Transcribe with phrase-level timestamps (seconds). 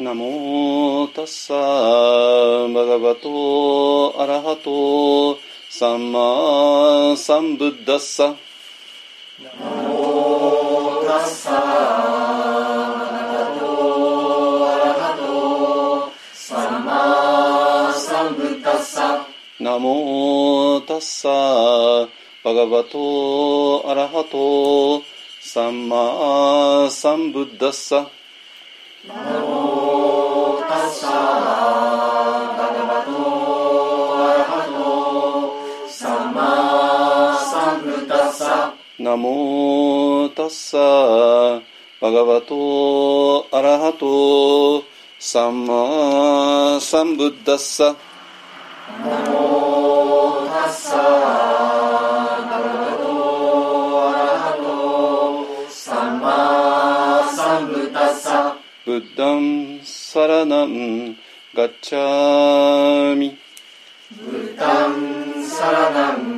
[0.00, 1.54] ナモタッサ
[2.72, 5.36] バガバトアラハト
[5.68, 8.36] サンマサンブッダッサ
[9.42, 19.26] ナモタッサバガバトアラハトサンマサンブッダッサ
[19.58, 22.08] ナモタッサ
[22.44, 25.02] バガバトアラハト
[25.40, 28.08] サンマサンブッダッサ
[29.08, 29.37] ナモ
[39.08, 40.76] ナモタッサ
[41.98, 44.84] バガバトアラハト
[45.18, 47.96] サンマサンブッダッサ
[49.02, 51.02] ナモタッサバ
[52.50, 61.16] ガバトアラハトサンマサンブッダッサブッダンサラナン
[61.54, 63.38] ガッチャーミ
[64.10, 66.37] ブッダンサラナン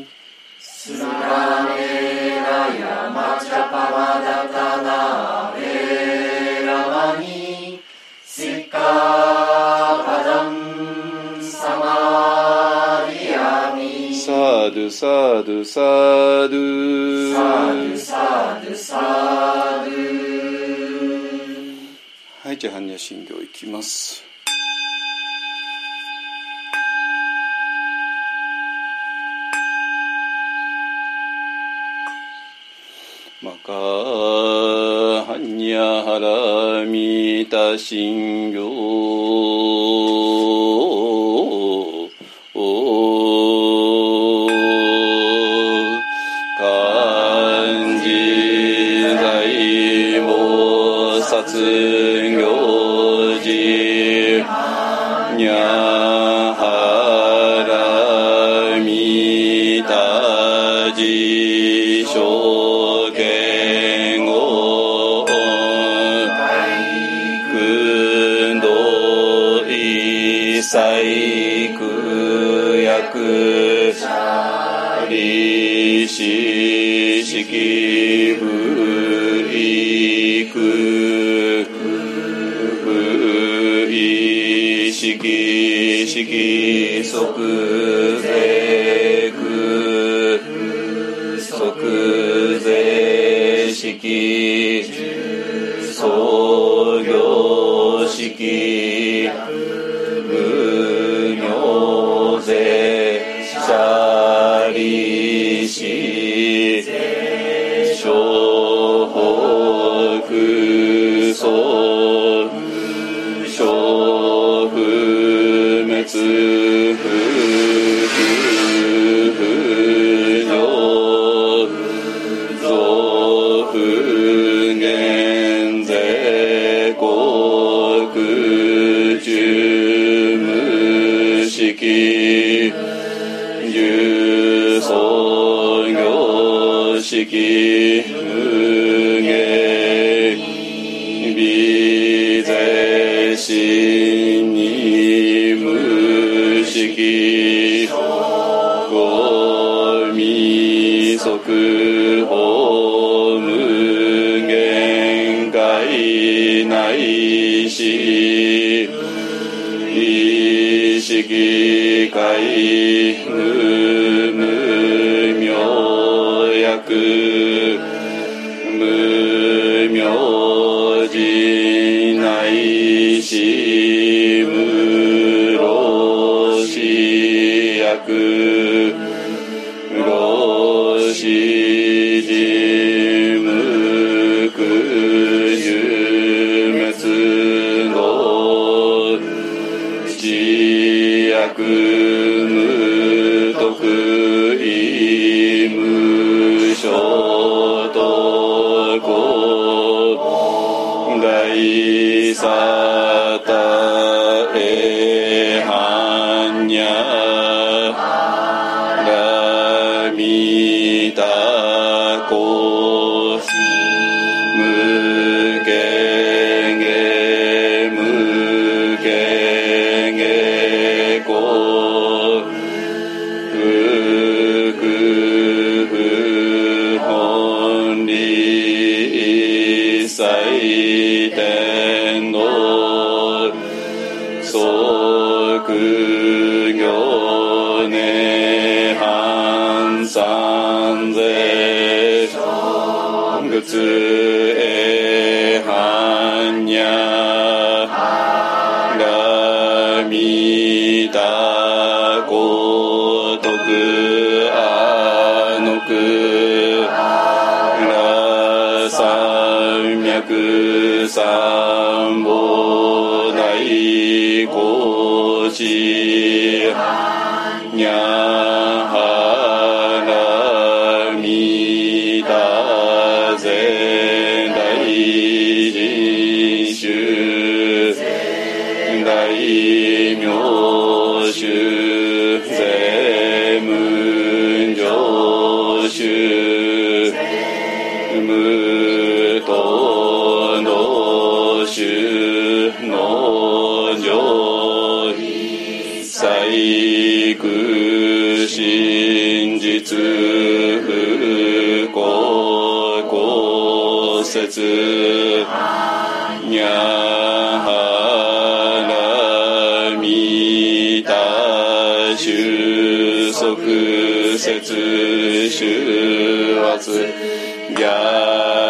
[22.43, 24.30] はいじゃあ般若心経いきます
[33.71, 33.77] か
[35.31, 40.20] はにゃはらみたしんぎょう
[76.03, 78.43] 意し式不
[79.53, 81.63] 意空
[82.83, 82.85] 不
[83.87, 87.13] 意識式即
[88.23, 90.39] 税空
[91.37, 92.65] 即税
[93.71, 94.91] し
[95.93, 98.70] 創し式
[110.31, 110.70] peu.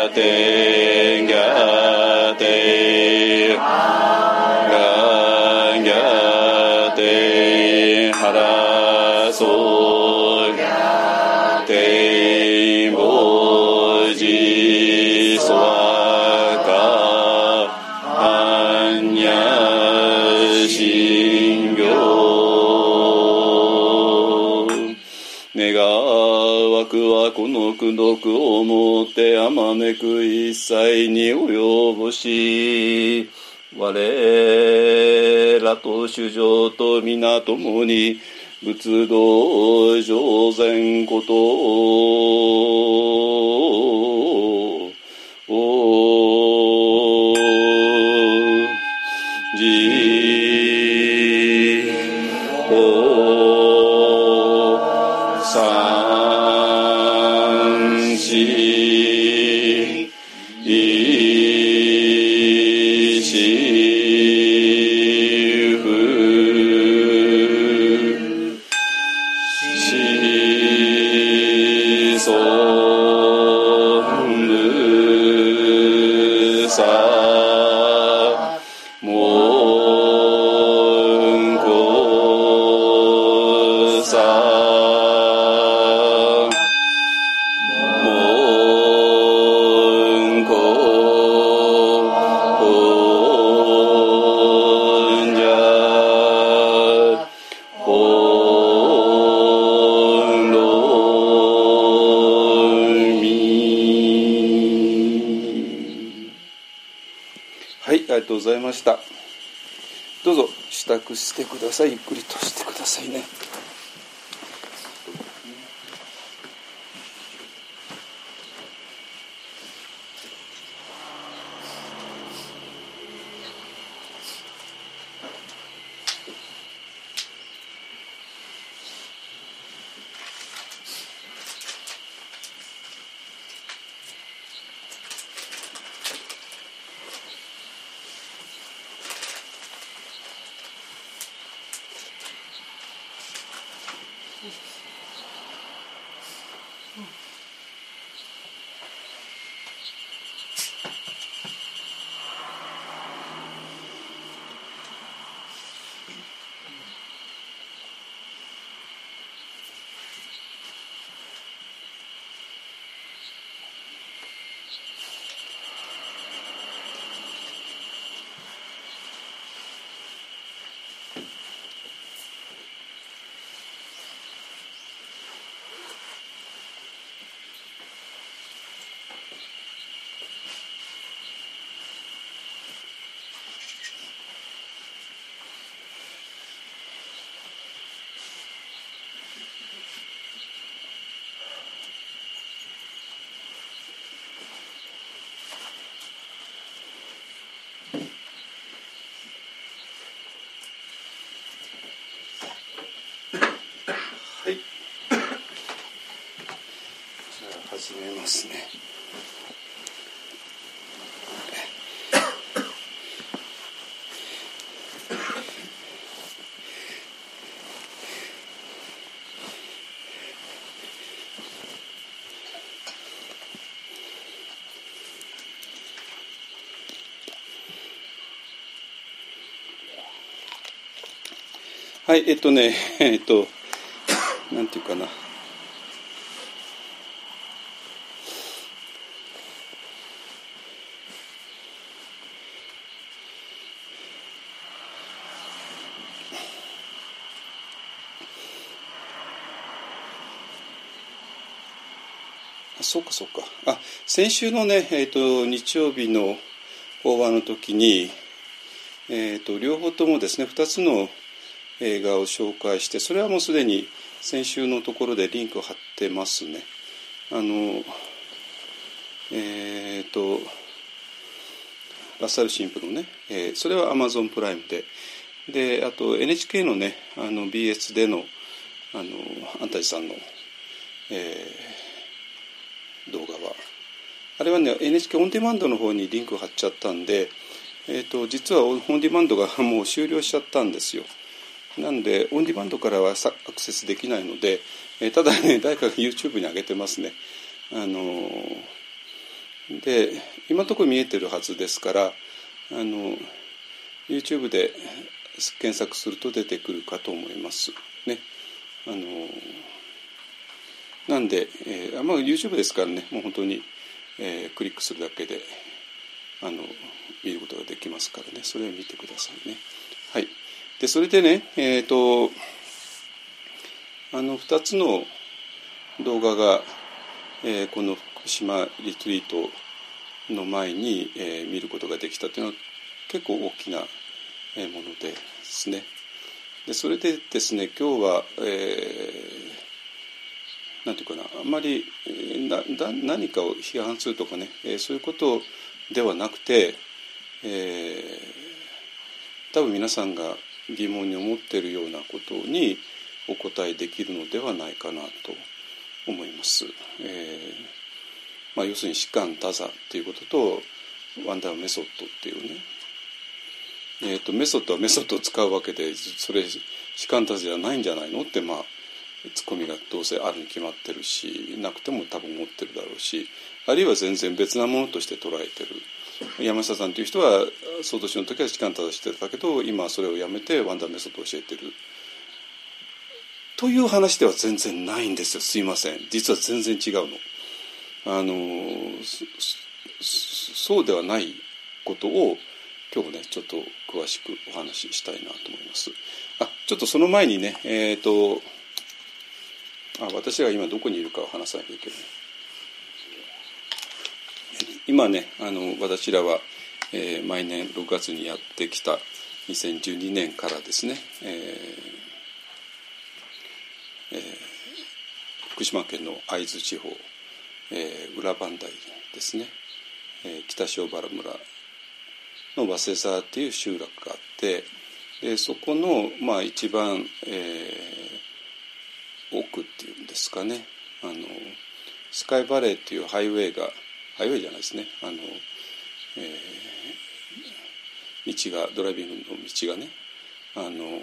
[0.10, 3.91] te, ga te.
[27.96, 33.30] 毒をもてあまねく一切に及ぼし
[33.78, 38.20] 我らと主情と皆共に
[38.64, 41.34] 仏道上善こと
[207.92, 208.54] 始めますね。
[232.08, 233.48] はい、えっとね、 えっと、
[234.52, 235.08] なんていうかな。
[252.82, 253.42] あそうか。
[253.66, 256.38] あ、先週のね、えっ、と、日曜日の
[257.04, 258.12] 法話の時に、
[259.10, 261.10] えっ、と、両方ともですね、2つの
[261.82, 263.88] 映画を紹介してそれはもうすでに
[264.22, 266.62] 先週のところでリンクを貼ってますね
[267.32, 267.84] あの
[269.34, 270.40] えっ、と
[272.20, 274.84] ラッサル神父のね、えーそれはアマゾンプライムで
[275.52, 278.24] であと NHK のねあの BS での
[278.94, 279.04] あの
[279.62, 280.14] アンタジさんの、
[281.10, 281.48] え
[284.42, 287.30] あれはね NHK オンデマンドの方にリンクを貼っちゃったんで、
[287.88, 291.06] えー、と実はオンデマンドが もう終了しちゃったんですよ。
[291.78, 294.62] なんでオンディマンドからはアクセスできないので、
[295.00, 297.14] えーただね 誰かが YouTube に上げてますね。
[297.72, 300.20] あのーで
[300.50, 302.14] 今のところ見えてるはずですから
[302.72, 303.18] あの
[304.10, 304.74] YouTube で
[305.60, 307.74] 検索すると出てくるかと思います。
[308.08, 308.18] ね。
[308.88, 309.30] あのー
[311.08, 313.62] なんで、えーまあ、YouTube ですからねもう本当に、
[314.22, 315.42] えークリックするだけで
[316.42, 316.64] あの
[317.24, 318.44] 見ることができますからね。
[318.44, 319.56] それを見てくださいね。
[320.14, 320.28] はい。
[320.80, 322.30] でそれでねえっ、と
[324.14, 325.04] あの2つの
[326.04, 326.62] 動画が、
[327.44, 329.50] えー、この福島リトリート
[330.34, 332.54] の前に、えー、見ることができたというのは
[333.10, 333.86] 結構大きなも
[334.56, 335.84] のですね。
[336.68, 339.51] でそれでですね今日は、えー、
[340.86, 341.86] なんていうかなあんまり
[342.50, 342.64] な
[343.04, 345.42] 何かを批判するとかね、えー、そういうこと
[345.94, 346.76] ではなくて、
[347.44, 350.36] えー、多分皆さんが
[350.70, 352.78] 疑問に思っているようなことに
[353.28, 355.08] お答えできるのではないかなと
[356.08, 356.66] 思います。
[357.00, 357.82] えー
[358.56, 360.62] まあ、要するに疾患多座っていうことと
[361.26, 362.60] ワンダーメソッドっていうね、
[364.04, 366.60] えーと、メソッドはメソッドを使うわけでそれ疾
[367.08, 368.66] 患多座じゃないんじゃないのってまあ
[369.36, 373.28] ツッコミがどうせあるに決まってるしなくても多分思ってるだろうし
[373.68, 375.82] あるいは全然別なものとして捉えてる
[376.44, 377.46] 山下さんという人は
[377.84, 381.72] 総統の時は士官正してたけど今はそれをやめてワンダーメソッドを教えてる
[383.58, 387.18] という話では全然ないんですよすいません実は全然違うの。
[388.04, 388.34] あの
[390.02, 391.36] そうではない
[391.86, 392.38] ことを
[392.94, 395.92] 今日ねちょっと詳しくお話ししたいなと思います。
[396.40, 398.42] あちょっとその前にねえっ、ー、と
[400.02, 402.00] あ私が今どこにいるかを話さなきゃいけない。
[404.88, 406.40] 今ねあの私らは、
[406.92, 409.00] えー、毎年6月にやってきた
[409.48, 414.22] 2012年からですね、えーえー、
[415.52, 416.90] 福島県の会津地方
[417.74, 418.68] えー、裏磐梯
[419.14, 419.46] ですね、
[420.26, 421.32] えー、北塩原村
[422.58, 424.64] の早稲沢っていう集落があって
[425.22, 428.21] でそこの、まあ、一番、えー、
[429.32, 430.66] 奥っていうんですかね
[431.04, 431.14] あの
[432.12, 433.70] スカイバレーっていうハイウェイが
[434.18, 435.14] ハイウェイじゃないですねあの、
[436.18, 439.88] えー、道がドライビングの道がね
[440.56, 441.02] あの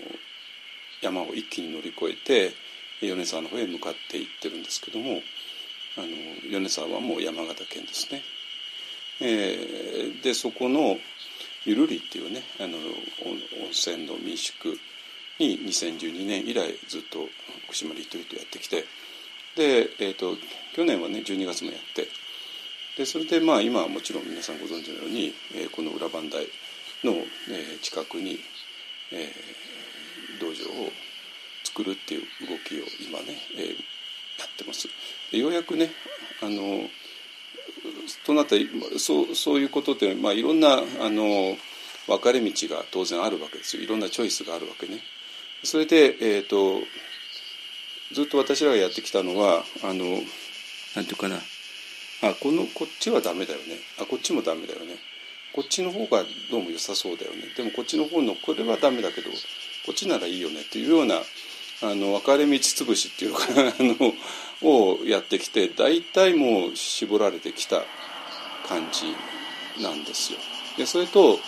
[1.00, 2.52] 山を一気に乗り越えて
[3.00, 5.20] 米沢の方へ向かっていってるんですけども
[5.96, 6.08] あの
[6.50, 8.22] 米沢はもう山形県ですね。
[9.20, 10.96] えー、でそこの
[11.64, 14.78] ゆるりっていうねあの温泉の民宿
[15.38, 17.28] に2012年以来ずっと
[17.66, 18.84] 福島リトリートやってきて
[19.56, 20.36] で、えーと、
[20.74, 22.08] 去年はね12月もやって
[22.96, 26.48] でそれでまあ今はもちろん皆さんご存知のように、えー、この裏磐梯
[27.04, 28.38] の、えー、近くに、
[29.12, 30.90] えー、道場を
[31.64, 33.74] 作るっていう動きを今ね、えー、や
[34.46, 34.88] ってます。
[35.30, 35.90] ようやくね
[36.42, 36.88] あの
[38.24, 38.56] となった
[38.98, 41.56] そうそういうことってまあいろんなあの
[42.06, 45.00] 分かれ道が当然あるわけですよいろんなチョイスがあるわけね。
[45.62, 46.80] それで、えーと、
[48.12, 50.04] ずっと私らがやってきたのはあの
[50.94, 51.36] なんていうかな。
[52.20, 53.78] あこのこっちはダメだよね。
[54.00, 54.96] あこっちもダメだよね。
[55.52, 57.44] こっちの方がどうも良さそうだよね。
[57.56, 59.30] でもこっちの方のこれはダメだけど
[59.86, 60.62] こっちならいいよね。
[60.62, 64.14] っていうようなあの分かれ道つぶしっていうか あの
[64.62, 67.84] をやってきて大体もう絞られてきた
[68.66, 69.14] 感じ
[69.82, 70.38] なんですよ。
[70.76, 71.38] でそれと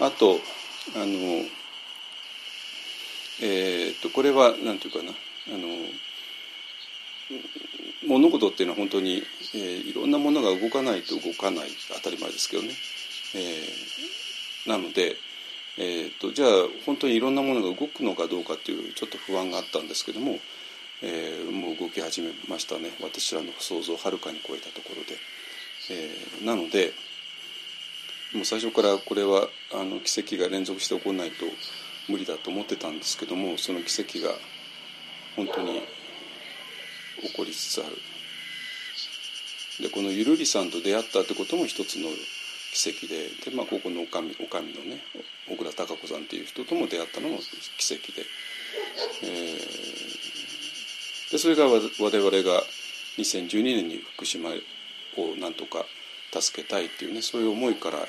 [0.00, 0.40] あと
[0.94, 1.44] あの
[3.42, 5.16] えー、とこれは何て言うかな
[5.54, 5.66] あの
[8.06, 9.22] 物事っていうのは本当に、
[9.54, 12.70] えー、いろんなものが動かないと動かない当たり前ですけどね。
[13.34, 15.16] えー、なので
[15.76, 16.48] えーと、じゃあ
[16.86, 20.38] 本当にいろんなものが動くのかどうかっていうちょっと不安があったんですけども、
[21.02, 25.18] えー、もう動き始めましたね私らの想像をはるかに超えたところで、
[25.90, 26.92] えー、なので
[28.34, 31.44] もう最初からこれはあの奇跡が連続して起こらないと
[32.08, 34.34] 無理だと思ってたんですけどもその奇跡が
[35.36, 35.82] 本当に
[37.20, 37.96] 起こりつつある。
[39.80, 42.08] でこのゆるりさんと出会ったってことも一つの
[42.72, 45.02] 奇跡でで、まあ、ここのおかみおかみのね
[45.48, 47.38] 小倉孝子さんっていう人とも出会ったのも
[47.78, 48.24] 奇跡で,、
[49.22, 52.62] えー、でそれが我々が
[53.18, 54.54] 2012年に福島を
[55.40, 55.86] なんとか
[56.32, 58.06] 助けたいっていうねそういう思いからやっ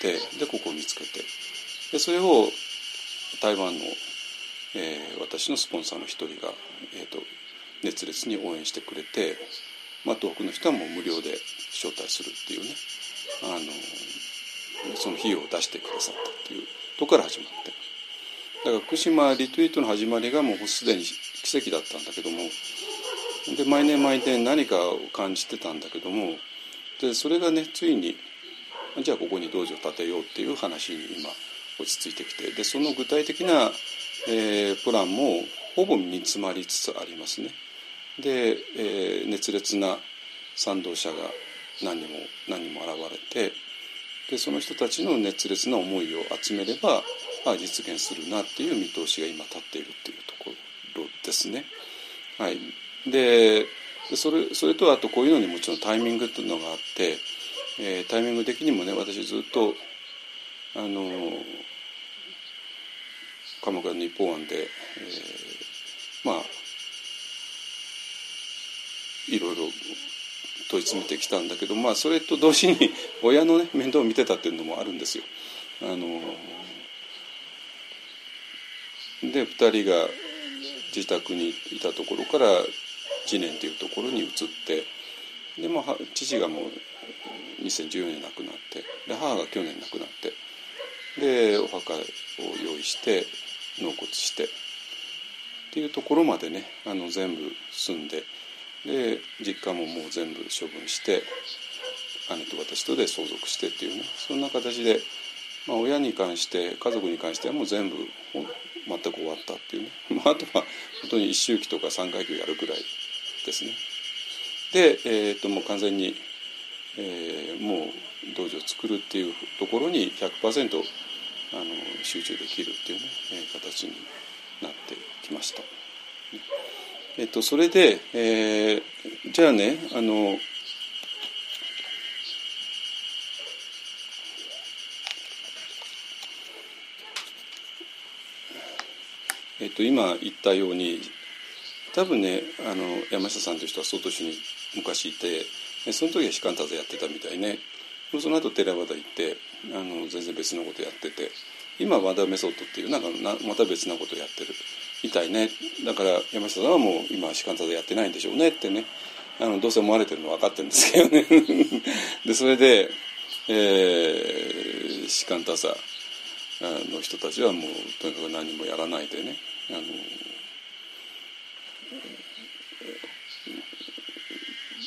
[0.00, 1.24] てでここを見つけて。
[1.90, 2.50] でそれを
[3.40, 3.84] 台湾の、
[4.74, 6.52] えー、私のスポンサーの一人が、
[6.94, 7.18] えーと、
[7.82, 9.36] 熱烈に応援してくれて、
[10.04, 11.38] まあ、東北の人はもう無料で
[11.72, 12.68] 招待するっていうね
[13.44, 13.46] あ
[14.90, 16.62] のその費用を出してくださったっていう
[16.98, 17.72] とこから始まって。
[18.64, 22.38] だから福島リトリートの始まりがもうすでに奇跡だったんだけども
[23.56, 26.36] で毎年毎年何かを感じてたんだけども
[27.00, 28.16] でそれがねついに
[29.02, 31.30] じゃあここに道場建てようっていう話に今
[31.78, 33.70] 落ち着いてきてでその具体的な、
[34.28, 35.42] えー、プランも
[35.76, 37.50] ほぼ身に詰まりつつありますね。
[38.20, 39.96] で、えー、熱烈な
[40.56, 41.16] 賛同者が
[41.82, 43.52] 何人も何人も現れて
[44.30, 47.02] でその人たちの熱烈な思いを集めれば、
[47.46, 50.50] あ、実現するなっていう見通しが今立っているっていうとこ
[50.96, 51.64] ろですね。
[52.38, 52.58] はい、
[53.10, 53.66] で
[54.10, 57.18] でそれそれとあとこういうのにもちろんタイミングっていうのがあって、
[57.78, 59.74] えー、タイミング的にもね私ずっと
[60.74, 61.02] あの
[63.68, 64.68] 鎌倉の日本案で、えー、
[66.24, 66.42] まあ
[69.28, 69.62] いろいろ
[70.70, 72.76] 問い詰めてきたんだけど、まあ、それと同時に
[73.22, 75.24] 親の、ね、面倒を見てたっていうのもあるんですよ。
[75.82, 76.36] あの
[79.22, 80.08] で2人が
[80.94, 82.64] 自宅にいたところから
[83.26, 84.30] 次年というところに移っ
[84.66, 84.84] て
[85.58, 86.70] で、まあ、父がも
[87.60, 90.32] う2014年亡くなってで母が去年亡くなって
[91.20, 91.98] でお墓を
[92.64, 93.26] 用意して
[93.82, 94.48] 納骨してっ
[95.72, 98.24] ていうところまでねあの全部済んで
[98.84, 101.22] で実家ももう全部処分して
[102.36, 105.00] 姉と私とで相続してっていうねそんな形で、
[105.66, 107.96] まあ、親に関して家族に関してはもう全部
[108.88, 109.90] 全く終わったっていうね、
[110.24, 110.64] まあ、とは
[111.02, 112.78] 本当に一周期とか三回忌をやるくらい
[113.44, 113.76] ですね。
[114.72, 116.14] で、えー、ともう完全に、
[116.96, 117.92] えー、も
[118.24, 120.82] う道場を作るっていうところに100%
[121.52, 121.64] あの
[122.02, 123.92] 集中できるっていうね、えー、形に
[124.62, 125.62] なってきました。
[127.16, 128.82] えっと、それで、えー、
[129.32, 130.38] じゃあねあの
[139.60, 141.00] えっと、今言ったように
[141.92, 144.34] 多分ねあの山下さんという人は外州に
[144.76, 145.44] 昔いて
[145.92, 147.58] その時は士官太座やってたみたいね
[148.20, 149.36] その後寺和田行って
[149.74, 151.30] あの全然別のことやってて
[151.78, 153.08] 今和田メソッドっていうなんか
[153.46, 154.54] また別なことやってる。
[155.02, 155.48] みたいね。
[155.84, 158.84] だから山下さんはもう今士官太座やってないんでしょうねってね。
[159.40, 161.24] あのどうせ思われてるの分かってるんですけどね。
[162.26, 162.90] でそれで、
[163.48, 165.76] えー、士官太座
[166.60, 169.36] の人たちはもうとにかく何もやらないでね。
[169.70, 169.80] あの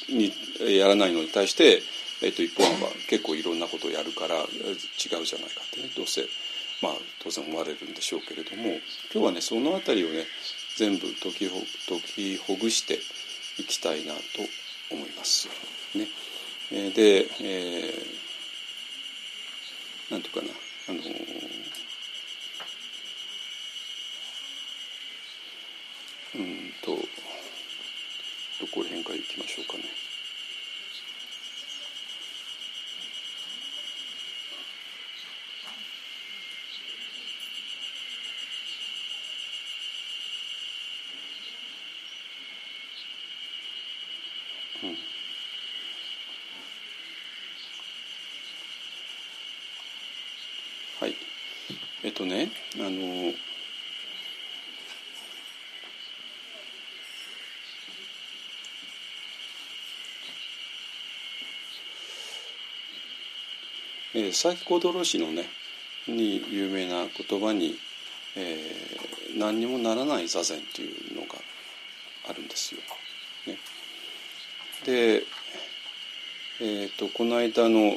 [0.09, 0.33] に
[0.77, 1.81] やらないのに対して、
[2.23, 4.45] えっと、一方は結構いろんなことをやるから違う
[5.25, 6.21] じゃないかってねどうせ
[6.81, 8.79] まあ当然思われるんでしょうけれども
[9.11, 10.25] 今日はねその辺りをね
[10.77, 12.99] 全部解きほ解きほぐして
[13.57, 14.21] いきたいなと
[14.91, 15.49] 思います。
[15.95, 16.07] ね、
[16.71, 20.47] で、えー、なんていうかな
[20.89, 20.99] あの
[26.35, 29.83] うんとどこら辺からいきましょうかね。
[50.99, 51.15] はい
[52.03, 53.33] えっとねあの
[64.31, 65.45] 佐伯小泥氏のね
[66.07, 67.75] に有名な言葉に、
[68.35, 71.35] えー、何にもならない座禅というのが
[72.29, 72.81] あるんですよ。
[73.47, 73.57] ね、
[74.85, 75.23] で、
[76.59, 77.95] えーと、この間の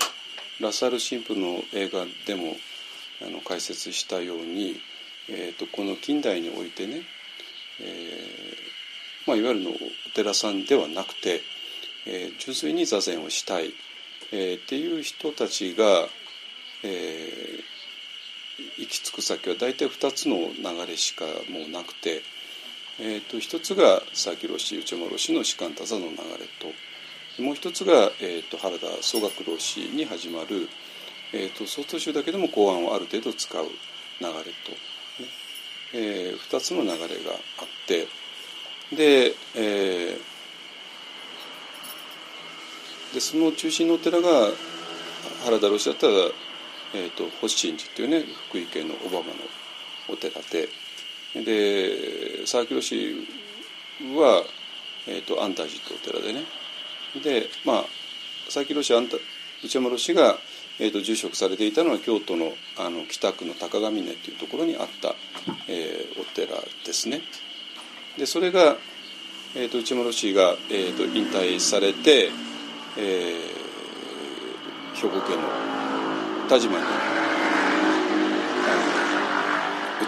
[0.61, 2.57] ラサール神父の映画でも
[3.27, 4.81] あの解説したように、
[5.29, 7.03] えーと、この近代においてね、
[7.81, 9.75] えーまあ、いわゆるのお
[10.15, 11.41] 寺さんではなくて、
[12.07, 13.73] えー、純粋に座禅をしたい
[14.33, 16.09] えー、っていう人たちが、
[16.85, 22.23] えー、行き着く先は大体2つの流れしかもうなくて、
[23.01, 26.17] えーと、一つが佐々木老師内丸氏の士官多座の流れ
[27.37, 30.69] ともう一つが、えーと、原田宗学老師に始まる、
[31.33, 33.71] えーと、曹操集だけでも公安をある程度使う流
[34.21, 34.47] れと、ね
[35.95, 38.07] えー、2つの流れがあって
[38.95, 40.35] で、えー
[43.15, 44.51] でその中心のお寺が
[45.45, 46.15] 原田老師だったら、
[46.95, 49.25] えーと、星新寺っていうね福井県の小浜の
[50.09, 50.69] お寺で
[51.35, 53.15] で佐々木老師
[54.17, 54.45] は、
[55.09, 56.45] えーと、安泰寺ってお寺でね
[57.23, 57.85] でまあ
[58.47, 60.37] 佐々木老師内山老師が、
[60.79, 65.15] えーと、住職されていたのは京都のあの北区の高上峰っていうところにあった、
[65.69, 67.23] えー、お寺ですね。
[68.19, 68.77] でそれが、
[69.57, 72.31] えー、と内山老師が、えー、と引退されて
[72.97, 75.84] えー、兵庫県の
[76.49, 76.85] 田島に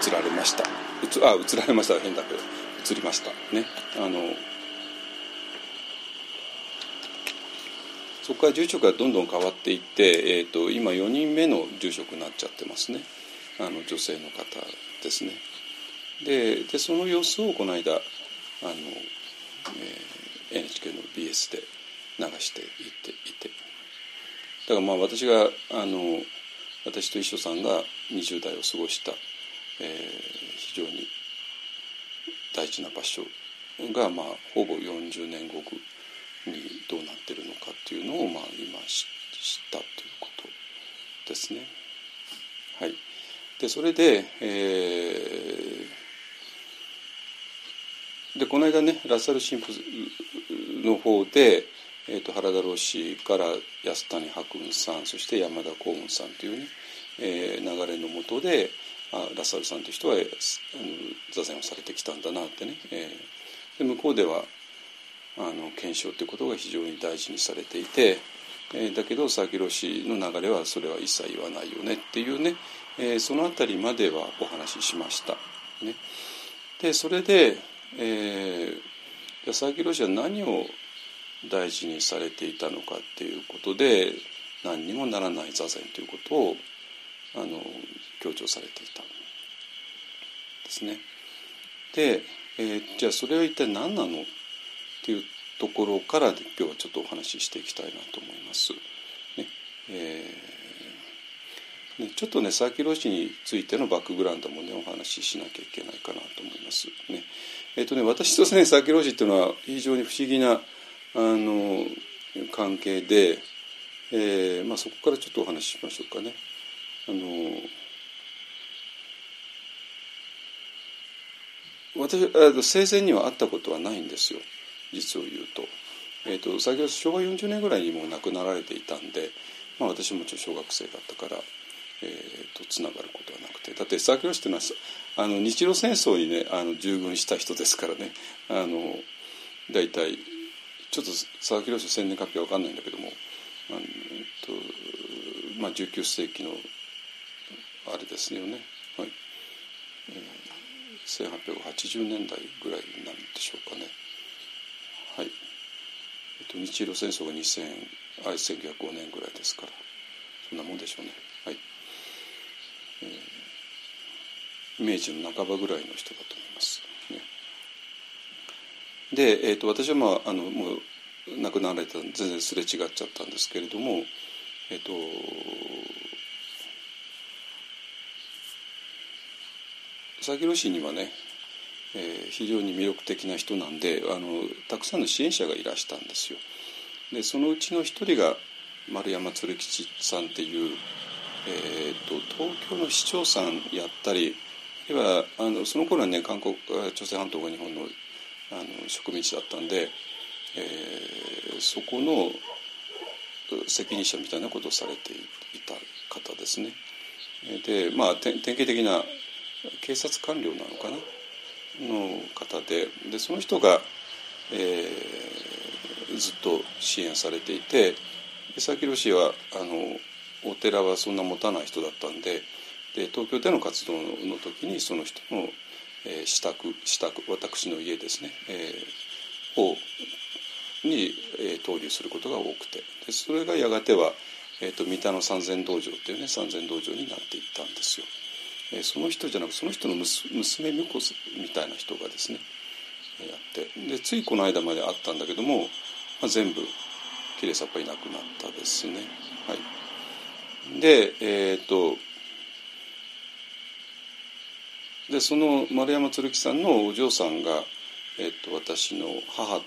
[0.07, 0.64] 移られました。
[1.03, 2.40] 移あ移られました変だけど
[2.85, 3.31] 移りました。
[3.55, 3.64] ね。
[3.96, 4.20] あの
[8.22, 13.01] そこから住職がどんどん変わっていって、えーと、今4人目の住職になっちゃってますね。
[13.61, 14.44] あの女性の方
[15.03, 15.33] ですね。
[16.25, 18.01] ででその様子をこの間あの、
[20.51, 21.62] えー、NHK の BS で
[22.18, 22.64] 流してい
[23.03, 23.66] ていて。
[24.75, 26.21] からまあ私があの
[26.85, 29.13] 私と一緒さんが20代を過ごした、
[29.81, 31.07] えー、非常に
[32.55, 33.23] 大事な場所
[33.93, 35.63] が、まあ、ほぼ40年後
[36.47, 36.55] に
[36.89, 39.85] どうなってるのかっていうのを、まあ、今知ったという
[40.21, 40.49] こと
[41.29, 41.61] ですね。
[42.81, 42.95] はい、
[43.61, 49.83] でそれで,、えー、でこの間ねラッサル神父
[50.87, 51.67] の方で、
[52.09, 53.47] えーと、原田老師から
[53.85, 56.66] 安谷白雲さんそして山田幸雲さんというね、
[57.21, 58.71] えー、流れのもとで
[59.12, 60.23] あラサルさんという人はあの
[61.33, 64.45] 座禅をされてきたんだなってね、えー、で向こうでは
[65.38, 68.19] あの検証ということが非常に大事にされていて、
[68.75, 72.55] えー、だけど佐々木氏の流れはそれは一切言わないよねっていうね、
[72.99, 75.35] えー、その辺りまではお話ししました。
[75.83, 75.95] ね、
[76.81, 77.59] でそれで、
[77.99, 78.81] えー、
[79.47, 80.66] 佐々木氏は何を
[81.51, 84.12] 大事にされていたのかっていうことで
[84.64, 86.57] 何にもならない座禅ということを
[87.35, 87.62] あの
[88.20, 89.03] 強調されていた
[90.64, 90.99] ですね。
[91.94, 92.22] で、
[92.59, 94.25] えー、じゃあそれは一体何なのっ
[95.05, 95.22] ていう
[95.59, 98.72] ところから今日はちょっとお話ししていきたいなと思います。
[99.37, 99.46] ね
[99.88, 106.88] えー、ね、ちょっとね佐々木ロシについてのバックグラウンドもねお話ししなきゃいけないかなと思います。
[107.09, 107.22] ね
[107.77, 110.61] えーとね、私とね佐々木ロシっていうのは非常に不思議な
[111.17, 111.87] あの
[112.53, 113.39] 関係で、
[114.13, 116.35] えーまあ、そこからちょっとお話ししましょうかね。
[117.09, 117.27] あの
[121.99, 124.41] 私生前には会ったことはないんですよ
[124.93, 125.63] 実を言うと。
[126.27, 129.31] えーと、先ほど昭和40年ぐらいにもう亡くなられていたんで、
[129.79, 131.41] まあ、私もちろん小学生だったから、
[132.03, 134.63] えーと、つながることはなくてだって佐々木っていうのは
[135.17, 138.13] あの日露戦争にねあの従軍した人ですからね
[138.51, 138.97] あの
[139.73, 140.19] 大体
[140.90, 143.09] ちょっと佐々木朗氏千年書きは分かんないんだけども
[143.70, 143.87] あの、えっ
[144.44, 144.53] と
[145.61, 146.51] まあ、19世紀の
[147.92, 148.61] あれですよね、
[148.96, 149.11] はい
[150.11, 153.87] えー、1880年代ぐらいなんでしょうかね。
[155.16, 155.27] はい、
[156.40, 157.62] えっと、日露戦争が2000
[158.25, 159.68] あ1905年ぐらいですから
[160.49, 161.12] そんなもんでしょうね。
[161.44, 161.57] はい
[163.03, 166.86] えー、明治の半ばぐらいの人だと思います。
[169.12, 174.05] で、えーと、私は、まあ、あのもう亡くなられた全然すれ違っちゃったんですけれども、
[174.71, 174.92] えっ、ー、と
[180.19, 181.12] 佐々木氏にはね、
[181.95, 186.38] えー、非常に魅力的な人なんであのたくさんの支援者がいらしたんですよ。
[187.12, 188.37] でそのうちの一人が
[188.90, 190.77] 丸山鶴吉さんっていう、
[191.49, 194.35] えーと、東京の市長さんやったり
[194.88, 196.57] あるいはあのその頃はね韓国
[196.95, 197.83] 朝鮮半島が日本の
[198.53, 199.91] あの植民地だったんで、
[200.57, 202.31] えー、そこの
[203.69, 205.17] 責任者みたいなことをされてい
[205.67, 205.75] た
[206.09, 206.71] 方ですね。
[207.65, 209.05] でまあ典型的な
[209.81, 210.97] 警察官僚なのかな？
[211.81, 213.81] の方ででその人が、
[214.53, 217.95] えー、ずっと支援されていて
[218.55, 222.43] 佐々木氏はあのお寺はそんな持たない人だったんで
[222.95, 225.49] で東京での活動の時にその人の、
[226.07, 229.77] え、支度支度私の家ですね、えー、を
[230.85, 234.12] に、えー、投入することが多くてでそれがやがては、
[234.61, 238.07] えーと、三田の三千道場っていうね三千道場になっていったんですよ。
[238.73, 242.38] えその人じゃなくその人の娘婿みたいな人がですね
[243.21, 245.59] やってでついこの間まであったんだけども、
[246.21, 246.62] まあ、全部
[247.38, 248.95] きれいさっぱりなくなったですね。
[249.47, 251.97] はい、でえっ、と
[255.11, 257.62] でその丸山鶴樹さんのお嬢さんが、
[258.19, 259.59] えーと、私の母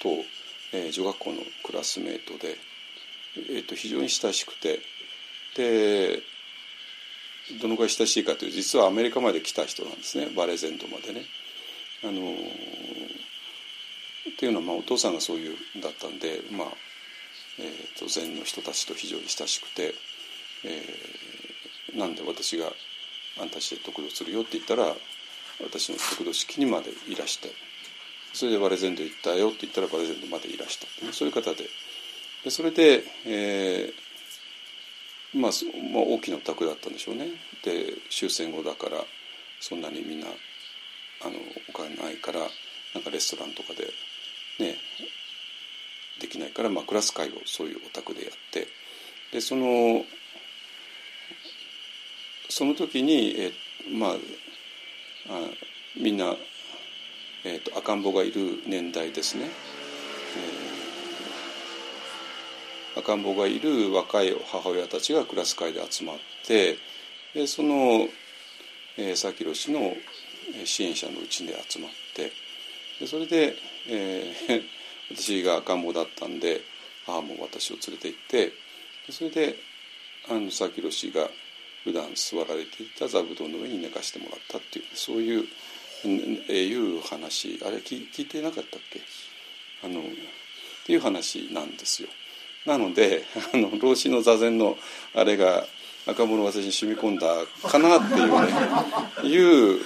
[0.00, 0.24] と、
[0.72, 2.56] えー、女学校のクラスメートで、
[3.50, 4.80] えーと非常に親しくて
[5.56, 6.22] で
[7.60, 11.22] どのくらい親しいかというと実はアメリカまで来た人なんですねバレー全土までね。
[12.02, 12.32] あの
[14.30, 16.68] っていうのはまあお父さんがそういうだったんで、まあ
[17.58, 19.94] えー、と禅の人たちと非常に親しくて、
[20.64, 22.72] えー、なんで私が
[23.40, 24.96] 「あんたして得度するよ」って言ったら
[25.62, 27.52] 私の得度式にまでいらして
[28.32, 31.12] それでバレゼンド行ったよって言ったらバレゼンドまでいらした。
[31.12, 31.68] そういう方で。
[32.42, 34.04] でそれで、えー
[35.34, 35.52] まあ、
[35.92, 37.26] まあ、大きなお宅だったんでしょうね。
[37.64, 39.04] で終戦後だから
[39.60, 41.34] そんなにみんなあの
[41.68, 42.40] お金ないから
[42.94, 43.84] なんかレストランとかで
[44.60, 44.76] ね
[46.20, 48.68] できないから、まあ、クラス会をそういうお宅でやって。
[49.32, 50.04] でその
[52.48, 53.52] その時にえ
[53.92, 54.16] まああ
[55.96, 56.34] みんな、
[57.44, 59.44] えーと、赤ん坊がいる年代ですね。
[62.94, 66.76] えー、赤ん坊がいる若い母親たちがクラス会で集まって
[67.32, 68.08] でその、
[68.96, 69.94] えー、佐弘氏の
[70.64, 72.32] 支援者のうちで集まって
[73.00, 73.56] でそれで、
[73.88, 74.64] えー、
[75.14, 76.60] 私が赤ん坊だったんで
[77.06, 78.52] 母も私を連れて行って
[79.10, 79.56] それで
[80.28, 81.30] あの佐弘氏が
[81.84, 85.44] 普段座られていた座布団の上に寝かしてもらったっていうそういう
[86.06, 87.60] いう話。
[87.64, 89.00] あれ聞聞いてなかったっけ？
[89.82, 90.04] あのっ
[90.86, 92.08] ていう話なんですよ。
[92.66, 94.78] なので あの老子の座禅の
[95.14, 95.66] あれが
[96.06, 99.30] 赤物私に染み込んだかなっていうね
[99.76, 99.84] いう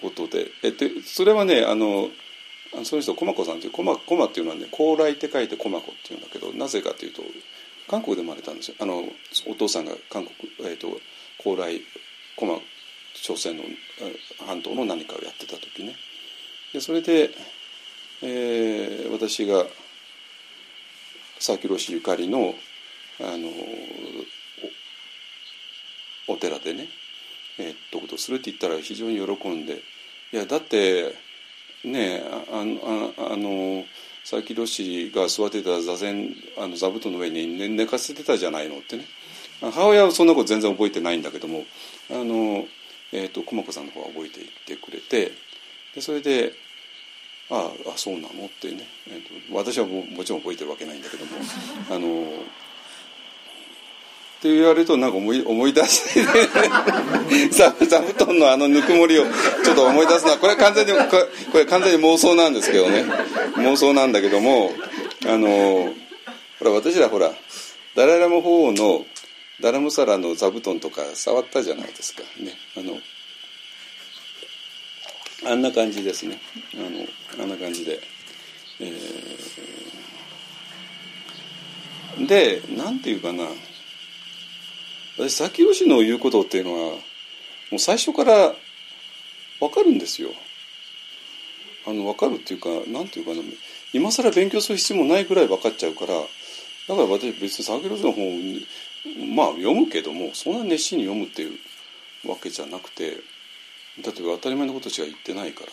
[0.00, 0.50] ことで。
[0.62, 2.10] えっとそれはねあの
[2.84, 7.22] その人駒子さんという駒駒っていうのはね高麗って書いて駒子っていうんだけどなぜかというと
[7.88, 8.76] 韓国で生まれたんですよ。
[8.80, 9.04] あの
[9.46, 11.00] お父さんが韓国、えーと、
[11.38, 11.80] 高麗
[12.36, 12.58] 駒
[13.22, 13.64] 朝鮮の
[14.46, 15.94] 半島の何かをやってた時ね。
[16.72, 17.30] でそれで、
[18.22, 19.64] えー、私が
[21.36, 22.54] 佐々木氏ゆかりの
[23.20, 23.48] あの
[26.26, 26.88] お寺でね
[27.58, 29.82] えー、どことするって言ったら非常に喜んで。
[30.32, 31.14] いやだって
[31.84, 33.84] ねあああの
[34.24, 39.04] 佐々木氏が座ってた座禅あの座布団の上に寝寝かせてたじゃないのってね
[39.60, 41.64] 母親はそんなこと全然覚えてないんだけども
[42.10, 42.66] あの、
[43.12, 45.32] えーと、駒子さんの方は覚えていてくれて
[45.94, 46.54] でそれで
[47.50, 51.32] 「ああそうなの?」ってね、えーと、私はももちろん覚えてるわけないんだけども
[51.90, 52.44] あの
[54.44, 59.24] って言われるとなんか思い思い出して 座布団のあのぬくもりを
[59.64, 63.06] ちょっと思い出すのはこれ完全にこれ完全に妄想なんですけどね。
[63.56, 64.74] 妄想なんだけども
[65.24, 65.94] あの
[66.58, 67.32] ほら私らほら
[67.94, 69.06] ダララム法王の
[69.62, 72.22] ダラムサラの座布団とか触ったじゃないですか。
[72.38, 72.54] ね。
[72.76, 73.00] あの
[75.50, 76.38] あんな感じですね。
[76.74, 76.76] あ
[77.38, 77.98] のあんな感じで、
[78.80, 83.48] えー、でなんていうかな。
[85.16, 86.78] 私佐清氏の言うことっていうのは
[87.70, 88.54] もう最初から
[89.60, 90.30] 分かるんですよ。
[91.86, 93.42] あの分かるっていうかなんていうかな
[93.92, 96.26] 今更勉強する必要もないぐらい分かっちゃうからだか
[96.88, 103.18] ら私別に佐清氏の本まあ読むけどもそんな熱心に読むっていうわけじゃなくて
[104.02, 105.72] だって当たり前のことしか言ってないから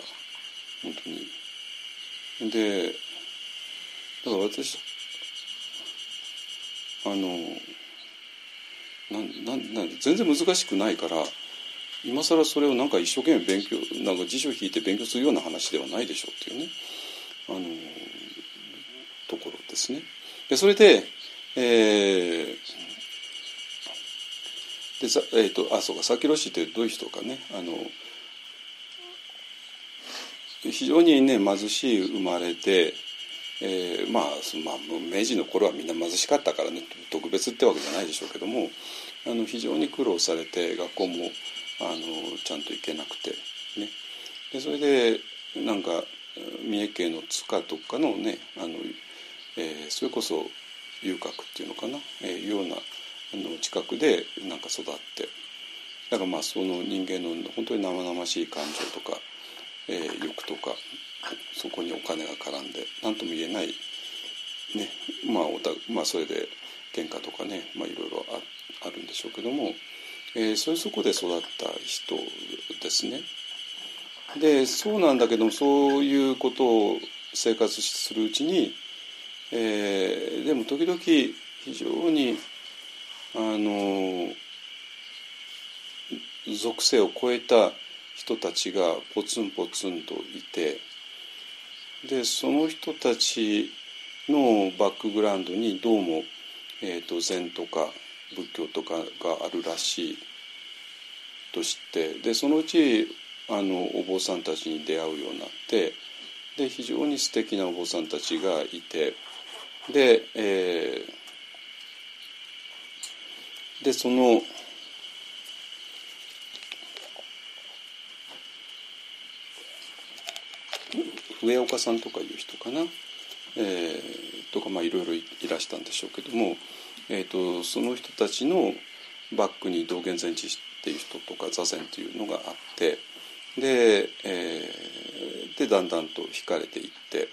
[0.84, 2.52] 本当に。
[2.52, 4.78] でだから私
[7.06, 7.38] あの
[9.12, 11.18] なんなんな全然難しくないから
[12.04, 16.68] 今更それをなんか一生懸命勉強なんか辞書を引いて勉強するような話ではないでしょうっていうね
[17.50, 17.60] あの
[19.28, 20.02] ところですね。
[20.50, 21.04] でそれで、
[21.56, 22.56] えー、
[25.02, 27.74] でさえーと、あそうか佐々木氏ってどういう人かねあの
[30.64, 32.94] 非常にね貧しい生まれで
[33.62, 34.24] えー、まあ、
[34.66, 34.76] まあ、
[35.16, 38.70] 明治の頃はみんな貧しかったからね特別ってわけじゃないでしょうけども
[39.28, 41.30] あの非常に苦労されて学校も
[41.80, 43.32] あのちゃんと行けなくて
[43.80, 43.90] ね。
[44.52, 45.20] でそれで
[45.56, 45.92] なんか
[46.68, 48.70] 三重県の塚とかのねあの、
[49.58, 50.46] えー、それこそ
[51.04, 55.30] 遊郭っていうのかな、えー、いうようなあの近くでなんか育って。
[56.12, 59.18] だからまあその人間の本当に生々しい感情とか、
[59.88, 60.72] えー、欲とか
[61.54, 64.90] そこにお金が絡んで何とも言えない、ね
[65.32, 66.48] まあおたまあ、それで
[66.94, 69.74] 喧嘩とかね、まあ、いろいろああるんでしょうけども、
[70.36, 72.16] えー、それそこで育った人
[72.82, 73.22] ですね。
[74.40, 77.00] でそうなんだけどもそういうことを
[77.34, 78.74] 生活するうちに、
[79.52, 81.36] えー、でも時々非
[81.74, 82.38] 常に
[83.36, 84.34] あの
[86.48, 87.72] 属性を超えた
[88.22, 88.82] 人たちが
[89.16, 90.80] ポツンポツンといて
[92.08, 93.72] でその人たち
[94.30, 96.24] のバックグラウンドにどうも、
[96.84, 97.88] えーと、禅とか
[98.36, 99.04] 仏教とかが
[99.44, 100.18] あるらしい
[101.52, 103.08] としてでそのうち
[103.50, 105.94] あのお坊さんたちに出会うようになって
[106.58, 109.16] で非常に素敵なお坊さんたちがいて
[109.92, 114.44] で,、えー、でその
[121.44, 122.82] 上岡さんとかいう人かな、
[123.58, 126.56] えー、とかまあいろいろいらしたんでしょうけども、
[127.10, 128.74] えーと、その人たちの
[129.36, 132.42] バックに道元禅師っていう人とか座禅っていうのがあっ
[132.76, 132.98] て
[133.58, 137.30] で,、えー、でだんだんと惹かれていって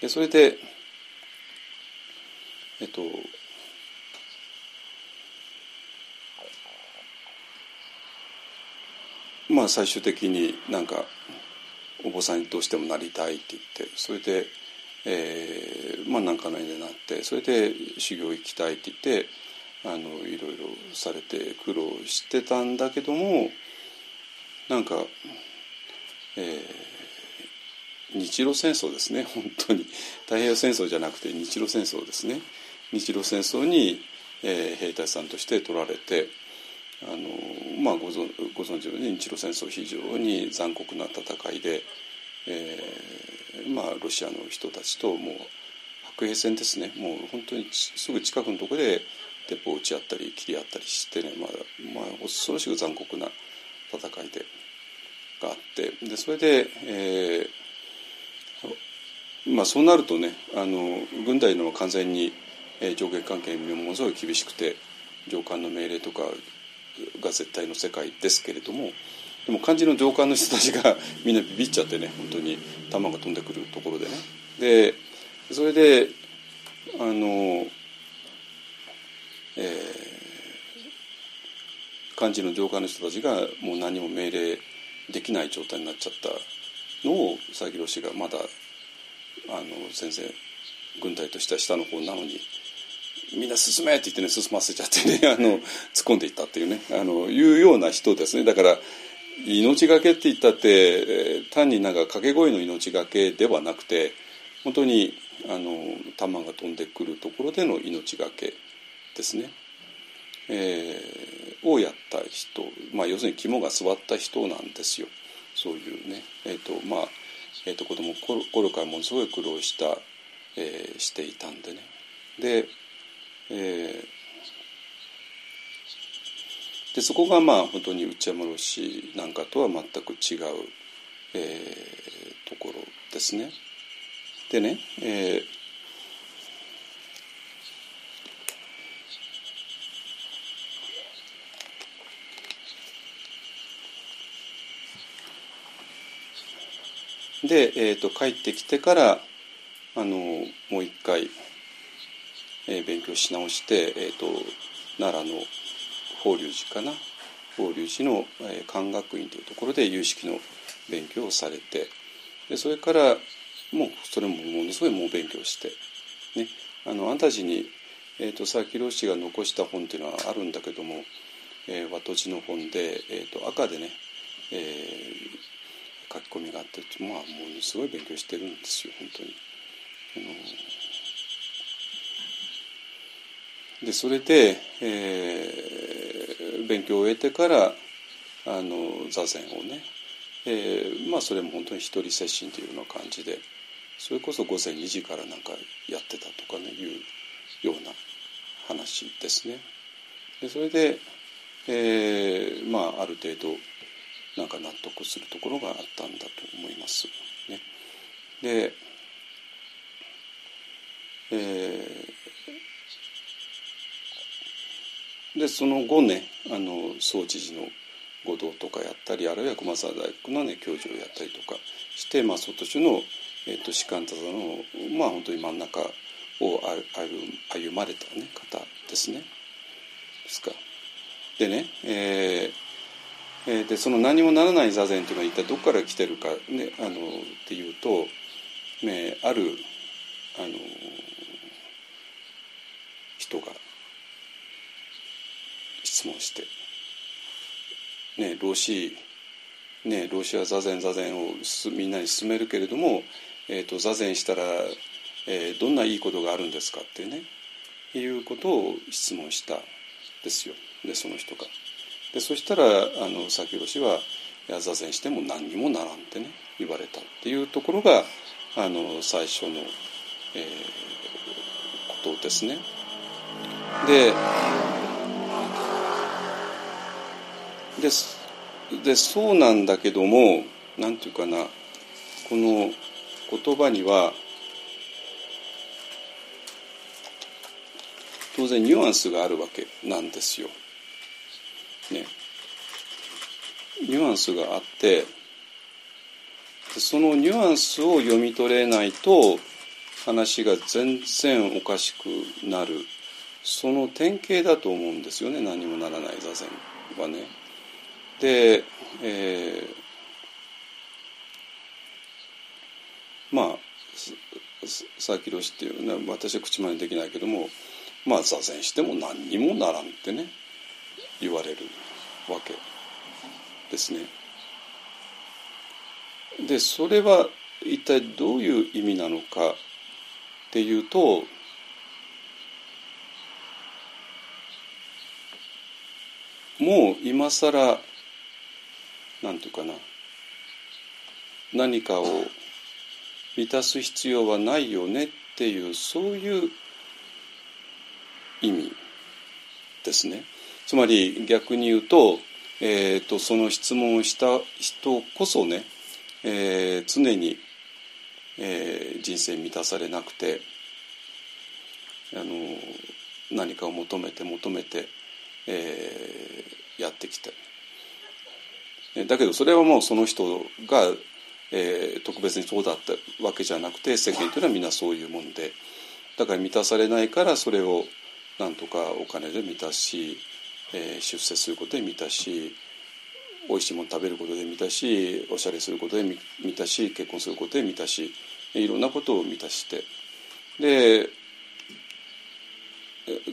[0.00, 0.58] でそれで
[2.80, 3.02] えっ、ー、と
[9.48, 11.04] まあ最終的になんか
[12.04, 14.46] お坊さんにどうしてもなりたいって言ってそれで、
[15.06, 19.28] えー、まあ何かの縁でなってそれで修行行きたいって言って
[19.84, 23.50] あのいろいろされて苦労してたんだけども
[24.68, 24.96] なんか、
[26.36, 29.84] えー、日露戦争ですね 本当に。
[30.24, 32.40] 太平洋戦争じゃなくて日露戦争ですね。
[32.92, 34.02] 日露戦争に、
[34.42, 36.28] えー、兵隊さんとして取られて
[37.02, 41.82] あの、まあ、ご存ご存知のように日露戦争非常に残酷な戦いで、
[42.46, 45.34] えーまあ、ロシアの人たちともう
[46.16, 46.92] 白兵戦ですね。
[46.96, 49.02] もう本当にすぐ近くのところで
[49.48, 51.50] 鉄砲を撃ち合ったり切り合ったりしてね、まあ
[51.94, 53.28] まあ、恐ろしく残酷な
[53.92, 54.44] 戦いで
[55.40, 55.92] があって。
[56.06, 62.32] でそれで、えーまあ、そうなるとねあの軍隊の完全に、
[62.80, 64.76] えー、上下関係ものすごい厳しくて
[65.28, 66.22] 上官の命令とか
[67.20, 68.90] が絶対の世界ですけれども
[69.46, 72.58] でも漢字の上官の人たちが みんなビビっちゃってね本当に
[72.90, 74.12] 弾が飛んでくるところでね。
[74.58, 74.94] で
[75.50, 76.08] それで
[76.98, 77.66] あの
[79.56, 84.58] えー、漢字の上官の人たちがもう何も命令
[85.10, 86.30] できない状態になっちゃった
[87.06, 88.38] のを佐々木朗氏がまだ
[89.48, 90.32] あの全然
[91.00, 92.40] 軍隊としては下の方なのに
[93.36, 95.60] みんな進めって言ってね進ませちゃってねあの突っ
[96.04, 96.80] 込んでいったっていうね。
[96.92, 98.44] あのいうような人ですね。
[98.44, 98.78] だから
[99.46, 104.12] 命がけって言ったって単になんか掛け声の命がけではなくて
[104.62, 105.14] 本当に
[105.48, 105.74] あの
[106.16, 108.54] 弾が飛んでくるところでの命がけ
[109.16, 109.50] ですね、
[110.48, 112.62] えー、をやった人、
[112.94, 115.08] まあ、要するに肝が据わった人なんですよ。
[115.54, 117.08] そういうね、えーとまあ
[117.66, 118.14] えーと、子供
[118.52, 119.96] 頃からものすごい苦労した、
[120.56, 121.78] えー、していたんでね。
[122.38, 122.68] で,、
[123.50, 130.68] えー、でそこがまあ本当に内山ロ氏なんかとは全く違う、
[131.34, 132.80] えー、ところ
[133.12, 133.50] ですね。
[134.50, 135.64] でね、えー
[147.46, 149.20] で、えーと、帰ってきてから
[149.96, 150.16] あの
[150.70, 151.30] もう一回、
[152.66, 154.26] えー、勉強し直して、えーと、
[154.98, 155.42] 奈良の
[156.22, 156.92] 法隆寺かな？
[157.56, 160.38] 法隆寺の、えー、漢学院というところで有識の
[160.90, 161.88] 勉強をされて
[162.48, 163.16] でそれから
[163.72, 165.68] もうそれもものすごいもう勉強して、
[166.36, 166.48] ね、
[166.86, 167.66] あのあんたちに、
[168.18, 171.04] えーと、佐々木朗氏が残した本っていうのはあるんだけども、
[171.68, 173.90] えー、和土地の本で、えーと、赤でね、
[174.52, 177.18] えー、書き込みがあってまあも
[177.54, 179.34] のすごい勉強してるんですよ本当に。
[180.16, 180.26] あの
[183.84, 187.72] でそれで、えー、勉強を終えてから
[188.46, 189.82] あの座禅をね、
[190.46, 193.38] えー、まあそれも本当に一人接心というような感じで
[193.98, 195.52] それこそ午前2時からなんか
[195.88, 197.00] やってたとかねいう
[197.62, 197.92] ような
[198.68, 199.58] 話ですね。
[200.40, 200.98] でそれで、
[201.68, 203.56] えー、まあある程度
[204.36, 206.26] なんか納得するところがあったんだと
[206.58, 207.06] 思います。
[207.48, 207.60] ね、
[208.42, 208.74] で、
[211.30, 212.13] えー、
[215.36, 217.62] でその後ねあの総知事の
[218.24, 221.58] 御道とかやったりあるいは駒沢大学のね教授をやったりとか
[221.94, 223.00] して、まあ、外種の、
[223.46, 226.60] えーと、士官多座のまあ本当に真ん中を
[227.52, 229.18] 歩まれた、ね、方ですね。
[229.18, 230.50] ですか。
[231.38, 236.92] でね、えーえー、でその何もならない座禅というのは一体どこから来てるか、ね、あのっ
[237.46, 238.06] ていうと、
[238.84, 239.58] ね、ある
[240.38, 240.48] あの
[243.18, 243.52] 人が
[246.04, 246.44] 質問して
[248.20, 248.94] 「ね老子
[249.84, 251.34] ね老子は座禅座禅を
[251.72, 253.02] みんなに勧めるけれども、
[253.48, 254.42] えーと、座禅したら、
[255.26, 257.22] えー、どんないいことがあるんですか?」っていうね
[257.94, 259.60] いうことを質問した
[260.22, 261.46] ですよでその人が。
[262.12, 264.00] でそしたらあの佐々木氏は
[264.60, 268.04] 「座禅しても何にもならん」ってね言われたっていうところが
[268.56, 269.60] あの最初の、
[270.34, 272.58] えー、ことですね。
[273.86, 274.12] で
[277.80, 277.90] で
[278.82, 280.44] でそうなんだけども
[280.78, 281.36] なんていうかな
[282.28, 282.70] この
[283.30, 284.12] 言葉には
[288.36, 290.48] 当然ニュアンスがあるわけなんですよ。
[291.90, 292.04] ね
[293.82, 295.04] ニュアンスがあって
[296.78, 299.38] そのニュアンスを読み取れないと
[300.04, 302.06] 話が全然おかしく
[302.46, 302.80] なる
[303.42, 306.48] その典型だと思うんですよね何もならない座禅
[306.98, 307.43] はね。
[308.20, 308.64] で、
[309.02, 313.58] えー、まあ
[314.62, 317.48] 佐々木宏っていうね私は口真似できないけども
[318.06, 320.26] まあ座禅しても何にもならんってね
[321.20, 321.58] 言われる
[322.28, 322.54] わけ
[323.70, 324.00] ですね。
[326.46, 327.28] でそれは
[327.62, 329.54] 一体どういう意味なのかっ
[330.50, 331.24] ていうと
[336.58, 337.80] もう今更
[339.24, 339.72] なんていうかな
[341.54, 342.04] 何かを
[343.36, 346.50] 満たす必要はないよねっていうそういう
[348.42, 348.72] 意味
[349.82, 350.24] ですね。
[350.66, 352.18] つまり逆に言うと,、
[352.60, 354.26] えーと、その質問をした
[354.60, 355.64] 人こそね、
[356.22, 357.38] えー、常に、
[358.38, 360.40] えー、人生満たされなくて
[362.14, 362.24] あの
[363.30, 364.88] 何かを求めて求めて、
[365.46, 367.32] えー、やってきて
[368.94, 370.82] だけどそれはもうその人が、
[371.50, 372.92] えー、特別にそうだった
[373.24, 375.52] わけじゃなくて世間というのはみんなそういうもんで
[376.16, 377.84] だから満たされないからそれを
[378.38, 380.16] なんとかお金で満たし、
[380.72, 382.54] えー、出世することで満たし
[383.48, 386.18] 美味しいもの食べることで満たしおしゃれすることで満
[386.56, 388.12] たし結婚することで満たし
[388.54, 389.82] いろんなことを満たして
[390.60, 391.10] で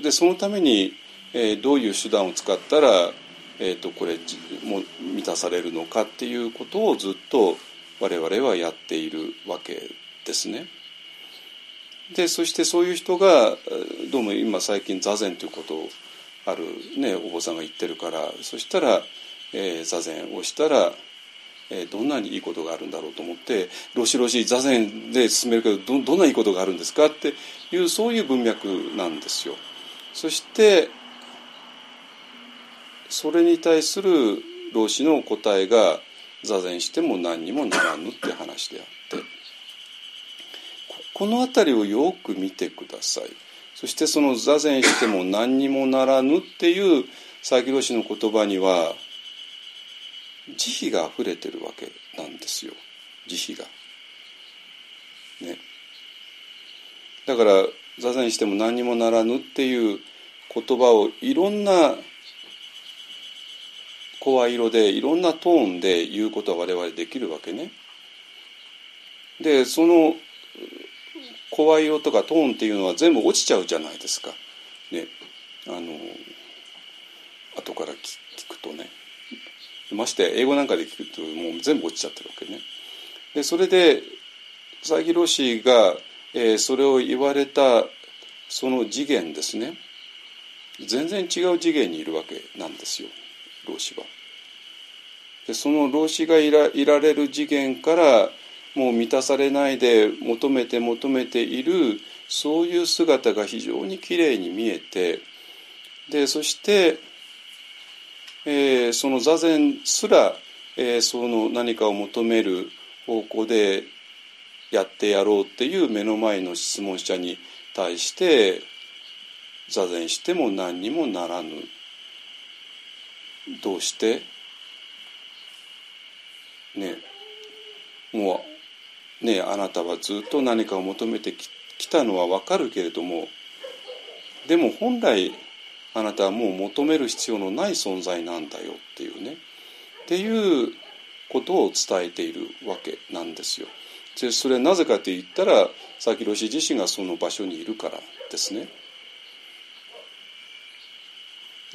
[0.01, 0.93] でそのために、
[1.33, 3.11] えー、どういう手段を使ったら、
[3.59, 4.17] えーと、これ
[4.63, 7.57] も満たされるのかっていうことをずっと
[7.99, 9.89] 我々はやっているわけ
[10.25, 10.67] ですね。
[12.15, 13.57] でそしてそういう人が
[14.11, 15.89] どうも今最近座禅ということを
[16.45, 16.65] ある、
[16.97, 19.01] ね、お坊さんが言ってるからそしたら、
[19.53, 20.91] えー、座禅をしたら、
[21.69, 27.33] えー、どんなにいいことがあるんだろうと思って「ロシロシ座禅で進めるけどどどんないいことがあるんですか?」って
[27.71, 29.55] いうそういう文脈なんですよ。
[30.13, 30.89] そして
[33.11, 34.41] それに対する
[34.73, 35.99] 老子の答えが
[36.43, 38.85] 座禅しても何にもならぬって話であっ
[39.19, 39.23] て
[41.13, 43.25] この辺りをよく見てください
[43.75, 47.03] そしてその座禅しても何にもならぬっていう
[47.41, 48.93] 佐伯老師の言葉には
[50.57, 52.73] 慈悲があふれてるわけなんですよ
[53.27, 53.65] 慈悲が。
[55.47, 55.57] ね。
[57.25, 57.65] だから
[57.99, 59.99] 座禅しても何にもならぬっていう
[60.53, 61.95] 言葉をいろんな
[64.21, 67.71] 声色でいろんなトーンで言うことは我々できるわけね。
[69.41, 70.15] でその
[71.49, 74.29] 声色とかトーンっていうのは全部落ちちゃうじゃないですか。
[74.91, 75.07] ね、
[75.67, 75.97] あの
[77.57, 78.89] 後から聞くとね
[79.91, 82.59] まして英語なんかで聞くともう全部落ちちゃってるわけね。
[83.33, 84.03] でそれで
[84.81, 85.95] 佐伯老師が、
[86.33, 87.85] えー、それを言われた
[88.49, 89.77] その次元ですね
[90.85, 93.09] 全然違う次元にいるわけなんですよ
[93.67, 94.05] 老子は。
[95.47, 98.29] でその老子がいらいられる次元から
[98.75, 105.19] もう満たされないで求めて求めているそういう姿が非常にきれいに見えて
[106.09, 106.99] でそして、
[108.45, 110.35] えー、その座禅すら、
[110.77, 112.69] えー、その何かを求める
[113.05, 113.83] 方向で
[114.71, 117.37] やってやろうっていう目の前の質問者に
[117.73, 118.61] 対して
[119.69, 121.51] 座禅しても何にもならぬ
[123.61, 124.21] どうして？
[126.75, 126.95] ね
[128.13, 128.45] も
[129.21, 131.33] うねあなたはずっと何かを求めて
[131.77, 133.27] きたのは分かるけれども
[134.47, 135.33] でも本来
[135.93, 139.35] あなたはもう求める必要のない存在なんだよっていうねっ
[140.07, 140.69] ていう
[141.29, 143.67] ことを伝えているわけなんですよ。
[144.19, 147.99] でそれはなぜかと言ったら佐々木氏自身がその場所にいるから
[148.29, 148.67] ですね。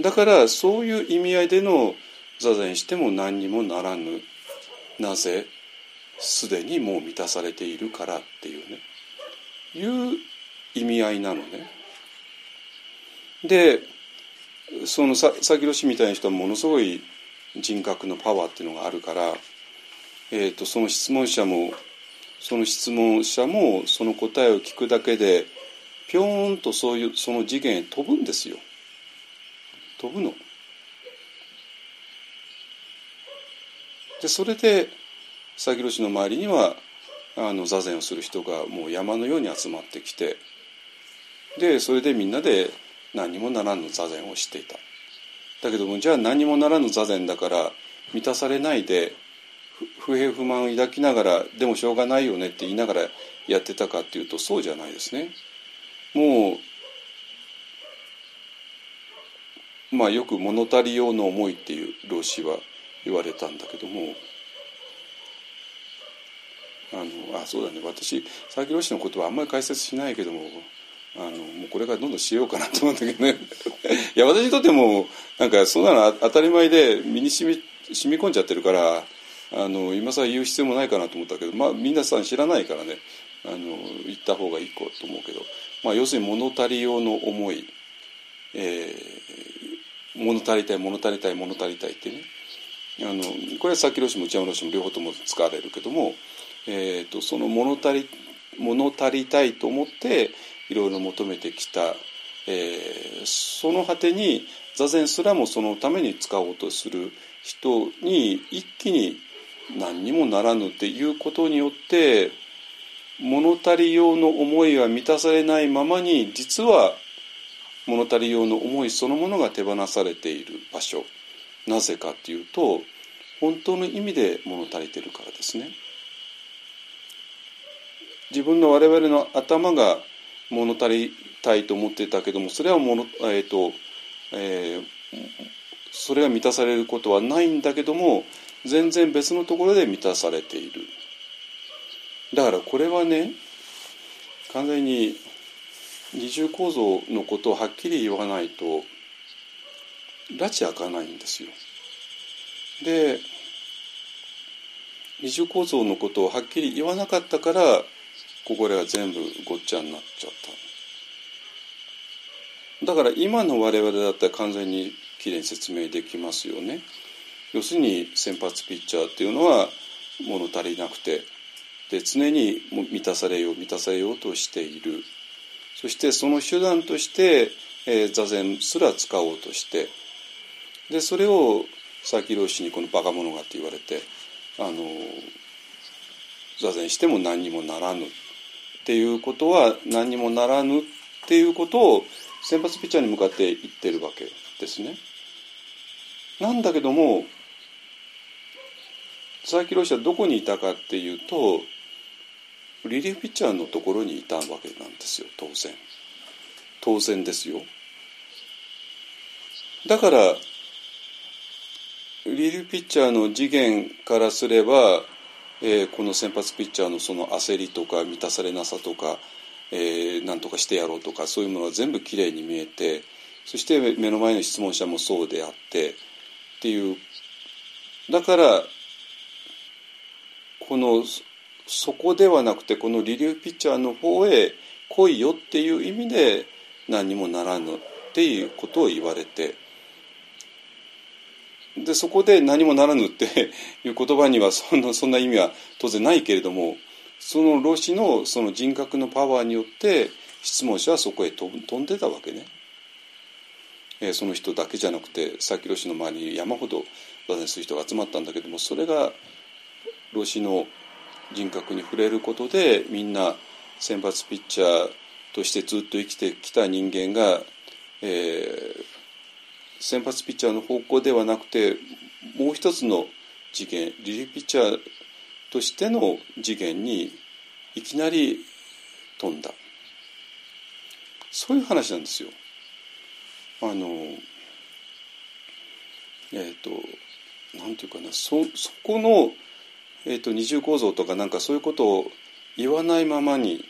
[0.01, 1.95] だからそういう意味合いでの
[2.39, 4.21] 座禅しても何にもならぬ
[4.99, 5.47] なぜ
[6.19, 8.79] すでにもう満たされているからっていうね
[9.75, 10.19] いう
[10.75, 11.71] 意味合いなのね。
[13.45, 13.81] で
[14.85, 17.03] そのさ佐々木みたいな人はものすごい
[17.55, 19.35] 人格のパワーっていうのがあるから、
[20.31, 21.73] えーと、その質問者も
[22.41, 25.47] その質問者もその答えを聞くだけで
[26.09, 28.57] ぴょーんとそういうその次元へ飛ぶんですよ。
[29.99, 30.35] 飛ぶの。
[34.23, 34.89] でそれで
[35.57, 36.77] 佐々木氏の周りには
[37.37, 40.37] あの座禅をする人がもう山のように集まってきて
[41.59, 42.71] でそれでみんなで
[43.15, 44.77] 何もならぬ座禅をしていた。
[45.63, 47.73] だけどもじゃあ何もならぬ座禅だから
[48.13, 49.15] 満たされないで
[49.99, 53.01] 不平不満を抱きながらでもしょうがないよねって言いながら
[53.47, 55.31] やってたかっていうとそうじゃないですね。
[56.15, 56.59] もう
[59.93, 62.59] まあ、よく物足り用の思いっていう老子は
[63.05, 64.15] 言われたんだけども
[66.93, 67.81] あのあそうだね。
[67.85, 70.43] 私佐々木ロシのことはあんまり解説しないけども
[71.17, 73.37] あのもうこれからどんどんしようかなと思うんだけどね。
[74.15, 75.07] いや私にとっても
[75.39, 79.05] なんかそんなの当たり前で身に染み染み込んじゃってるから
[79.53, 82.99] あの今更言う必要もないかなと思ったけど、まあ、皆さん知らないからね。
[83.45, 85.41] あの言った方がいいと思うけど、
[85.85, 87.65] まあ、要するに物足り用の思い、
[88.55, 89.16] えー、
[90.17, 92.23] 物足りたい物足りたい物足りたいってね。
[93.03, 93.23] あの
[93.59, 96.15] これはさっきロシも内山ロシも両方とも使われるけども、
[96.67, 98.09] えーと、その物足り
[98.59, 100.31] 物足りたいと思って
[100.71, 101.95] いろいろ求めてきた、
[102.47, 107.13] えー、その果てに座禅すらもそのために使おうとする
[107.43, 109.19] 人に一気に
[109.79, 112.31] 何にもならぬっていうことによって
[113.21, 116.95] 物足り用の思いが満たされないままに実は
[117.87, 121.05] 物足り用の思いそのものが手放されている場所
[121.67, 122.81] なぜかっていうと
[123.41, 125.69] 本当の意味で物足りてるからですね。
[128.31, 129.99] 自分の我々の頭が
[130.51, 131.13] 物足り
[131.43, 133.73] たいと思ってたけどもそれはもの、えーと
[134.33, 134.85] えー、
[135.93, 138.25] それが満たされることはないんだけども
[138.65, 140.83] 全然別のところで満たされている
[142.35, 143.31] だからこれはね
[144.53, 145.15] 完全に
[146.17, 148.83] 二重構造のことをはっきり言わないと
[150.33, 151.51] 拉致開かないんですよ。
[152.83, 153.21] で
[155.23, 157.85] 二重構造のことをはっきり言わなかったから
[158.45, 160.33] ここでは全部ごっちゃになっちゃっ
[162.81, 162.87] た。
[162.87, 166.81] だから今の我々だったら完全にきれいに説明できますよね。
[167.53, 169.69] 要するに先発ピッチャーっていうのは
[170.27, 171.23] 物足りなくて
[171.91, 175.05] で常に満たされよう満たされようとしている。
[175.81, 177.51] そしてその手段として、
[177.87, 179.89] えー、座禅すら使おうとして
[180.91, 181.65] でそれを
[182.03, 184.01] 佐々木老師にこの「バカ者が」って言われて
[184.59, 184.85] あの
[186.59, 188.09] 座禅しても何にもならぬっ
[188.85, 190.83] ていうことは何にもならぬっ
[191.27, 192.07] ていうことを
[192.43, 194.97] 先発ピッチャーに向かって言ってるわけですね。
[196.41, 197.27] なんだけども
[199.43, 201.63] 佐々木朗希はどこにいたかっていうと
[202.87, 204.49] リリーピッチャーのところにいたわけ
[204.81, 205.75] なんですよ当然。
[206.81, 207.63] 当然ですよ。
[209.87, 210.19] だから
[212.27, 215.05] リリーフピッチャーの次元からすれば、
[215.63, 219.19] えー、この先発ピッチャーのその焦りとか満たされなさとか、
[219.71, 223.03] えー、何とかしてやろうとかそういうものは全部きれいに見えて
[223.45, 225.95] そして目の前の質問者もそうであってっ
[226.61, 226.97] ていう。
[228.11, 228.63] だから
[230.69, 231.05] この
[231.67, 234.53] そこではなくてこのリリーフピッチャーの方へ
[234.89, 236.47] 来いよっていう意味で
[236.89, 237.79] 何にもならぬっ
[238.13, 239.57] ていうことを言われて
[241.77, 243.51] でそこで何もならぬって
[243.85, 246.77] いう言葉にはそんなそんな意味は当然ないけれども
[247.19, 250.11] その老子のその人格のパワーによって
[250.43, 252.47] 質問者はそこへ飛んでたわけね。
[254.01, 256.85] え、その人だけじゃなくて佐々木老子の周りに山ほど
[257.29, 259.13] 座禅する人が集まったんだけどもそれが
[260.13, 260.67] 老子の
[261.33, 263.35] 人格に触れることでみんな
[263.79, 264.91] 選抜ピッチャー
[265.35, 267.41] としてずっと生きてきた人間が、
[268.03, 268.85] えー、
[269.81, 271.77] 先発ピッチャーの方向ではなくて
[272.39, 273.07] もう一つの
[273.53, 274.81] 次元リリーピッチャー
[275.51, 277.13] としての次元に
[277.75, 278.39] いきなり
[279.19, 279.51] 飛んだ
[281.31, 282.31] そういう話なんですよ。
[283.63, 283.87] あの
[286.33, 286.71] えっ、ー、と
[287.59, 289.33] なんていうかなそそこの
[290.09, 292.13] えーと、二重構造とかなんかそういうことを
[292.57, 293.65] 言わないままに、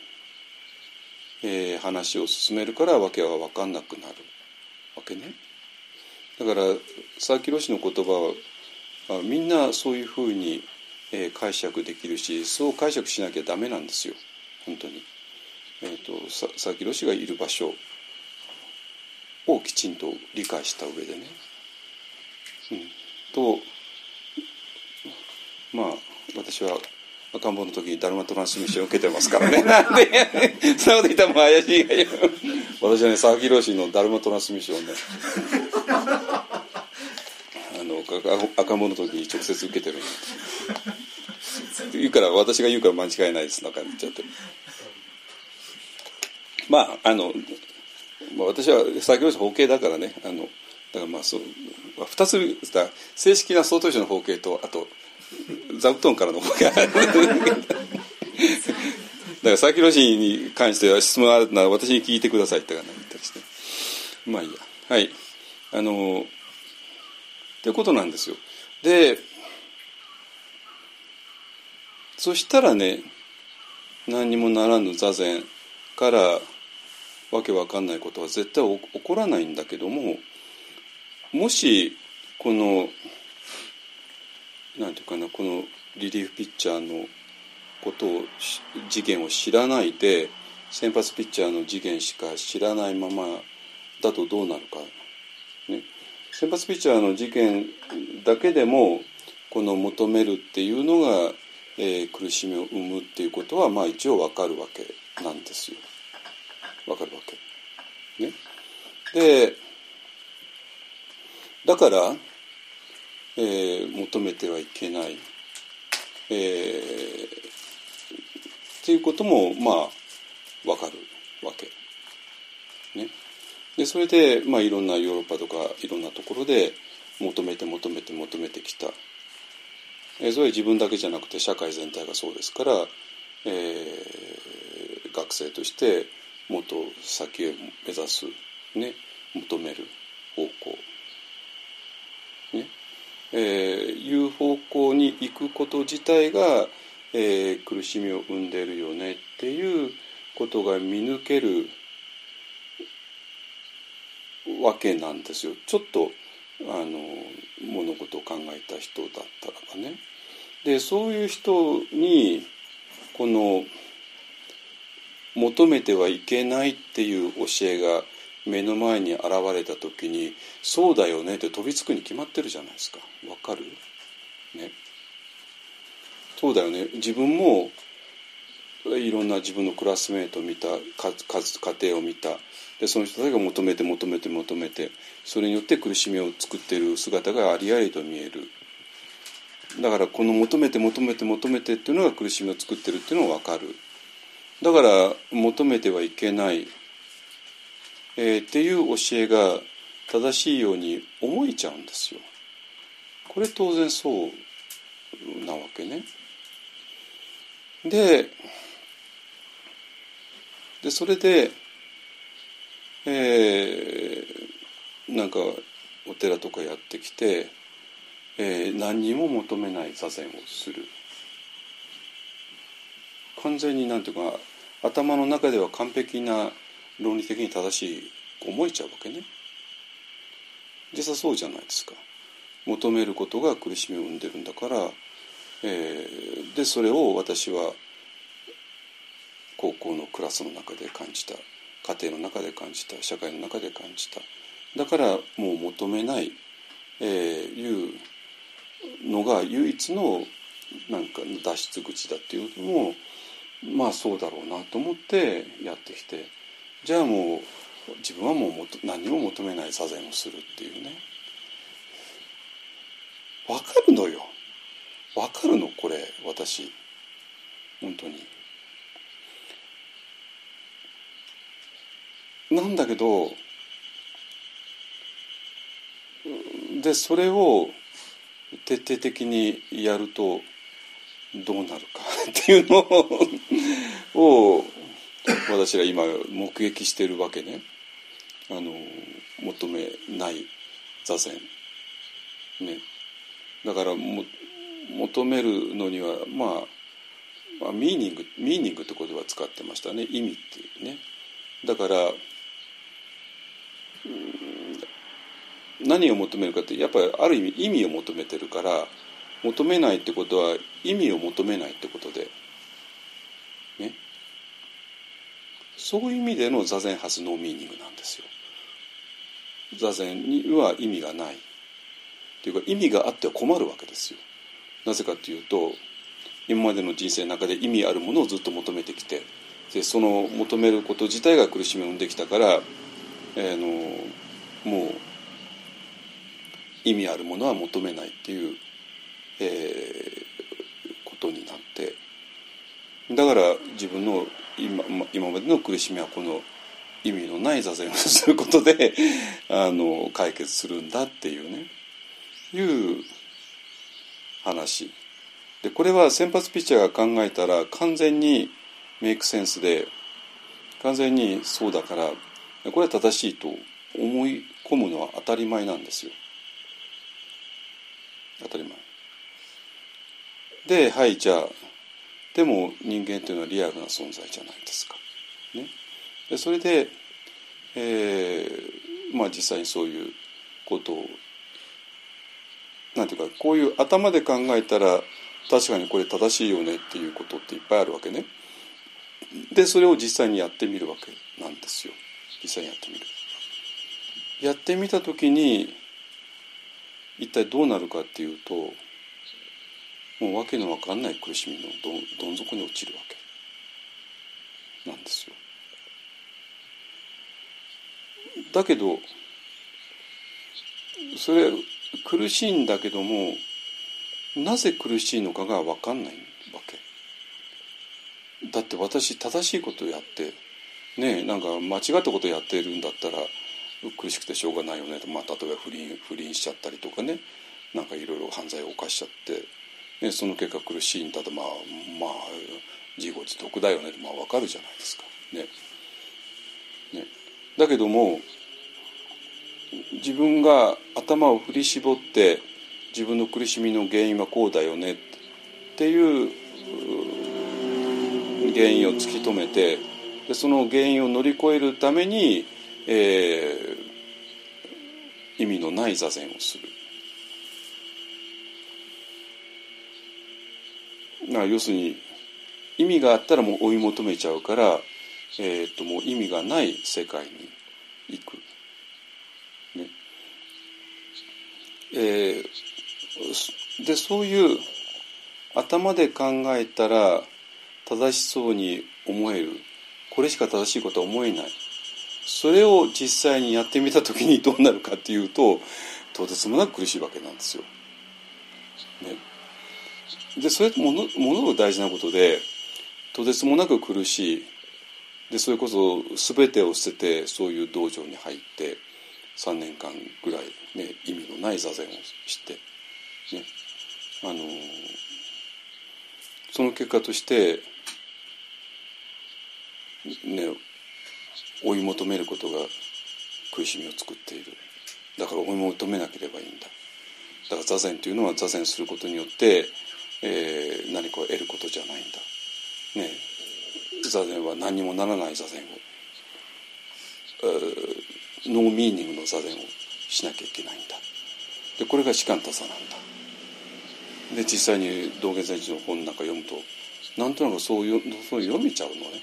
[1.43, 4.13] えー、話を進めるから訳は分かんなくなる
[4.95, 5.33] わけね。
[6.37, 6.75] だから
[7.15, 8.35] 佐々木ロシの言葉
[9.09, 10.63] はみんなそういうふうに、
[11.11, 14.13] えー、解釈できるしそう解釈しなきゃダメなんですよ
[14.65, 15.03] 本当に。
[15.81, 17.73] えーと、と佐々木ロシがいる場所
[19.47, 21.25] をきちんと理解した上でね。
[22.71, 22.79] うん、
[23.33, 23.59] と
[25.73, 26.77] まあ私は
[27.33, 29.61] 赤ん坊の時ダルマトランスミッション受けてますからね。
[29.63, 30.09] なんで
[30.77, 32.07] そんなこと言ったらもう怪しいがよ
[32.81, 34.93] 私はね佐々木朗希のダルマトランスミッションをね。
[37.79, 38.03] あの
[38.55, 39.99] 赤ん坊の時に直接受けてる。
[41.93, 43.63] 言うから私が言うから間違いないです。
[43.63, 44.23] なんか言っちゃって。
[46.69, 47.33] まああの、
[48.35, 50.13] まあ、私は佐々木朗希法系だからね。
[50.23, 50.43] あの
[50.93, 51.41] だからまあそう
[51.97, 52.57] 2つ
[53.15, 54.87] 正式な総統書の法系とあと
[55.79, 56.81] 座布団からの方がだか
[59.43, 63.39] ら佐々木氏に関しては質問あるなら私に聞いてくださいって言ったりして。
[64.29, 64.55] まあいいや。
[64.89, 65.09] はい。
[65.73, 66.25] あの
[67.59, 68.35] ってことなんですよ。
[68.83, 69.19] で
[72.17, 72.99] そしたらね
[74.07, 75.43] 何にもならぬ座禅
[75.95, 76.39] から
[77.31, 78.63] わけわかんないことは絶対
[78.93, 80.17] 起こらないんだけども
[81.31, 81.97] もし
[82.39, 82.87] この
[84.79, 85.63] なんていうかなこの
[85.95, 87.07] リリーフピッチャーの
[87.83, 88.23] ことを
[88.89, 90.29] 次元を知らないで
[90.69, 93.23] 先発ピッチャーの次元しか知らないまま
[94.01, 94.79] だとどうなるか、
[95.69, 95.81] ね、
[96.31, 97.65] 先発ピッチャーの次元
[98.23, 99.01] だけでも
[99.49, 101.33] この求めるっていうのが、
[101.77, 104.85] えー、苦しみを生むっていうことはまあ一応わかるわけ
[105.23, 105.77] なんですよ。
[106.85, 108.23] わかるわけ。
[108.23, 108.31] ね。
[109.13, 109.55] で
[111.65, 112.15] だから、
[113.37, 115.17] えー、求めてはいけない、
[116.29, 117.29] えー、っ
[118.83, 120.93] ていうこともまあわかる
[121.45, 121.67] わけ。
[122.99, 123.09] ね。
[123.77, 126.73] でそれで、まあ、いろんなヨーロッパとかいろんなところで
[127.19, 128.87] 求めて求めて求めてきた。
[130.19, 132.73] えー、それは自分だけじゃなくて社会全体がそうですから、
[133.45, 136.07] えー、学生として
[136.49, 137.53] もっと先へ
[137.85, 138.25] 目指す、
[138.75, 138.93] ね、
[139.35, 139.85] 求める
[140.35, 140.77] 方向、
[143.33, 146.67] えー、いう方向に行くこと自体が、
[147.13, 149.91] えー、苦しみを生んでるよねっていう
[150.35, 151.69] ことが見抜ける
[154.61, 156.11] わけなんですよちょっと
[156.61, 156.99] あの
[157.61, 159.09] 物事を考えた人だっ
[159.41, 159.99] たらばね。
[160.63, 162.45] でそういう人に
[163.13, 163.63] この
[165.35, 168.03] 求めてはいけないっていう教えが
[168.47, 169.23] 目の前に現
[169.53, 172.99] れた時にそうだよねって飛びつくに決まってるじゃないですか。
[173.29, 173.63] わかる？
[174.55, 174.71] ね。
[176.39, 176.87] そうだよね。
[176.93, 177.69] 自分も
[178.85, 180.77] いろんな自分のクラスメートを見た家
[181.81, 182.37] 庭を見た。
[182.79, 184.91] でその人たちが求めて求めて求めて
[185.25, 188.49] それによって苦しみを作っている姿がありありと見える。
[189.81, 193.75] だからこの求めて求めて求めてっていうのが苦しみを作ってるっていうのが分かる。
[194.61, 196.67] だから求めてはいけない、
[198.17, 199.61] えー、っていう教えが
[200.11, 202.19] 正しいように思えちゃうんですよ。
[203.27, 206.03] これ当然そうなわけね。
[207.85, 208.31] で
[210.81, 211.51] でそれで、
[213.05, 215.39] えー、なんか
[216.07, 217.49] お寺とかやってきて、
[218.37, 220.85] えー、何にも求めない座禅をする。
[223.43, 224.39] 完全になんていうか
[224.81, 226.51] 頭の中では完璧な
[226.99, 228.11] 論理的に正しい
[228.47, 229.21] 思えちゃうわけね。
[230.95, 231.93] 実際そうじゃないですか。
[232.65, 234.89] 求めることが苦しみを生んでるんだから、
[235.63, 237.73] えー、でそれを私は
[239.55, 244.19] 高校のクラスの中で感じた家庭の中で感じた社会の中で感じた
[244.75, 246.31] だからもう求めない、
[246.99, 247.07] えー、
[247.55, 247.93] いう
[249.05, 250.23] のが唯一の
[250.89, 252.93] なんか脱出口だっていうのも
[253.63, 256.25] まあそうだろうなと思ってやってきて
[256.83, 257.41] じゃあも
[257.89, 258.51] う自分はもう
[258.85, 260.91] 何も求めない座禅をするっていうね。
[263.47, 264.21] わかるのよ。
[265.15, 266.71] わかるのこれ私。
[267.81, 268.25] 本当に。
[272.49, 273.31] なんだけど
[276.81, 277.69] でそれを
[278.65, 280.41] 徹底的にやると
[281.35, 282.79] どうなるかっていうの
[284.15, 284.65] を
[285.51, 287.61] 私ら今目撃してるわけね。
[288.49, 288.73] あの
[289.39, 290.45] 求めない
[291.03, 291.33] 座禅
[292.61, 292.79] ね。
[293.65, 294.25] だからも
[294.89, 296.63] 求めるのには、まあ、
[297.59, 300.07] まあミーニングミーニングって言葉使ってましたね。
[300.09, 300.97] 意味っていうね。
[301.65, 302.13] だから
[305.81, 308.87] 何を求めるかってやっぱりある意味意味を求めてるから
[309.43, 312.29] 求めないってことは意味を求めないってことで。
[313.79, 313.93] ね。
[315.77, 318.25] そういう意味での座禅発ノーミーニングなんですよ。
[319.77, 321.35] 座禅には意味がない。
[321.35, 321.37] っ
[322.43, 324.19] ていうか意味があっては困るわけですよ。
[324.85, 325.73] なぜかというと
[326.47, 329.23] 今までの人生の中で意味あるものをずっと求めてきて
[329.73, 332.61] でその求めること自体が苦しみを生んできたから、
[333.35, 333.67] えー、の
[334.63, 334.91] もう
[336.85, 338.55] 意味あるものは求めないっていう
[339.39, 341.95] えー、ことになって。
[343.13, 343.41] だから
[343.73, 344.25] 自分の
[344.57, 344.83] 今
[345.13, 346.41] 今までの苦しみはこの
[347.03, 348.93] 意味のない座禅をすることで
[349.49, 351.67] あの解決するんだっていうね。
[352.53, 353.03] いう
[354.43, 354.91] 話。
[355.61, 358.49] でこれは先発ピッチャーが考えたら完全に
[359.01, 359.87] メイクセンスで
[360.81, 362.11] 完全にそうだから
[362.71, 363.49] これは正しいと
[363.97, 366.11] 思い込むのは当たり前なんですよ。
[368.39, 368.77] 当たり前。
[370.67, 371.47] ではいじゃあ
[372.37, 374.93] でも人間というのはリアルな存在じゃないですか。
[375.55, 375.65] ね、
[376.29, 376.87] でそれで、
[377.75, 380.13] えーまあ、実際にそういう
[380.63, 381.05] ことを
[382.95, 385.01] なんていうかこういう頭で考えたら
[385.49, 388.23] 確かにこれ正しいよねっていうことっていっぱいあるわけね。
[389.51, 391.93] でそれを実際にやってみるわけなんですよ
[392.43, 393.05] 実際にやってみる。
[394.41, 395.73] やってみた時に
[397.17, 398.73] 一体どうなるかっていうと
[400.19, 404.89] もう訳のわかんない苦しみのどどん底に落ちるわけ。
[404.89, 405.35] なんですよ。
[408.53, 408.99] だけど
[411.17, 411.51] それ
[412.05, 413.33] 苦しいんだけども
[414.35, 416.13] なぜ苦しいのかが分かんない
[416.53, 416.77] わけ。
[418.51, 420.33] だって私正しいことをやって
[420.97, 423.17] ねなんか間違ったことをやってるんだったら
[423.97, 427.19] 苦しくてしょうがないよねまあ、例えば不倫不倫しちゃったりとかね。
[427.73, 429.43] なんかいろいろ犯罪を犯しちゃって、
[430.01, 431.45] ね、その結果苦しいんだとまあ
[431.99, 432.11] まあ
[432.97, 435.45] 自業自得だよねまあ分かるじゃないですかね。
[436.93, 437.05] ね
[437.57, 438.19] だけども
[439.93, 442.39] 自分が頭を振り絞って
[442.89, 444.97] 自分の苦しみの原因はこうだよねっ
[445.75, 446.31] ていう
[448.53, 449.77] 原因を突き止めて
[450.27, 452.45] でその原因を乗り越えるために、
[452.87, 456.76] えー、意味のない座禅をする。
[461.27, 461.97] な要するに
[462.77, 464.79] 意味があったらもう追い求めちゃうから、
[465.39, 467.31] えー、ともう意味がない世界に
[468.09, 468.37] 行く。
[469.75, 469.87] ね
[471.93, 474.59] えー、でそういう
[475.55, 476.25] 頭で考
[476.55, 477.23] えたら
[477.85, 479.51] 正しそうに思える
[480.11, 481.45] これしか正しいことは思えない
[482.25, 485.59] それを実際にやってみた時にどうなるかっていうと
[486.13, 487.63] とてつもなく苦しいわけなんですよ。
[490.41, 492.39] でそれものものすごく大事なことで
[493.13, 494.45] とてつもなく苦しい。
[495.31, 498.77] でそれこそ全てを捨ててそういう道場に入って
[499.35, 499.91] 3年間
[500.23, 500.43] ぐらい、
[500.77, 501.89] ね、意味のない座禅を
[502.25, 502.53] して、
[503.33, 503.43] ね、
[504.23, 504.39] あの
[506.51, 507.59] その結果として
[510.23, 510.47] ね
[511.63, 512.59] 追い求めることが
[513.53, 514.53] 苦しみを作っている。
[515.17, 516.67] だから追い求めなければいいんだ。
[517.49, 519.65] だから座禅というのは座禅することによって、
[520.21, 522.19] えー、何かを得ることじゃないんだ。
[522.95, 523.11] ね
[524.09, 525.65] 座禅は何にもならない座禅を。
[528.45, 529.59] ノーミーニングの座禅を
[530.09, 530.95] しなきゃいけないんだ。
[531.77, 532.97] でこれが士官多さなんだ。
[534.35, 536.55] で実際に道元禅師の本なんか読むと
[537.17, 539.21] なんとなくそういうそう読めちゃうのね。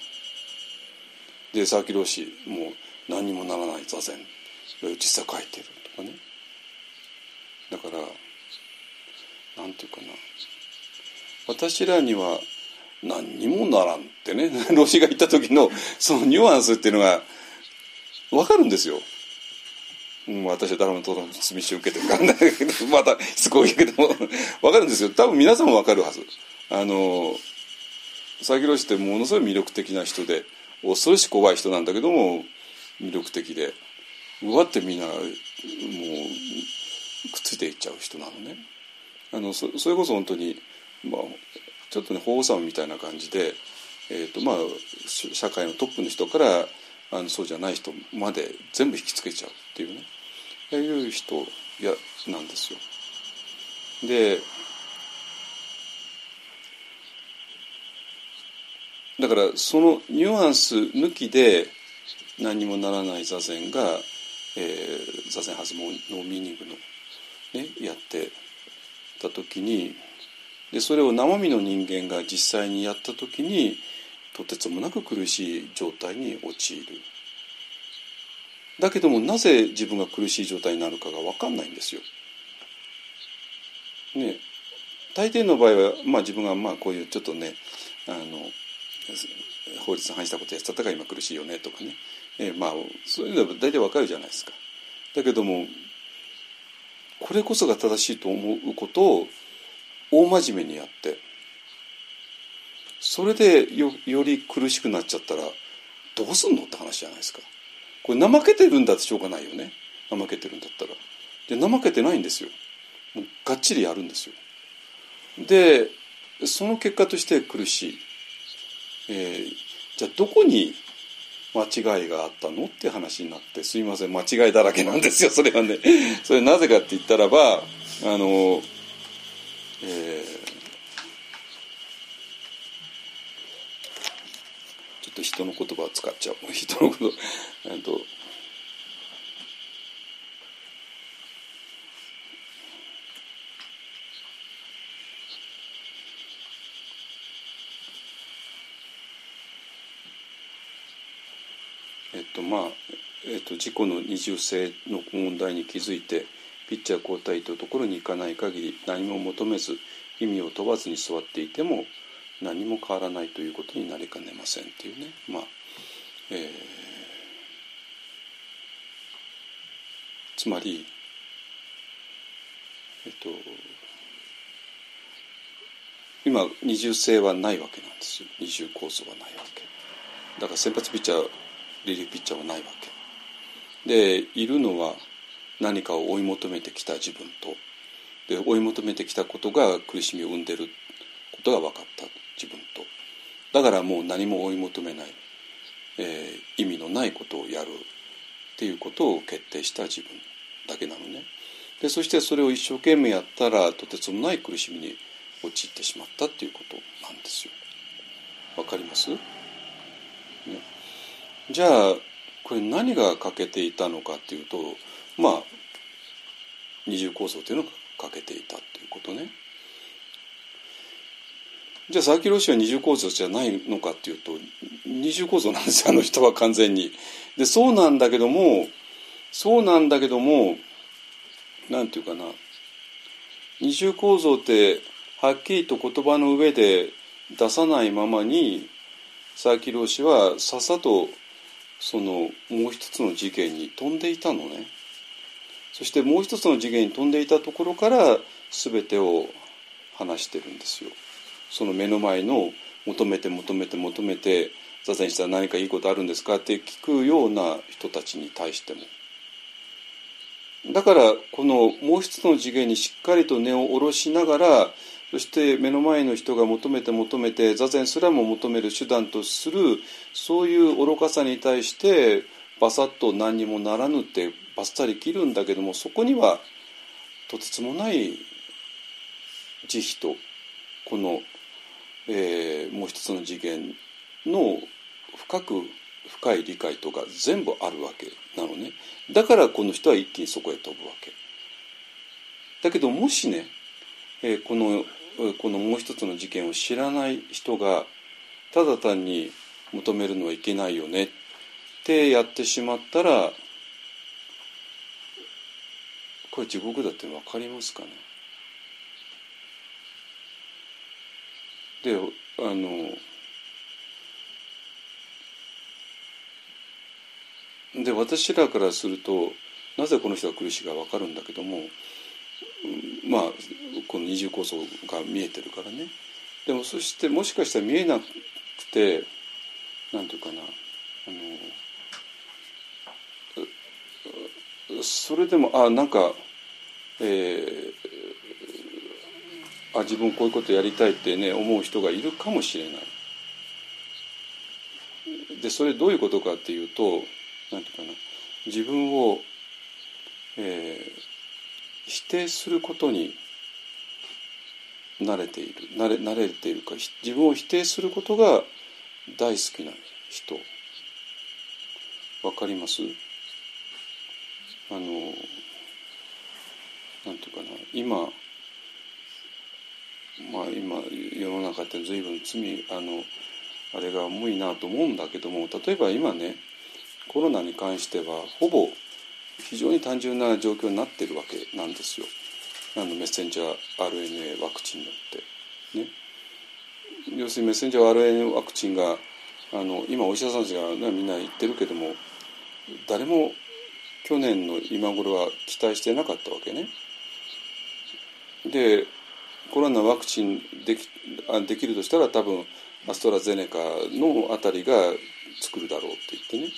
[1.53, 2.73] で佐々木老師もう
[3.09, 4.17] 何にもならない座禅
[4.83, 5.67] 実際書いてる
[5.97, 6.15] とかね。
[7.71, 7.99] だから
[9.63, 10.09] なんていうかな。
[11.47, 12.41] 私らには
[13.03, 17.23] 何にもならんってね 老子が言った時のそのニュアンスっていうのが
[18.31, 19.01] 分かるんですよ。
[20.27, 24.15] うん、私は誰もと罪し受けてるからけどまたしつこいけども
[24.63, 26.27] 分かるんですよ多分皆さんも分かるはず。
[26.71, 27.39] あの
[28.39, 30.45] 佐々木朗ってものすごい魅力的な人で
[30.83, 32.43] 恐ろしく怖い人なんだけども
[33.03, 33.75] 魅力的で
[34.43, 35.19] うわってみんなもう
[37.31, 38.57] くっついていっちゃう人なのね。
[39.33, 40.57] あのそそれこそ本当に、
[41.05, 41.23] まあ、
[41.91, 43.55] ちょっとね法皇様みたいな感じで、
[44.11, 44.57] えーとまあ、
[45.07, 46.67] 社会のトップの人から
[47.13, 50.03] あのそうじゃない人まで全部引きつけちゃうっていうね
[50.73, 51.37] いう人
[51.81, 51.93] や
[52.27, 52.79] なんですよ。
[54.09, 54.39] で
[59.21, 61.69] だからそのニュアンス抜きで
[62.41, 63.81] 何にもならない座禅が、
[64.57, 66.73] えー、座禅発ノーミーニングの、
[67.55, 68.31] ね、やって
[69.23, 69.95] た時に
[70.75, 73.79] でそれを生身の人間が実際にやった時に
[74.37, 76.83] とてつもなく苦しい状態に陥る
[78.81, 82.01] だけどもなぜ自分が苦しい状態になるかが分かんないんですよ。
[84.17, 84.35] ね
[85.15, 87.55] 大抵の場合は、まあ、自分がまあこういうちょっとね
[88.09, 88.51] あの
[89.87, 91.95] 法律に反したことやっちゃったから今苦しいよねとかね、
[92.41, 92.73] えー、まあ
[93.07, 94.51] そういうのは大体わかるじゃないですか。
[95.15, 95.69] だけども
[97.21, 99.29] これこそが正しいと思うことを
[100.23, 101.19] 大真面目にやって。
[103.01, 105.43] それでよより苦しくなっちゃったら
[106.15, 107.41] どうすんのって話じゃないですか。
[108.03, 109.73] これ怠けてるんだってしょうがないよね。
[110.11, 110.91] 怠けてるんだったら。
[111.49, 112.49] で怠けてないんですよ。
[113.15, 114.35] もうがっちりやるんですよ。
[115.47, 115.91] で
[116.47, 117.99] その結果として苦しい、
[119.09, 119.53] えー、
[119.97, 120.75] じゃあどこに
[121.55, 121.65] 間
[121.97, 125.31] 違いがあったのって話になってすいません間違いだらけなんですよ。
[125.31, 125.79] それはね。
[126.25, 127.63] それなぜかって言ったらばあ
[128.03, 128.63] の
[129.87, 130.25] え
[135.03, 136.37] ちょっと人の言葉を使っちゃう。
[136.53, 137.13] 人のこと。
[137.71, 138.01] えっと。
[152.15, 152.69] えっとまあ、
[153.27, 156.27] えっと、自己の二重性の問題に気づいて
[156.69, 159.79] ピッチャー交代というところに行かない限り何も求めず
[160.21, 161.85] 意味を問わずに座っていても
[162.41, 165.07] 何も変わらないということになりかねませんっていうね。
[165.29, 165.43] まあ
[166.31, 166.49] えー、
[170.37, 170.87] つまり
[173.07, 173.29] えっと
[176.25, 178.29] 今二重性はないわけなんですよ。
[178.41, 179.63] 二重構造はないわけ。
[180.41, 181.29] だから先発ピッチャー
[181.85, 182.89] リリーフピッチャーはないわけ。
[183.87, 184.95] でいるのは
[185.61, 187.57] 何かを追い求めてきた自分と。
[188.29, 190.69] で追い求めてきたことが苦しみを生んでる
[191.33, 192.07] ことが分かった
[192.41, 192.85] 自分と。
[193.53, 195.07] だからもう何も追い求めない、
[195.99, 200.11] えー、意味のないことをやるっていうことを決定した自分
[200.67, 201.23] だけなのね。
[201.81, 204.97] でそしてそれを一生懸命やったらとてつもない苦しみに
[205.43, 206.77] 陥ってしまったっていうこと
[207.07, 207.53] なんですよ。
[208.57, 209.19] わかります、ね、
[211.51, 211.95] じゃあ
[212.45, 214.59] これ何が欠けていたのかっていうと
[215.19, 215.43] まあ
[216.87, 219.31] 二重構造というのが欠けていたっていうことね。
[221.91, 224.33] じゃあ佐々木ロシは二重構造じゃないのかっていうと
[224.87, 226.93] 二重構造なんですよあの人は完全に。
[227.37, 228.69] でそうなんだけども
[229.33, 230.57] そうなんだけども
[231.69, 232.25] なんていうかな
[233.61, 234.81] 二重構造って
[235.21, 236.91] はっきりと言葉の上で
[237.39, 238.69] 出さないままに
[239.35, 241.09] 佐々木朗氏はさっさと
[241.81, 244.67] そのもう一つの次元に飛んでいたのね
[245.75, 248.19] そしてもう一つの次元に飛んでいたところから
[248.53, 249.27] 全てを
[249.97, 250.91] 話してるんですよ。
[251.51, 252.53] その目の前の
[252.87, 254.53] 求めて求めて求めて
[254.85, 258.83] 座禅したら何かいいことあるんですかって聞くような人たちに対しても。
[260.73, 264.71] だからこのもう一つの次元にしっかりと根を下ろしながら
[265.11, 269.79] そして目の前の人が求めて求めて座禅すらも求める手段とする
[270.13, 272.23] そういう愚かさに対して
[272.61, 276.39] バサッと何にもならぬってバッサリ切るんだけどもそこには
[277.29, 278.19] とてつもない
[279.69, 280.19] 慈悲と
[280.85, 281.21] この、
[282.09, 283.75] えー、もう一つの次元
[284.27, 284.59] の
[285.17, 285.63] 深く
[286.09, 288.07] 深い理解とか全部あるわけ
[288.41, 288.73] なのね。
[289.13, 291.13] だからこの人は一気にそこへ飛ぶわけ。
[292.63, 293.47] だけどもしね、
[294.23, 294.85] えー、この
[295.39, 297.87] このもう一つの事件を知らない人が
[298.53, 299.31] ただ単に
[299.73, 301.05] 求めるのはいけないよね。
[301.05, 301.09] っ
[301.85, 303.33] てやってしまったら
[306.31, 307.89] これ地獄だって分かりますかね？
[311.85, 311.97] で
[312.39, 312.97] あの
[317.85, 319.33] で私らからすると
[319.77, 321.61] なぜこの人が苦しいか分かるんだけども
[323.07, 323.23] まあ
[323.87, 324.65] この二重構造が
[325.07, 325.89] 見えてるからね。
[326.47, 328.05] でもそしてもしかしたら見えなく
[328.73, 329.05] て
[329.93, 331.17] なんていうかなあの
[334.83, 336.13] それでもあなんか、
[337.01, 342.75] えー、あ自分こういうことやりたいってね思う人がいるかもしれない。
[345.43, 347.03] でそれどういうことかっていうと
[347.53, 347.89] なんていうかな。
[348.47, 349.21] 自分を、
[350.37, 350.93] えー、
[351.87, 353.15] 否定することに
[355.01, 355.55] 慣れている。
[355.77, 358.43] 慣れ慣れているか自分を否定することが
[359.19, 359.73] 大好きな
[360.11, 360.39] 人。
[362.23, 362.83] わかります？
[364.71, 364.81] あの
[367.07, 367.97] なんていうかな今
[370.33, 370.77] まあ今
[371.13, 373.03] 世の中って随分罪あの
[373.75, 376.37] あれが重いなと思うんだけども例えば今ね
[377.09, 378.05] コロナに関しては
[378.39, 378.69] ほぼ
[379.39, 382.07] 非常に単純な状況になってるわけなんですよ。
[382.77, 385.79] あのメッセンジャー RNA ワクチンによって。
[385.79, 385.89] ね。
[387.17, 388.97] 要するにメッセンジャー RNA ワクチンが
[389.53, 391.95] あの今お医者さんたちが、ね、みんな言ってるけども
[392.89, 393.33] 誰も
[394.05, 396.69] 去年の今頃は期待してなかったわけね。
[398.47, 398.87] で
[399.51, 400.89] コロナワクチンでき
[401.47, 402.45] できるとしたら多分
[402.87, 403.59] アストラゼネカ
[403.93, 404.75] のあたりが
[405.41, 406.53] 作るだろうって言ってね。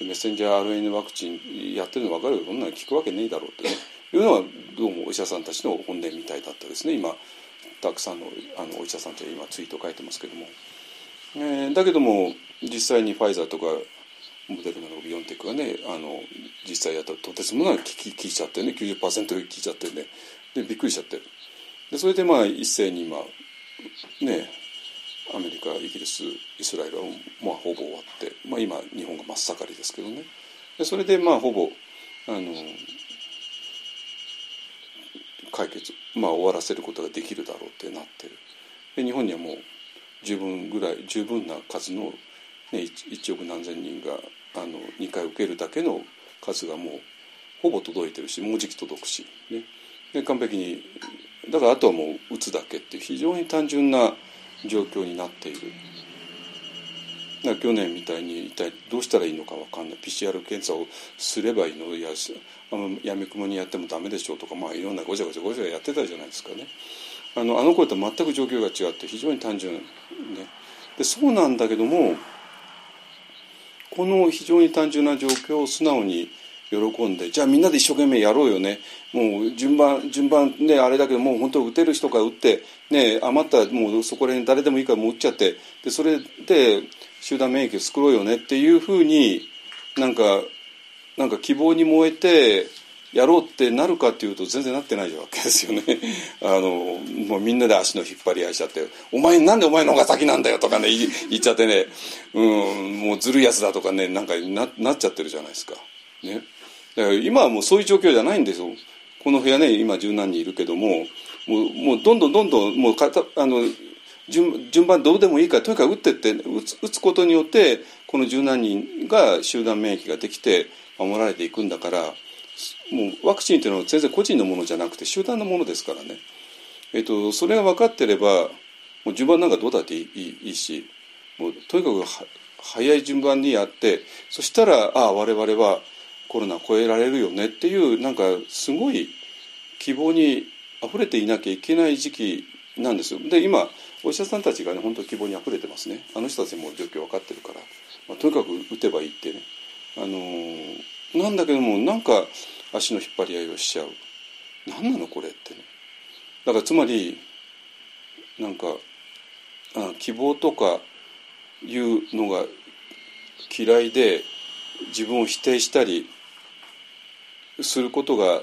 [0.00, 3.70] メッセンジャー RNA ワクチンやってるの分かるけどこんなの聞くわけねえだろうってね。
[4.12, 4.42] いうのは
[4.76, 6.94] どうもお医者さんたちの本音みたいだったですね。
[6.94, 7.14] 今
[7.80, 8.26] たくさんの
[8.58, 10.46] あのお医者さんたち今ツイート書いてますけども、
[11.36, 13.64] えー、だけども実際にファイザーとか
[14.48, 16.20] モデルナのビオンテックがねあの
[16.68, 17.84] 実際やったらとてつもない効い
[18.14, 20.06] ちゃってね90%効いちゃってね。
[20.54, 21.20] でびっくりしちゃって。
[21.90, 23.18] でそれでまあ一斉に今
[24.20, 24.50] ね
[25.34, 26.24] アメリカイギリス
[26.58, 27.04] イスラエルは、
[27.42, 30.24] まあ、ほぼ終わって、まあ、今日本が真っ盛りですけどね。
[30.78, 31.68] でそれでまあほぼ
[32.28, 32.52] あの
[35.52, 38.36] 解決、まあ、終わらせることができるだろうってなってる。
[38.96, 39.58] で日本にはもう
[40.22, 42.12] 十分ぐらい十分な数の、
[42.72, 44.14] ね、1, 億何千人が
[44.54, 46.00] あの2回受けるだけの
[46.40, 47.00] 数がもう
[47.62, 49.62] ほぼ届いてるしもうじき届くし、ね、
[50.12, 50.82] で完璧に
[51.50, 54.14] だからあとはもう打つだけっていう非常に単純な
[54.66, 55.72] 状況になっている。
[57.44, 59.98] だ去年みたいに一体どうしたらいいのか分かんない。
[59.98, 60.86] PCR 検査を
[61.18, 61.96] すればいいの？
[61.96, 62.10] や
[62.70, 66.68] あのやみくもにやってもダメでしょうとか、まあ、いろんなごちゃごちゃごちゃやってたじゃないですかね。
[67.34, 69.80] あのあの頃と全く状況が違って非常に単純、ね、
[70.96, 72.14] でそうなんだけども
[73.94, 76.28] この非常に単純な状況を素直に
[76.70, 78.78] 喜んでじゃあみんなで一生懸命やろうよね。
[79.12, 86.82] もう順番順番ねあれだけどもう本当打てる人から打ってね余ったらもうそこら辺誰でもいいからもう打っちゃってでそれで
[87.20, 89.42] 集団免疫を作ろうよねっていうふうに
[89.98, 90.22] なんか
[91.18, 92.66] なんか希望に燃えて
[93.12, 95.82] やろうってなるかっていうと全然なってないわけですよね。
[96.40, 100.88] あのもうみんなで足の引っ張り合いしちゃって「お前なんでお前の方が先なんだよ」とかね
[101.28, 101.86] 言っちゃってね、
[102.32, 105.74] うん、もうずるいやつだとかねなんかななっちゃってるじゃないですか。
[106.22, 106.42] ね、
[106.96, 108.70] だから今はもうそういう状況じゃないんですよ
[109.22, 111.06] この部屋ね今十何人いるけども
[111.46, 113.64] もうもうどんどんどんどんもうかたあの
[114.28, 120.66] 順順番どうでもいいからとにかく打ってって打つ打つことによってこの十何人が集団免疫ができて
[120.98, 122.14] 守られていくんだから
[122.90, 126.18] もうワクチンっていうのは全然個人のものじゃなくて集団のものですからね、
[126.92, 128.48] えっと、それが分かってれば
[129.04, 130.88] もう順番なんかどうだっていいいいし
[131.38, 132.26] もうとにかく
[132.62, 134.00] 早い順番にやって
[134.30, 135.80] そしたらああ我々は
[136.28, 139.08] コロナ超えられるよねっていうなんかすごい
[139.78, 140.44] 希望に
[140.82, 142.44] あふれていなきゃいけない時期
[142.76, 143.20] なんですよ。
[143.28, 143.68] で今
[144.04, 146.04] お医者さんたちがね本当希望にあふれてますね。
[146.14, 147.60] あの人たちも状況分かってるから、
[148.08, 149.40] まあ、とにかく打てばいいってね。
[149.96, 150.82] あのー、
[151.14, 152.24] なんだけどもなんか
[152.72, 153.88] 足の引っ張り合いをしちゃう。
[154.66, 155.60] 何なのこれってね。
[156.46, 157.18] だからつまり
[158.38, 158.66] なんか
[159.76, 160.80] あ希望とか
[161.64, 162.44] いうのが
[163.56, 164.22] 嫌いで
[164.88, 166.08] 自分を否定したり
[167.60, 168.40] することが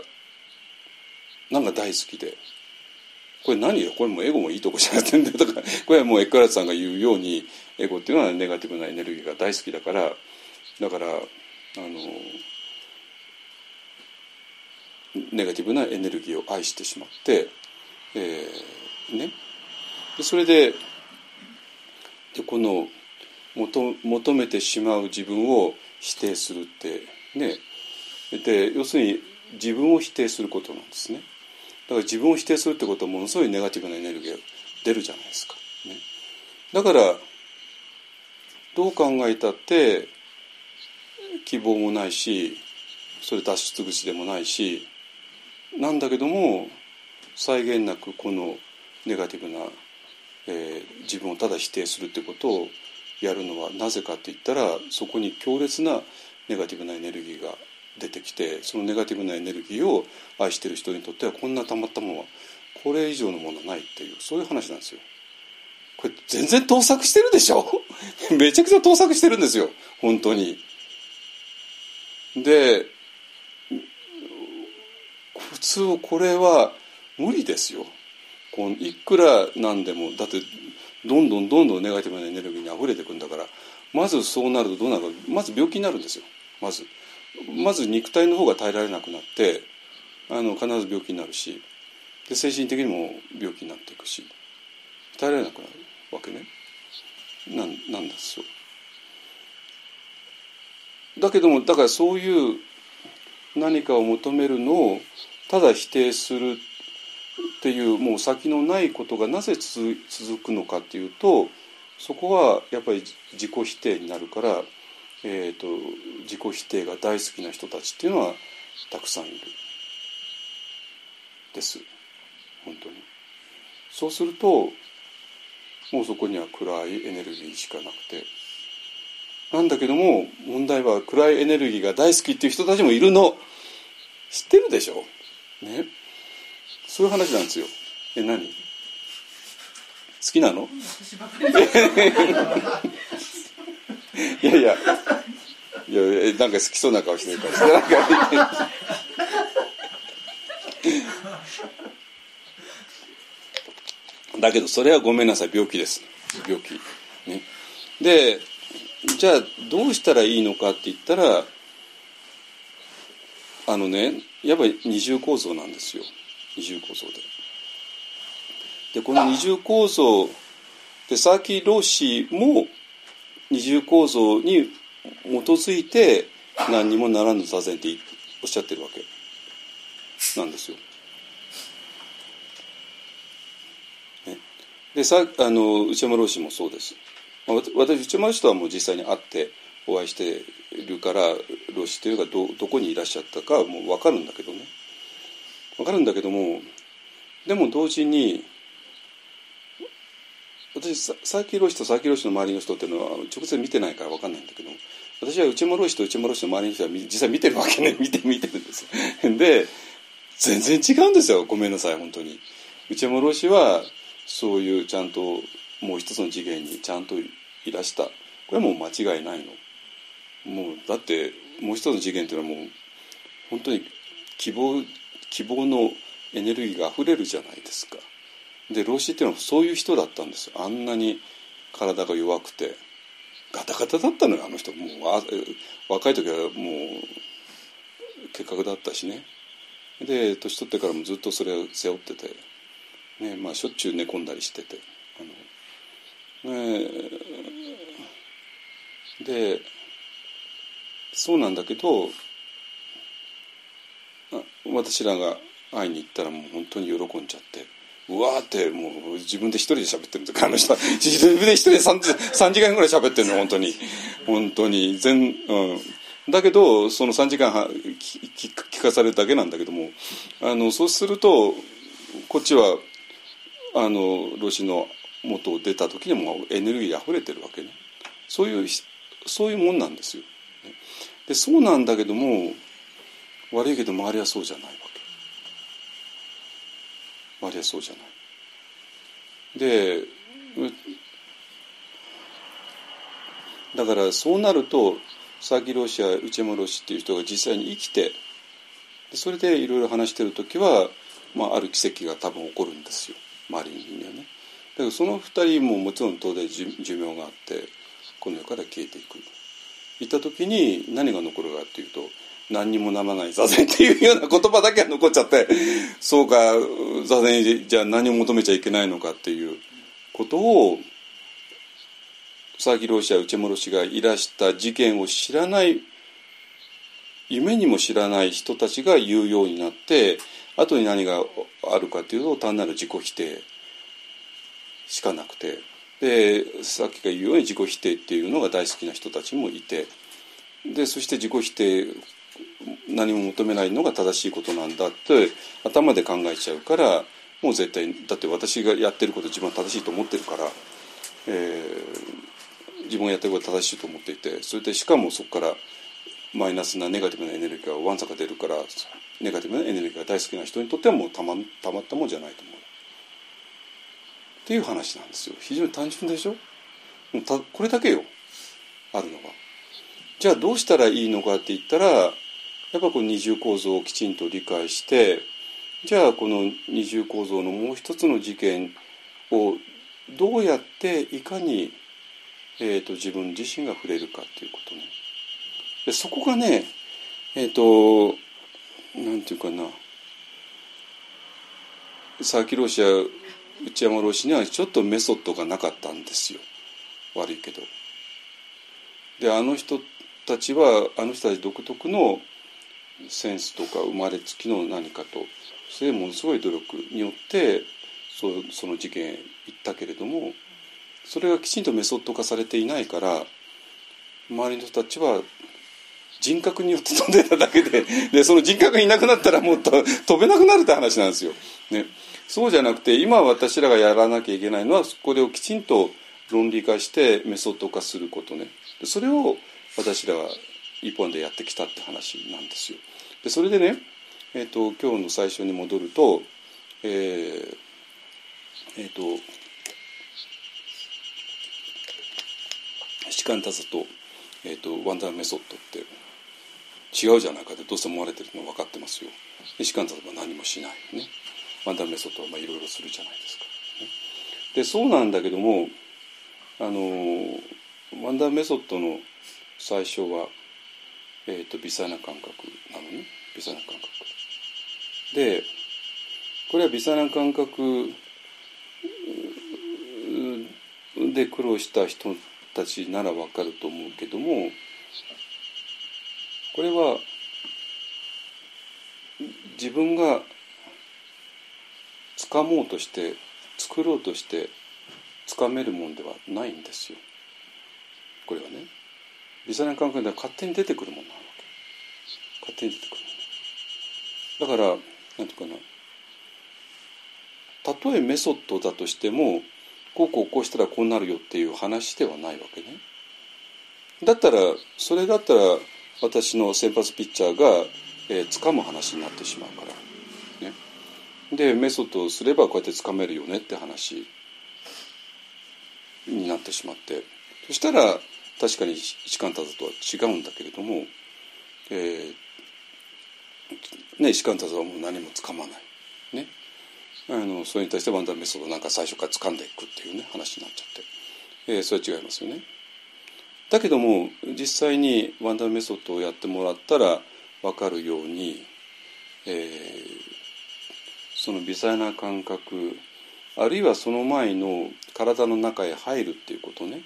[1.52, 2.38] なんか大好きで。
[3.42, 3.92] これ何よ？
[3.98, 5.38] これもエゴもいいとこじゃなくてんだよ。
[5.38, 7.46] とかこれはもうエッカラツさんが言うように
[7.78, 10.12] エゴっていうのはネガティブなエネルギーが大好きだから。
[10.82, 11.88] だからあの
[15.32, 17.47] ネガティブなエネルギーを愛してしまって、
[18.16, 19.32] えー、ね。
[20.18, 20.74] でそれで
[22.36, 22.88] でこの
[23.55, 27.01] 求求めてしまう自分を否定するって
[27.36, 27.55] ね。
[28.43, 29.20] で要するに
[29.54, 31.21] 自分を否定することなんですね。
[31.89, 34.38] だから自分を否定するってことはものすごいネガティブなエネルギーが
[34.86, 35.55] 出るじゃないですか、
[35.88, 35.97] ね、
[36.71, 37.16] だから
[38.75, 40.08] どう考えたって
[41.46, 42.58] 希望もないし
[43.21, 44.88] それ脱出口でもないし
[45.78, 46.67] なんだけども
[47.36, 48.58] 際限なくこの
[49.05, 49.66] ネガティブな、
[50.47, 52.67] えー、自分をただ否定するってことを
[53.21, 56.01] やるのはなぜかって言ったらそこに強烈な
[56.47, 57.54] ネガティブなエネルギーが
[58.00, 60.05] 出てきてそのネガティブなエネルギーを
[60.39, 62.25] 愛してる人にとってはこんなたまったものは
[62.83, 65.01] これ以上のものはないっていうそういう話なんですよ。
[65.97, 67.66] これ全然盗作してるでしょ？
[68.32, 69.70] めちゃくちゃ盗作してるんですよ
[70.00, 70.58] 本当に。
[72.37, 72.86] で
[75.60, 76.72] 普通これは
[77.18, 77.86] 無理ですよ。
[78.52, 80.42] こいくらなんでもだって
[81.06, 83.46] どんどんどんどんネガティブなエネルギーにあふれていくんだから
[83.94, 86.24] まずそうなるとどうなるかまず病気になるんですよ。
[86.62, 86.86] まず。
[87.64, 89.62] まず肉体の方が耐えられなくなって
[90.30, 91.62] あの必ず病気になるし
[92.28, 94.24] で精神的にも病気になっていくし
[95.20, 95.70] 耐えられなくなる
[96.12, 96.48] わけね。
[97.48, 98.46] なんなんですよ。
[101.20, 102.58] だけどもだからそういう
[103.56, 105.02] 何かを求めるのを
[105.50, 106.58] ただ否定する
[107.59, 111.47] っていうもう先のないことがなぜ続くのかっていうと
[111.97, 113.04] そこはやっぱり
[113.34, 114.62] 自己否定になるから、
[115.24, 115.67] えーと、
[116.21, 118.34] 自己否定が大好きな人たちっていうのは
[118.89, 119.36] たくさんいる。
[121.54, 121.80] です。
[122.63, 122.96] 本当に。
[123.92, 124.70] そうすると
[125.92, 128.24] もうそこには暗いエネルギーしかなくて。
[129.51, 133.36] なんだけども問題は暗いエネルギーが大好きっていう人たちもいるの。
[134.30, 135.04] 知ってるでしょ。
[135.62, 135.86] ね。
[136.88, 137.66] そういう話なんですよ。
[138.16, 138.48] え何？
[138.48, 138.54] 好
[140.32, 140.68] きなの？
[144.42, 144.76] いやいや。
[145.88, 146.02] いや
[146.38, 147.82] なんか好きそうな顔してるから。
[154.40, 155.50] だけどそれはごめんなさい。
[155.52, 156.02] 病気です。
[156.48, 156.80] 病気。
[157.28, 157.42] ね、
[158.02, 158.40] で
[159.18, 161.44] じゃあどうしたらいいのかって言ったら
[163.68, 166.03] あのねやっぱり二重構造なんですよ
[166.55, 167.13] 二重構造で。
[168.93, 170.29] でこの二重構造
[171.09, 172.67] でサーキー老子も
[173.51, 174.70] 二重構造に
[175.24, 176.28] 基づいて
[176.70, 177.87] 何にもならぬ座禅って
[178.43, 179.03] おっしゃってるわけ
[180.39, 180.78] なんですよ。
[184.28, 184.37] ね、
[184.95, 186.95] でさあの内山老師もそうです。
[187.75, 189.51] 私内山老師とはもう実際に会って
[189.88, 190.43] お会いして
[190.88, 191.22] るから
[191.76, 194.60] 老師というかどどこにいらっしゃったかもう分かるんだけどね。
[195.78, 196.62] 分かるんだけども
[197.47, 198.43] でも同時に
[200.76, 204.70] 私佐々木老師と佐々木老師の周りの人っていうのは直接見てないから分かんないんだけど
[205.22, 207.96] 私は内山老師と内山老師の周りの人は実際見てるわけね。
[208.00, 208.86] 見て見てるんです
[209.24, 209.68] で
[210.38, 211.43] 全然違うんですよ。
[211.46, 212.39] ごめんなさい本当に。
[212.89, 213.84] 内山老師は
[214.26, 215.43] そういうちゃんと
[215.82, 218.04] もう一つの次元にちゃんといらした。
[218.04, 218.12] こ
[218.51, 219.46] れはもう間違いないの。
[220.45, 222.67] もうだってもう一つの次元っていうのはもう
[223.49, 223.83] 本当に
[224.37, 224.83] 希望
[225.29, 225.91] 希望の
[226.33, 227.97] エネルギーがあふれるじゃないですか。
[228.71, 230.61] で老子っていうのはそういう人だったんですよ。
[230.61, 231.20] あんなに
[231.74, 232.75] 体が弱くて。
[233.51, 234.71] ガタガタだったのよあの人。
[234.74, 236.49] もう若い時はもう
[238.33, 239.25] 結核だったしね。
[240.01, 242.36] で年取ってからもずっとそれを背負ってて、
[243.20, 244.79] ねまあ、しょっちゅう寝込んだりしてて。
[246.43, 246.89] あの、ね、
[249.25, 249.61] で
[251.20, 252.08] そうなんだけど
[254.66, 255.36] 私らが
[255.70, 257.66] 会いに行ったらもう本当に喜んじゃって
[258.08, 263.74] うわーってもう自分で一人で喋ってるんですあの人自分で一人で 3, 3時間ぐらい喋ってるの本当に。
[264.25, 264.97] 本当に。
[264.97, 269.89] 全、うん、だけどその3時間は聞聞かされるだけなんだけども
[270.41, 271.54] あのそうすると
[272.29, 272.78] こっちは
[273.75, 274.87] あのロシの
[275.24, 277.71] 元を出た時にもエネルギーあふれてるわけね。
[278.29, 278.67] そういう
[279.25, 280.24] そういうもんなんですよ。
[281.28, 282.54] でそうなんだけども
[283.52, 285.00] 悪いけど周りはそうじゃないわけ。
[287.42, 289.60] 周りはそうじゃない。
[289.60, 290.04] で
[293.76, 294.98] だからそうなると
[295.40, 298.12] 佐々木老師や内山老師っていう人が実際に生きて
[299.14, 300.90] それでいろいろ話してる時は、
[301.36, 303.18] まあ、ある奇跡が多分起こるんですよ。
[303.50, 304.18] 周りにはね。
[304.20, 304.26] だ
[304.78, 306.66] けどその二人ももちろん当然寿
[306.98, 307.68] 命があって
[308.20, 309.18] この世から消えていく。
[310.00, 312.01] いった時に何が残るかっていうと
[312.50, 315.47] 何にもならない座禅っていうような言葉だけが残っちゃって
[316.00, 316.54] そうか
[317.05, 319.58] 座禅じゃあ何を求めちゃいけないのかっていう
[320.13, 320.80] ことを
[322.55, 325.82] 佐々木老師や内村氏がいらした事件を知らない
[327.30, 330.17] 夢にも知らない人たちが言うようになって
[330.58, 331.24] 後に何が
[331.71, 333.42] あるかっていうと単なる自己否定
[334.88, 335.68] しかなくて。
[336.01, 339.86] でさっきが言うように自己否定っていうのが大好きな人たちもいて
[340.66, 341.88] でそして自己否定
[342.89, 345.30] 何も求めないのが正しいことなんだって
[345.63, 347.04] 頭で考えちゃうから
[347.42, 350.46] もう絶対だって私がやってること自分は正しいと思ってるから、
[351.28, 355.54] えー、自分がやってること正しいと思っていてそれでしかもそこから
[356.34, 358.55] マイナスなネガティブなエネルギーがわんさか出るから
[359.21, 362.59] ネガティブなエネルギーが大好きな人にとってはもうたまたまったもんじゃないと思う。
[364.50, 366.36] っていう話なんですよ非常に単純でしょ？
[367.54, 368.01] これだけよ
[368.93, 369.30] あるのが。
[370.17, 372.12] じゃあどうしたらいいのかって言ったらやっ
[372.74, 375.20] ぱこの二重構造をきちんと理解して
[375.86, 378.71] じゃあこの二重構造のもう一つの事件
[379.30, 379.54] を
[380.17, 381.71] どうやっていかに、
[382.59, 384.82] えーと、自分自身が触れるかっていうことね。
[385.86, 386.63] でそこがね
[387.36, 388.16] えっ、ー、と
[388.97, 389.66] なんていうかな
[392.21, 392.88] サーキロシア
[393.66, 396.40] 内山老師にはちょっとメソッドがなかったんですよ
[397.16, 397.62] 悪いけど。
[399.20, 399.80] であの人
[400.26, 402.22] たちはあの人たち独特の
[403.10, 405.26] センスとか生まれつきの何かと
[405.70, 407.64] それでものすごい努力によって
[408.20, 410.34] そその事件へ行ったけれども
[411.06, 413.24] それがきちんとメソッド化されていないから
[414.30, 415.22] 周りの人たちは
[416.20, 419.82] 人格によって飛んでただけででその人格いなくなったらもう飛
[420.20, 421.32] べなくなるって話なんですよ。
[421.72, 421.86] ね、
[422.30, 425.89] そうじゃなくて今私らがやらなきゃいけないのはこれをきちんと
[426.32, 428.47] 論理化してメソッド化することね。
[428.84, 429.36] それを
[429.76, 430.30] 私らは
[430.84, 432.78] 一本でやってきたって話なんですよ。
[433.24, 433.80] でそれでね、
[434.36, 436.22] えーと、今日の最初に戻ると
[436.84, 437.58] えー、
[438.78, 439.01] えー、と
[443.10, 443.86] 士官多さと,、
[444.46, 445.80] えーと、ワンダーメソッドって
[446.93, 449.10] 違うじゃないかってどうせ思われてるの分かってますよ。
[449.58, 451.08] で士官多さは何もしないね。
[451.66, 453.46] ワンダーメソッドはまあいろいろするじゃないですか。
[454.56, 455.68] でそうなんだけども
[456.60, 457.40] あの
[458.04, 459.00] ワンダーメソッドの
[459.58, 460.28] 最初は、
[461.28, 462.28] えーと、微細な感覚
[462.72, 463.06] なのね。
[463.36, 463.88] 微細な感覚。
[465.16, 465.44] で
[466.52, 467.94] これは微細な感覚
[471.14, 472.16] で苦労した人
[472.54, 474.50] たちならわかると思うけども
[476.56, 476.98] これは
[479.60, 480.22] 自分が
[482.20, 483.16] 掴もうとして
[483.58, 484.50] 作ろうとして
[485.28, 486.97] 掴めるもんではないんですよ。
[488.28, 488.66] これはね。
[489.47, 492.51] 微細な感覚では勝手に出てくるものなわけ。
[492.51, 492.97] 勝手に出てくる
[494.47, 494.58] もの。
[494.58, 494.70] だから
[495.17, 495.62] 何て言うかな。
[497.63, 499.41] たとえメソッドだとしても
[499.96, 502.67] こうこうこうしたらこうなるよっていう話ではないわけね。
[504.04, 504.39] だったら
[504.78, 505.41] それだったら
[506.01, 507.47] 私の先発ピッチャーが、
[508.09, 509.88] えー、掴む話になってしまうから。
[511.32, 514.08] でメソッドをすればこうやって掴めるよねって話
[516.08, 517.04] になってしまって
[517.47, 518.00] そしたら
[518.39, 520.84] 確かに一貫タザとは違うんだけれども、
[521.70, 522.14] えー
[524.00, 525.62] ね、石貫タザはもう何もつかまない。
[526.14, 526.28] ね、
[527.10, 532.42] あのそれに対してワンダーメソッドなんか最初から掴んでいくっていうね話になっちゃって、えー、それは違いますよね。
[533.50, 537.01] だけども実際にワンダーメソッドをやってもらったら
[537.42, 538.46] 分かるように、
[539.26, 540.18] えー、
[541.21, 542.78] その微細な感覚
[543.36, 546.82] あるいはその前の体の中へ入るっていうことね、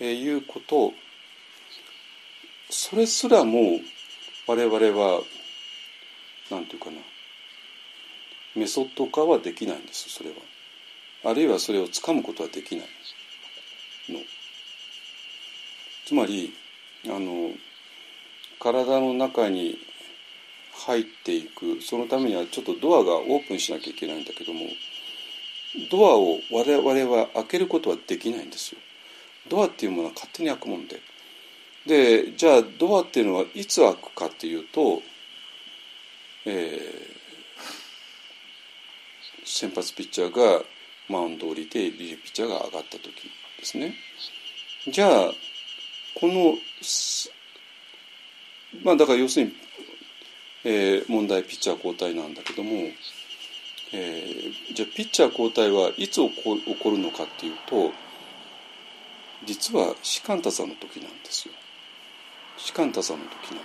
[0.00, 0.94] え、いうこと
[2.70, 3.80] それすらも
[4.46, 5.20] 我々は
[6.50, 6.96] 何て言うかな
[8.56, 10.36] メソッド化はできないんですそれは。
[11.30, 12.86] あるいはそれをつかむことはできない
[14.08, 14.20] の。
[16.06, 16.54] つまり
[17.04, 17.50] あの
[18.58, 19.76] 体の中に
[20.78, 24.60] 入っていくそのためにはちょっとドアがオープンしなきゃいけないんだけども
[25.90, 28.80] ドアを我々は開けることはできないんですよ。
[29.48, 31.00] ドアっていうものは勝手に開くもんで。
[31.86, 35.02] でじゃあドアっていうのはいつ開くかっていうと、
[36.46, 36.80] えー、
[39.44, 40.62] 先発ピッチャーが
[41.08, 43.94] マウンドを降りてリリーピッチャーが上がった時ですね。
[44.90, 45.30] じゃあ
[46.14, 46.54] この
[48.82, 49.52] まあだから要するに、
[50.64, 52.70] えー、問題ピッチャー交代なんだけども
[53.92, 57.92] えー、じゃあピッチャー交代はいつ起こ起こるのかっていうと
[59.46, 61.54] 実は士官多座の時なんですよ。
[62.56, 63.60] 士官多座の時な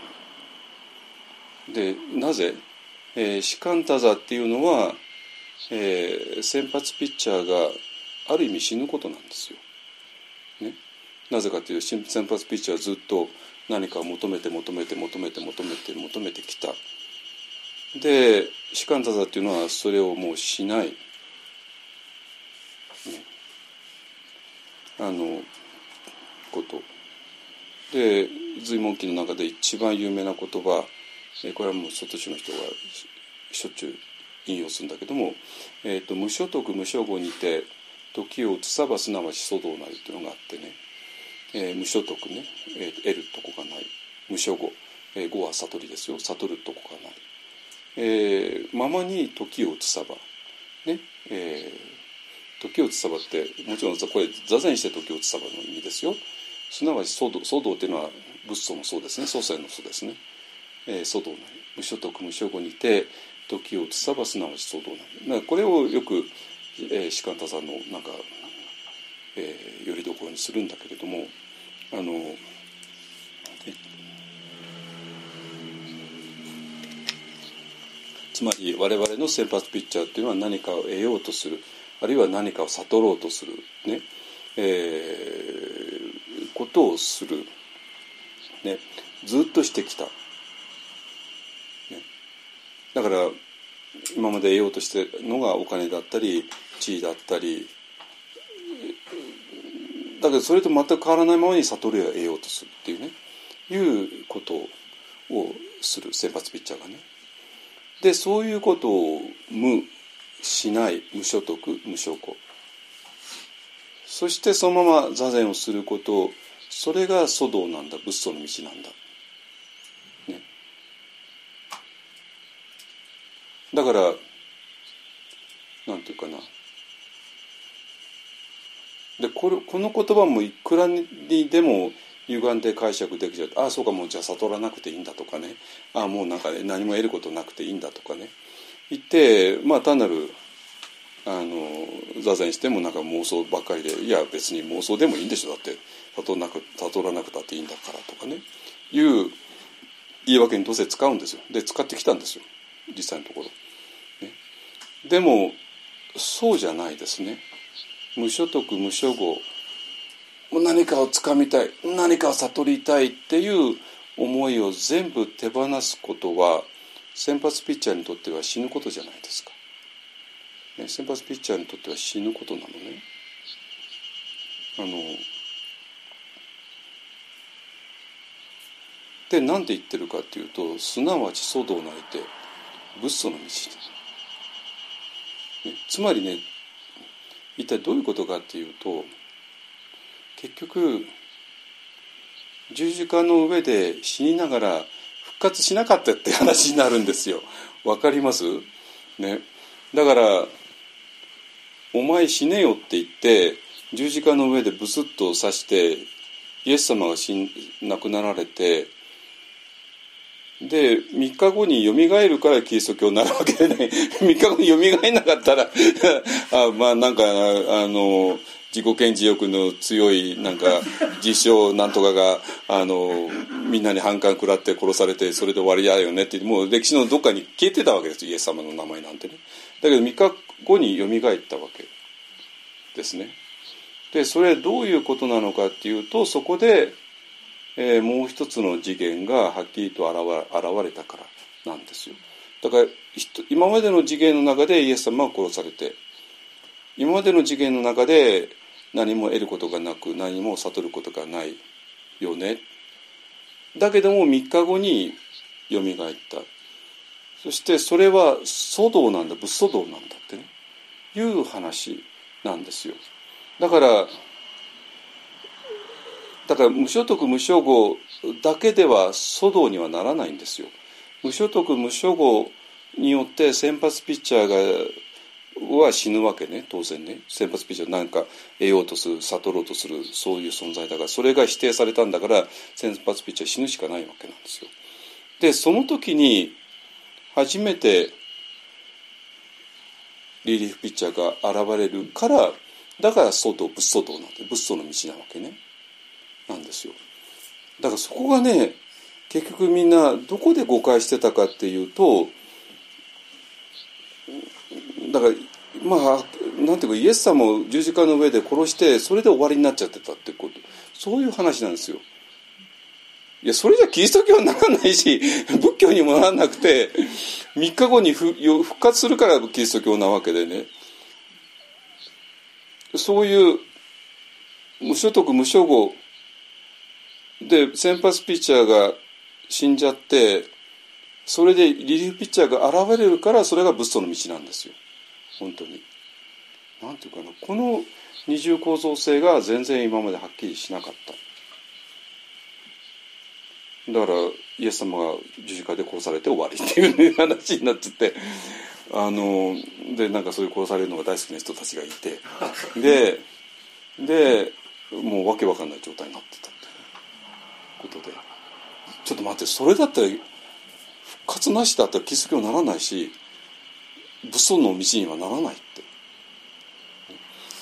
[1.67, 1.73] の。
[1.73, 2.53] でなぜ、
[3.15, 4.93] えー、士官多座っていうのは、
[5.71, 7.71] えー、先発ピッチャーが
[8.29, 9.57] ある意味死ぬことなんですよ。
[10.61, 10.75] ね、
[11.31, 13.27] なぜかというと先発ピッチャーはずっと
[13.69, 16.69] 何かを求めて求めて求めて求めて求めてきた。
[17.99, 20.93] で士官多座っていうのはそれをもうしない、ね、
[24.99, 25.41] あの
[26.51, 26.81] こと。
[27.91, 28.27] で
[28.63, 30.85] 随文記の中で一番有名な言葉。
[31.55, 32.57] これはもう外地の人が
[33.51, 33.95] しょっちゅう
[34.45, 35.35] 引用するんだけども
[35.83, 37.63] 「えーと、無所得無所語にて
[38.13, 40.75] 時を移さばすなわち祖道なり」っていうのがあってね、
[41.53, 42.45] えー、無所得ね、
[42.77, 43.85] えー、得るとこがない。
[44.29, 44.71] 無所語、
[45.15, 46.19] えー、語は悟りですよ。
[46.19, 47.13] 悟るとこがない。
[47.95, 50.15] えー、ままに時を移さば。
[50.85, 50.99] ね。
[51.29, 56.15] えー、時を移さばってもちろんこれ座禅して時を移さばの意味ですよ。
[56.69, 58.09] すなわち騒動騒動っていうのは
[58.47, 59.27] 仏祖もそうですね。
[59.27, 60.15] 祖先の祖ですね、
[60.87, 61.43] えー、騒動なり
[61.77, 63.05] 無所得無所語にて
[63.47, 64.91] 時を移さばすなわち騒動
[65.29, 66.23] なりこれをよく、
[66.79, 68.09] えー、士官多さんのなんか、
[69.35, 71.27] えー、よりどころにするんだけれども
[71.93, 72.35] あの
[78.33, 81.59] つまり我々の先発ピッチャーっていうのは何かを得ようとする。
[82.01, 83.53] あるいは何かを悟ろうとする。
[83.85, 84.01] ね、
[84.57, 87.45] えー、ことをする、
[88.63, 88.79] ね、
[89.23, 90.09] ずっとしてきた、ね、
[92.93, 93.29] だから
[94.17, 96.49] 今まで得ようとしてるのがお金だったり
[96.79, 97.67] 地位だったり
[100.23, 103.11] だけどそれと全く変わらないままに悟りを得ようとするっていうね。
[103.69, 104.69] いうことを
[105.81, 106.95] する先発ピッチャーがね。
[108.01, 109.21] でそういうことを
[109.51, 109.83] 無
[110.41, 112.37] しない無所得無所故
[114.05, 116.29] そしてそのまま座禅をすること
[116.69, 117.97] それが祖道なんだ。
[117.97, 118.89] 仏祖の道なんだ、
[120.29, 120.41] ね、
[123.73, 124.13] だから
[125.85, 126.37] なんていうかな。
[129.19, 131.07] でこれこの言葉もいくらに
[131.49, 131.91] でも
[132.27, 135.55] 歪んで解釈できちゃってああそうかもうじゃあ悟らなくていいんだとかね。
[135.93, 138.29] ああもうなんか、何も得ることなくていいんだとかね。
[138.89, 140.31] 言ってまあ単なる
[141.25, 141.87] あの
[142.21, 145.51] 座禅してもなんか妄想ばっかりでいや別に妄想でもいいんでしょ。
[145.51, 145.77] だって
[146.15, 148.41] 悟らなく悟らなくたっていいんだからとかね。
[148.91, 149.31] いう
[150.25, 151.41] 言い訳にどうせ使うんですよ。
[151.51, 152.43] で使ってきたんですよ。
[152.95, 153.47] 実際のところ。
[154.27, 154.33] ね、
[155.09, 155.51] でも
[156.15, 157.39] そうじゃないですね。
[158.15, 159.39] 無所得無所語
[160.51, 163.75] 何かをつかみたい何かを悟りたいっていう
[164.17, 166.63] 思いを全部手放すことは
[167.15, 169.51] 先発ピッチャーにとっては死ぬことじゃないですか。
[170.77, 173.01] ね、先発ピッチャーにとっては死ぬことなのね。
[174.79, 174.87] あの
[179.29, 182.19] で何て言ってるかっていうとすなわち祖道なりて
[183.01, 183.49] 仏祖の道、ね、
[185.87, 186.37] つまりね
[187.57, 189.05] 一体どういうことかっていうと
[190.37, 191.05] 結局
[192.73, 194.85] 十字架の上で死にながら
[195.23, 197.41] 復活しなかったって話になるんですよ。
[197.83, 198.43] わかります？
[199.19, 199.39] ね。
[199.93, 200.47] だから
[201.93, 203.57] 「お前死ねよ」って言って
[203.93, 205.97] 十字架の上でブスッと刺して
[206.65, 207.51] イエス様が死
[207.81, 208.87] 亡くなられて
[210.61, 213.89] で3日後によみがえるからキリスト教になるわけでね
[214.19, 215.69] 3 日後によみがえらなかったら
[216.51, 218.39] あまあなんかあの
[218.73, 220.81] 自己顕示欲の強いなんか
[221.23, 223.29] 自称なんとかがあの
[223.69, 229.35] みんなに反感食らって殺されてそれで終わりだよねってもう歴史のどっかに消えてたわけですイエス様の名前なんてね。
[229.81, 231.85] だけど3日後によみがえったわけ。
[232.95, 233.29] ですね。
[234.11, 236.93] でそれどういうことなのかっていうとそこで、
[237.75, 242.15] えー、もう一つの次元がはっきりと現れたからなんですよ。
[242.61, 242.85] だから
[243.49, 245.95] 今までの次元の中でイエス様は殺されて
[246.95, 248.49] 今までの次元の中で
[248.93, 251.55] 何も得ることがなく何も悟ることがない
[252.19, 252.59] よね。
[253.77, 255.13] だけども3日後に
[255.69, 256.37] よみがえった。
[257.41, 259.35] そしてそれは祖道なんだ。
[259.35, 260.45] 仏祖道なんだってね。
[261.15, 262.03] いう話
[262.43, 262.93] なんですよ。
[263.59, 264.07] だから
[266.53, 267.97] だから無所得無所語
[268.43, 270.67] だけでは祖道にはならないんですよ。
[271.23, 272.51] 無所得無所語
[272.95, 276.63] によって先発ピッチャーがは死ぬわけね。
[276.69, 277.21] 当然ね。
[277.27, 278.25] 先発ピッチャー何か
[278.59, 284.69] 得ようとする悟ろうとするそういう存在だからそれが否定されたんだから先発ピッチャー死ぬしかないわけなんですよ。
[285.39, 286.51] でその時に
[287.33, 288.11] 初めて
[290.45, 292.51] リリーフピッチャーが現れるから
[293.01, 295.57] だから外仏外なんて仏祖の道なわけね。
[296.47, 296.93] なんですよ。
[297.79, 298.75] だからそこがね
[299.29, 302.27] 結局みんなどこで誤解してたかっていうと
[305.11, 305.33] だから
[305.83, 306.23] まあ
[306.61, 310.59] なんていうかイエス様を十字架の上で殺してそれで終わりになっちゃってたってこと
[310.93, 311.97] そういう話なんですよ。
[313.41, 316.91] いやそれじゃキリスト教にならないし仏教にもならなくて
[317.55, 320.65] 3日後に復活するからキリスト教なわけでね
[322.95, 323.59] そういう
[324.79, 325.93] 無所得無所語
[327.47, 328.93] で先発ピッチャーが
[329.49, 330.45] 死んじゃって
[331.25, 334.73] それでリリーフピッチャーが現れるからそれが仏祖の道なんですよ。
[335.39, 335.81] 本当に。
[336.81, 337.31] なんていうかな。
[337.41, 337.81] この
[338.27, 341.13] 二重構造性が全然今まではっきりしなかった。
[343.91, 344.17] だから
[344.59, 345.15] イエス様が
[345.45, 348.13] 十字架で殺されて終わりっていう話になってて。
[348.95, 349.55] あの
[349.95, 352.19] でなんかそういう殺されるのが大好きな人たちがいて。
[352.79, 353.19] で
[353.99, 354.51] で
[354.91, 356.52] もうわけわかんない状態になってた。
[357.87, 358.15] ことで。
[359.05, 360.21] ちょっと待ってそれだったら復
[361.27, 363.11] 活なしだったらキリスト教にならないし
[364.23, 365.83] 武装の道にはならないって。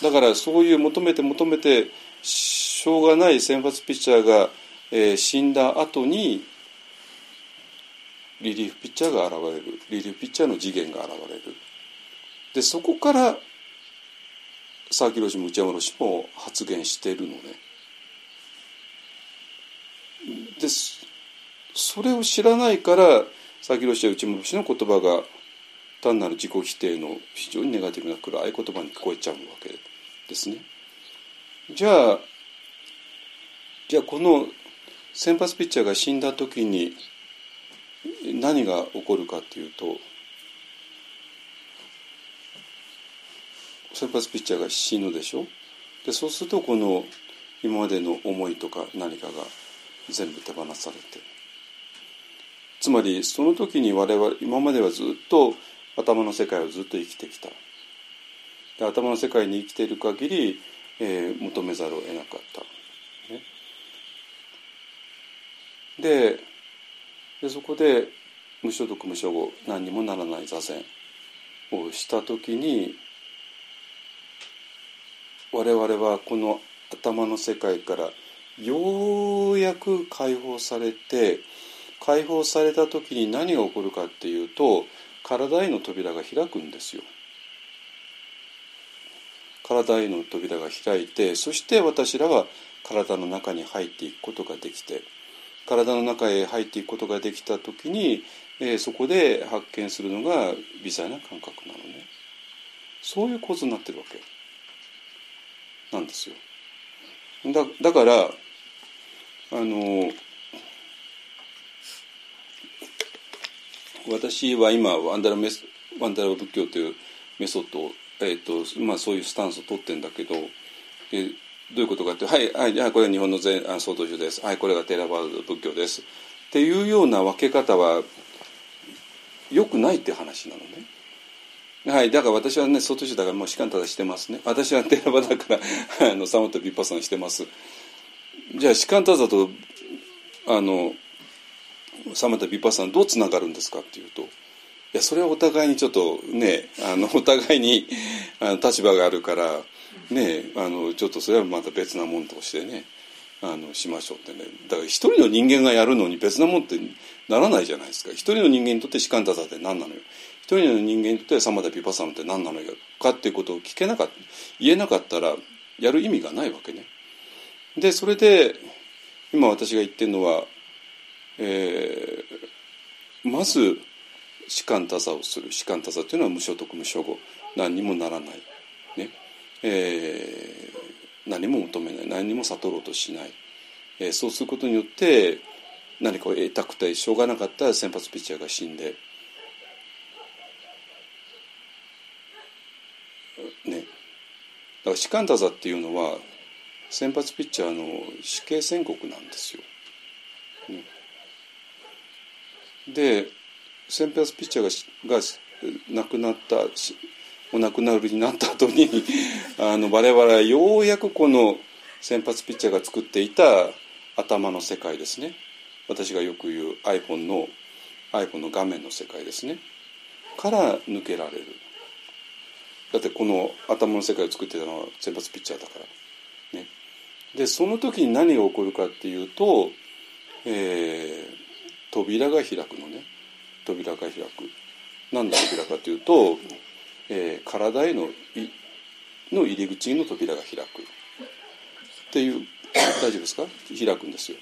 [0.03, 1.91] だからそういう求めて求めて
[2.21, 4.49] しょうがない先発ピッチャーが、
[4.91, 6.43] えー、死んだ後に
[8.41, 9.35] リリーフピッチャーが現
[9.65, 9.79] れる。
[9.89, 11.55] リリーフピッチャーの次元が現れる。
[12.53, 13.37] でそこから
[14.89, 17.37] 佐々木朗氏も内山朗氏も発言してるのね。
[20.59, 20.67] で
[21.73, 23.23] それを知らないから
[23.59, 25.23] 佐々木朗氏や内山氏の言葉が
[26.01, 29.69] 単なる自己否定の非常にネガティブな暗い言葉に聞こえちゃうわけ
[30.27, 30.57] ですね。
[31.73, 32.19] じゃあ
[33.87, 34.47] じゃあこの
[35.13, 36.95] 先発ピッチャーが死んだ時に
[38.33, 39.97] 何が起こるかっていうと
[43.93, 45.45] 先発ピッチャーが死ぬでしょ？
[46.05, 47.05] でそうするとこの
[47.61, 49.33] 今までの思いとか何かが
[50.11, 51.19] 全部手放されて。
[52.79, 55.53] つまりその時に我々今まではずっと
[55.95, 57.49] 頭の世界をずっと生きてきた。
[58.81, 60.59] で頭の世界に生きている限り、
[60.99, 62.61] えー、求めざるを得なかった、
[63.33, 63.41] ね、
[65.99, 66.39] で
[67.41, 68.07] でそこで
[68.63, 70.83] 無所得無所語何にもならない座禅
[71.71, 72.95] をした時に
[75.51, 76.59] 我々はこの
[76.91, 78.09] 頭の世界から
[78.61, 81.39] ようやく解放されて
[81.99, 84.85] 解放された時に何が起こるかっていうと
[85.23, 87.03] 体への扉が開くんですよ。
[89.63, 92.45] 体への扉が開いてそして私らは
[92.83, 95.01] 体の中に入っていくことができて
[95.65, 98.23] 体の中へ入っていくことができた時に、
[98.59, 102.05] えー、そこで発見するのが微細な感覚なのね
[103.01, 104.19] そういう構図になってるわけ
[105.95, 106.35] なんですよ
[107.45, 108.29] だだから
[109.51, 110.11] あの
[114.09, 115.63] 私は今ワンダラメス
[115.99, 116.95] ワンダラ仏教という
[117.39, 117.91] メソッドを、
[118.21, 120.35] えーとまあ、そういうスタンスを取ってんだけど
[121.11, 121.29] で
[121.73, 124.45] どういうことかってはいはいこれは日本の禅総統宗です。
[124.45, 126.01] はいこれがテラバード仏教です。
[126.01, 126.03] っ
[126.51, 128.03] ていうような分け方は
[129.51, 130.85] よくないって話なのね。
[131.93, 134.41] はい、だから私はね総統宗だからもう士官ただしてますね。
[134.43, 135.59] 私はテラバだから
[136.11, 137.47] あのサマとビッパさんしてます。
[138.55, 139.49] じゃあ士官ただと
[140.47, 140.93] あの
[142.13, 144.25] サマタビパさんどうつながるんですかっていうとい
[144.93, 147.87] やそれはお互いにちょっとねあのお互いに
[148.39, 149.61] あの立場があるから
[150.09, 152.85] ねあのちょっとそれはまた別なもんとしてね
[153.43, 154.45] あのしましょうってね。
[154.69, 156.79] だから一人の人間がやるのに別なもんって
[157.27, 158.11] ならないじゃないですか。
[158.11, 160.01] 一人の人間にとって士官多座って何なのよ。
[160.43, 162.73] 一人の人間にとってサマダピパサムって何なのよ。
[162.99, 164.13] かっていうことを聞けなかった
[164.59, 165.35] 言えなかったら
[165.79, 166.85] やる意味がないわけね。
[167.77, 168.55] でそれで
[169.33, 170.43] 今私が言ってるのは、
[171.37, 173.79] えー、まず
[174.47, 175.51] 士官多座をする。
[175.51, 177.17] 士官多座というのは無所得無所護
[177.55, 178.29] 何にもならない。
[178.97, 179.09] ね。
[179.63, 182.07] えー、何も求めない。
[182.07, 183.31] 何にも悟ろうとしない、
[183.99, 185.39] えー、そうすることによって
[186.01, 188.95] 何かを得たくてしょうがなかった先発ピッチャーが死んで、
[193.65, 193.81] ね、だ
[194.85, 196.17] から士官多座っていうのは
[196.91, 199.63] 先発ピッチャーの死刑宣告なんですよ。
[202.93, 203.27] で
[203.87, 205.21] 先発ピッチャーがが
[205.89, 206.57] 亡くなった
[207.53, 208.89] お亡くなりになった後に
[209.57, 211.57] あの我々はようやくこの
[212.01, 213.69] 先発ピッチャーが作っていた
[214.17, 215.33] 頭の世界ですね。
[215.87, 217.47] 私がよく言う iPhone の
[218.11, 219.59] iPhone の画面の世界ですね。
[220.37, 221.55] から抜けられる。
[222.91, 226.00] だってこの頭の世界を作っていたのは先発ピッチャーだから。
[227.35, 229.71] でその時に何が起こるかっていうと、
[230.45, 231.35] えー、
[231.91, 233.03] 扉が開くのね。
[233.65, 234.21] 扉が開く。
[235.11, 236.37] 何の扉かというと
[237.13, 238.09] えー、体への
[239.33, 240.81] の入り口の扉が開く。
[240.81, 243.43] っていう大丈夫ですか？
[243.77, 244.37] 開くんですよ。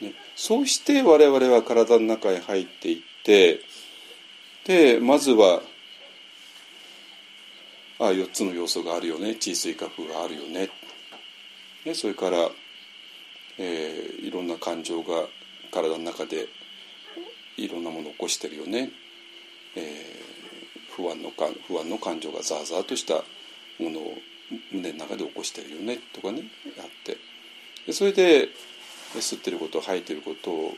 [0.00, 3.60] ね、そうして我々は体の中へ入っていって
[4.64, 5.62] でまずは
[8.00, 9.36] あ4つの要素があるよね。
[9.36, 10.68] 地水化風があるよね。
[11.84, 12.50] ねそれから、
[13.58, 15.26] えー、いろんな感情が
[15.70, 16.46] 体の中で
[17.56, 18.90] いろんなものを起こしてるよね、
[19.76, 20.24] えー
[20.96, 24.14] 不安のか不安の感情がザーザーとしたものを
[24.72, 26.42] 胸の中で起こしてるよねとかね
[26.76, 27.16] やって
[27.86, 28.48] でそれで
[29.14, 30.72] 吸ってること吐いてることを、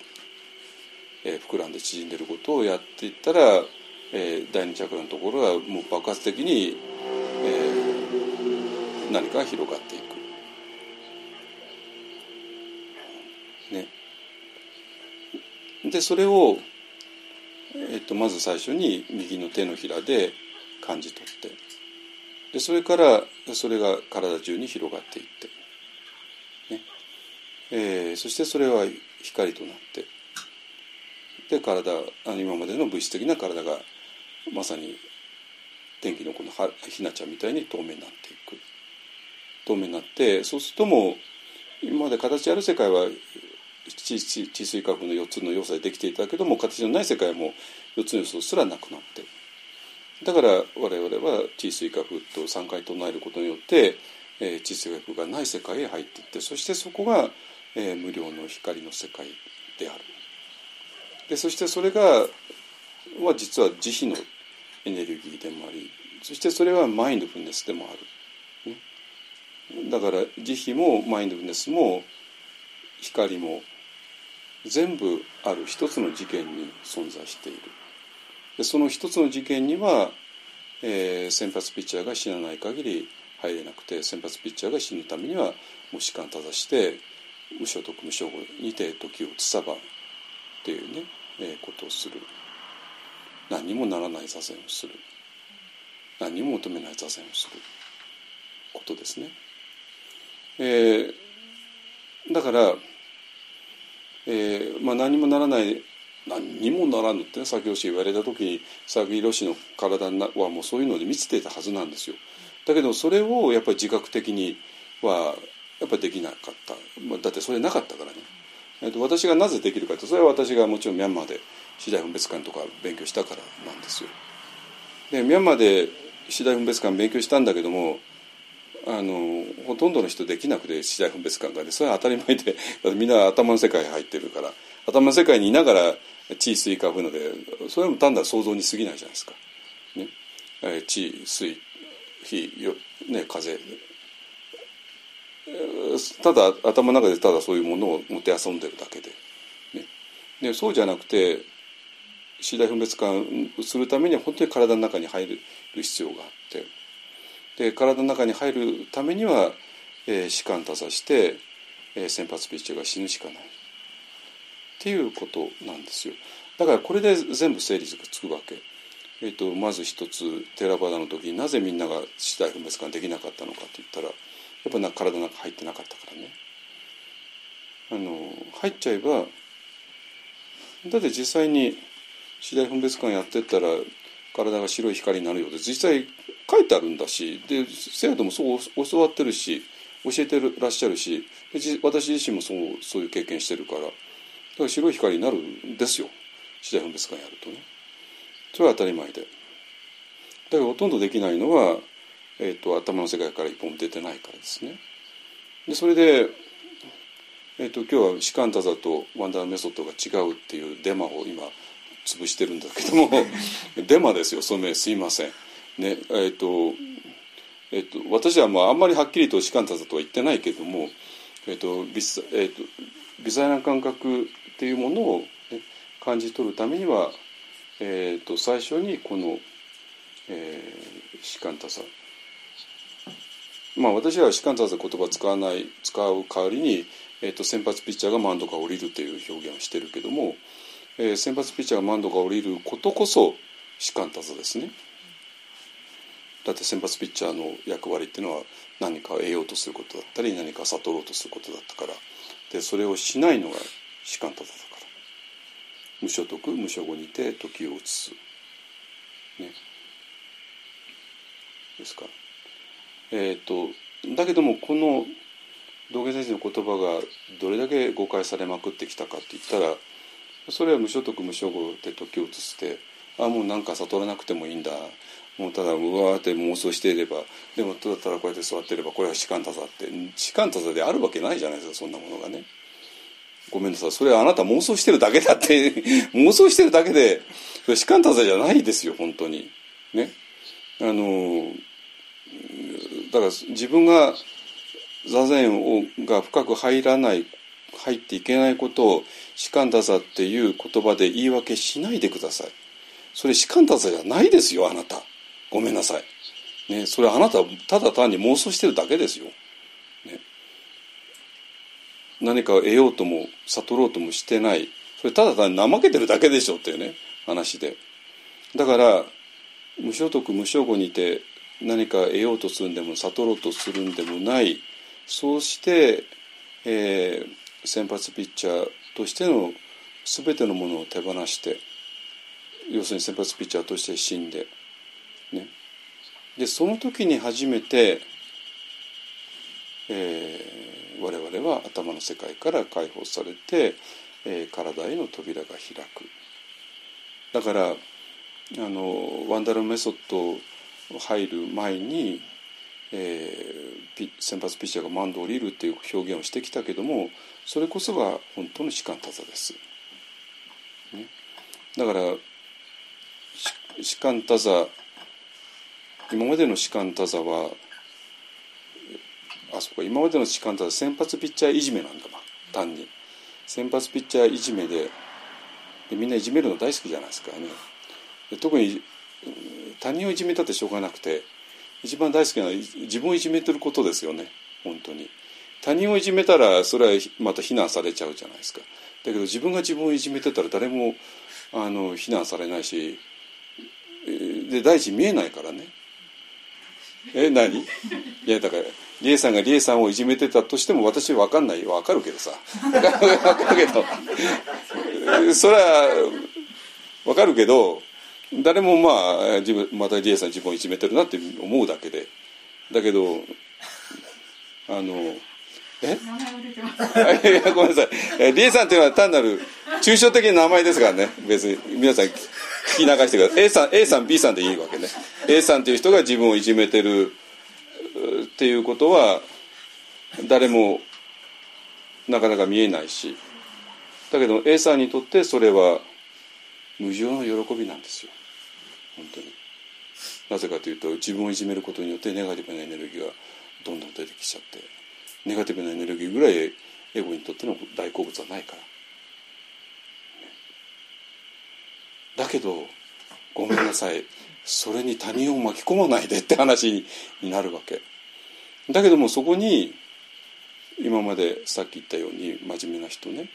[1.24, 3.40] えー、膨らんで縮んでることをやっていったら、
[4.12, 6.76] えー、第二チャクラのところはもう爆発的に、
[7.44, 10.15] えー、何かが広がっていく。
[15.90, 16.58] でそれを
[17.90, 20.32] えっと、まず最初に右の手のひらで
[20.80, 21.50] 感じ取って
[22.52, 23.22] でそれから
[23.52, 25.24] それが体中に広がっていっ
[26.68, 26.80] て、ね。
[27.70, 28.86] えー、そしてそれは
[29.22, 30.06] 光となって
[31.50, 33.78] で体あの今までの物質的な体が
[34.52, 34.96] まさに
[36.00, 36.50] 天気のこの
[36.88, 38.60] ひなちゃんみたいに透明になっていく。
[39.66, 41.14] 透明になってそうするともう
[41.82, 43.06] 今まで形ある世界は
[43.94, 47.54] 地水化風の4つの要素でできていたけども形のない世界も
[47.96, 49.24] 4つの要素すらなくなって
[50.24, 53.98] だから我々は地水化風と3回唱えることによって、
[54.40, 57.30] えー、地水化風がない世界へ入っていってそしてそこが、
[57.74, 59.26] えー、無料の光の世界
[59.78, 60.00] である。
[61.28, 62.00] でそしてそれが
[63.20, 64.16] は実は慈悲の
[64.84, 65.90] エネルギーでもあり
[66.22, 67.92] そしてそれはマインドフルネスでもあ
[68.70, 68.72] る、
[69.82, 72.02] ね、だから慈悲もマインドフルネスも
[73.00, 73.62] 光も
[74.68, 77.58] 全部ある一つの事件に存在している。
[78.56, 80.10] でその一つの事件には、
[80.82, 83.08] えー、先発ピッチャーが死なない限り
[83.42, 85.52] 入れなくて先発ピッチャーが死ぬためには
[85.92, 86.98] もう士官正して
[87.60, 89.76] 無所得無所護にて時をつさばっ
[90.64, 91.04] ていうね、
[91.40, 92.20] えー、ことをする。
[93.48, 94.94] 何にもならない座禅をする。
[96.18, 97.60] 何にも求めない座禅をする。
[98.72, 99.30] ことですね。
[100.58, 102.74] えー、だから、
[104.26, 105.82] えーまあ、何もならない
[106.26, 112.16] 何にもならぬってね先ほど言われた時に佐々木氏の体はもうそういうので満ちていたはずなんですよ。
[112.66, 114.56] だけどそれをやっぱり自覚的に
[115.02, 115.36] は
[115.80, 118.18] やっぱりできなかった、まあ、だってそれなかったからね。
[118.82, 121.40] えっと私がなぜできるかってそれは私がもちろんミャンマーで
[121.78, 124.10] 次第分別館とか勉強したからなんですよ。
[125.12, 125.88] でミャンマーで
[126.28, 128.00] 次第分別館勉強したんだけども
[128.86, 132.54] あのほとんどの人できなくて次第分別感がでそれは当たり前で
[132.94, 134.52] みんな頭の世界に入ってるから
[134.86, 135.96] 頭の世界にいながら
[136.38, 137.32] 地位水火風ので
[137.68, 139.32] それも単なる想像に過ぎないじゃないですか。
[139.96, 140.08] ね。
[140.62, 141.60] えー、地水
[142.24, 142.74] 火よ、
[143.08, 143.58] ね、風。
[146.22, 149.10] ただ頭の中でただそういうものを持って遊んでるだけで,、
[149.74, 149.86] ね、
[150.42, 151.40] でそうじゃなくて
[152.40, 155.40] 次第分別感するためには本当に体の中に入る
[155.74, 156.66] 必要があって
[157.58, 159.52] で体の中に入るためには、
[160.06, 161.36] え、士官多座して、
[161.94, 163.34] えー、先発ピッチャーが死ぬしかない。
[163.34, 163.38] っ
[164.78, 166.14] ていうことなんですよ。
[166.58, 168.56] だからこれで全部整理がつくわけ。
[169.22, 174.14] えーと、まず一つテラバダの時になぜみんなが死体分別感できなかったのかって言ったらやっ
[174.70, 176.32] ぱな体の中入ってなかったからね。
[177.90, 179.24] あの入っちゃえば
[180.90, 181.78] だって実際に
[182.40, 183.68] 死体分別感やってったら
[184.36, 186.06] 体が白い光になるようで実際
[186.48, 189.62] 書いてあるんだしで生徒もそう教わってるし
[190.04, 191.26] 教えてらっしゃるし
[191.82, 193.94] 私自身もそうそういう経験してるからだか
[194.64, 196.08] ら白い光になるんですよ。
[196.62, 197.58] 死体分別感やるとね。
[198.54, 199.20] それは当たり前で。
[199.20, 199.26] だ
[200.50, 201.76] けどほとんどできないのは、
[202.38, 204.78] えーと、頭の世界から一本出てないからですね。
[205.68, 206.30] でそれで、
[207.58, 211.42] えーと、今日は士官多座とワンダーメソッドが違うっていうデマを今
[212.06, 213.10] 潰してるんだけども。
[213.76, 215.26] デマですよそのすいません。
[215.78, 216.74] ねえっ、ー、と
[217.72, 220.88] えーと、私はまああんまりはっきりと士官多座とは言ってないけども、
[221.48, 221.94] えーと微
[222.32, 222.62] えーと、
[223.18, 225.18] 微細な感覚っていうものを、
[225.50, 225.60] ね、
[226.00, 227.12] 感じ取るためには
[227.78, 229.38] えーと、最初にこの、
[230.28, 231.82] えー、士官多さ。
[233.76, 236.86] まあ私は士官多さ言葉使わない使う代わりに、
[237.20, 240.36] えーと、先発ピッチャーがマウンドが降りるという表現をしてるけども、
[240.98, 243.34] えー、先発ピッチャーがマウンドが降りることこそ
[243.78, 244.70] 士官多さですね。
[246.44, 248.42] だって先発ピッチャーの役割っていうのは
[248.80, 251.92] 何かを得ようとすることだったり何か悟ろうとすることだったから
[252.52, 253.56] でそれをしないのが
[254.04, 254.86] 士官多さだから
[256.00, 258.12] 無所得無所後にて時を移す。
[259.40, 259.50] ね。
[261.78, 262.04] ですか。
[263.10, 263.68] えっ、ー、と
[264.14, 265.04] だけどもこの
[265.92, 267.00] 道元先生の言葉が
[267.40, 269.74] どれだけ誤解されまくってきたかって言ったら
[270.48, 272.78] それは無所得無所後で時を移して
[273.18, 274.70] あもうなんか悟らなくてもいいんだ。
[275.38, 277.18] もうただうわーって妄想していれば
[277.56, 279.86] でもただただこうやって座ってればこれは士官多座って。
[280.16, 282.44] 士官多座であるわけないじゃないですかそんなものがね。
[283.50, 283.92] ごめんなさい。
[283.92, 285.72] それはあなた妄想してるだけだって
[286.14, 287.22] 妄想してるだけで
[287.64, 289.50] それ士官多座じゃないですよ本当に。
[289.92, 290.12] ね。
[290.80, 291.52] あの
[293.12, 294.14] だから自分が
[295.06, 297.26] 座禅をが深く入らない
[297.78, 299.04] 入っていけないことを
[299.34, 302.48] 士官多座っていう言葉で言い訳しないでください。
[303.14, 305.02] それ士官多座じゃないですよあなた。
[305.50, 306.72] ごめんなさい。
[306.72, 307.38] ねそれあなた
[307.68, 309.26] ただ単に妄想してるだけですよ。
[309.26, 310.20] ね。
[312.20, 314.68] 何かを得ようとも悟ろうともしてない。
[315.00, 316.94] それただ単に怠けてるだけでしょっていうね
[317.26, 317.76] 話で。
[318.54, 319.04] だから
[319.80, 321.22] 無所得無所後にて
[321.60, 324.60] 何か得ようとするんでも悟ろうとするんでもない。
[325.06, 326.04] そうして、
[326.64, 329.52] えー、先発ピッチャーとしての
[330.04, 331.58] 全てのものを手放して
[332.70, 334.46] 要するに先発ピッチャーとして死んで、
[335.32, 335.48] ね、
[336.38, 338.00] でその時に初めて、
[339.88, 340.66] えー
[341.00, 343.74] 我々は頭の世界から解放されて、
[344.24, 346.04] えー、体への扉が開く。
[347.32, 347.74] だからあ
[348.56, 350.38] のワンダルメソッド
[350.98, 352.20] 入る前に、
[352.92, 357.10] えー、先発ピッチャーがマウンドを降りるっていう表現をしてきたけども
[357.44, 359.54] それこそが本当の士官多座です。
[360.92, 361.06] ね、
[361.76, 362.00] だから
[363.82, 364.68] 士官多座
[366.12, 367.50] 今までの士官多座は
[369.56, 372.18] あそこ今までの時間とは先発ピッチャーいじめなんだま
[372.52, 372.88] 単に。
[373.46, 374.90] 先発ピッチャーいじめで
[375.88, 377.46] でみんないじめるの大好きじゃないですかね。
[378.40, 378.82] 特に
[379.80, 381.22] 他人をいじめたってしょうがなくて
[381.86, 384.26] 一番大好きなのは自分をいじめてることですよね。
[384.64, 385.08] 本当に。
[385.62, 388.60] 他人をいじめたらそれはまた非難されちゃうじゃないですか。
[388.60, 388.64] だ
[389.04, 390.94] けど自分が自分をいじめてたら誰も
[391.52, 392.98] あの非難されないし
[394.50, 395.68] で第一見えないからね。
[397.14, 397.60] え何？
[397.62, 397.64] い
[398.26, 398.62] やだから
[399.00, 401.62] リエさんがリエさんをいじめてたとしても私分かんない。
[401.62, 402.32] よ分かるけどさ。
[402.60, 403.84] 分かるけど。
[405.34, 406.10] それは
[407.04, 407.82] 分かるけど
[408.32, 408.90] 誰もま
[409.36, 412.06] あ自分またリエさん自分をいじめてるなって思うだけで。
[412.72, 413.20] だけど
[414.68, 415.14] あの
[415.82, 415.92] え？
[415.92, 417.88] いやごめんなさい。
[418.18, 419.40] えリエさんっていうのは単なる
[419.82, 421.08] 抽象的な名前ですからね。
[421.28, 422.10] 別に皆さん聞
[422.78, 423.44] き流してください。
[423.44, 424.88] A さん A さん B さんでいいわけね。
[425.28, 427.12] A さんっていう人が自分をいじめてる
[428.24, 429.20] っていうことは
[430.26, 430.80] 誰も
[432.08, 433.16] なかなか見えないし。
[434.10, 435.80] だけど A さんにとってそれは
[436.78, 438.12] 無常の喜びなんですよ。
[438.96, 439.26] 本当に。
[440.28, 443.12] なぜかというと自分をいじめることによってネガティブなエネルギーが
[443.64, 444.60] どんどん出てきちゃって
[445.24, 446.52] ネガティブなエネルギーぐらい
[446.94, 448.56] エゴにとっての大好物はないか
[452.16, 452.24] ら。
[452.24, 452.66] だけど
[453.34, 454.04] ごめんなさい。
[454.44, 456.84] それに他人を巻き込まないでって話
[457.20, 457.82] になるわけ。
[458.70, 459.74] だけどもそこに
[460.78, 463.28] 今までさっき言ったように真面目な人ね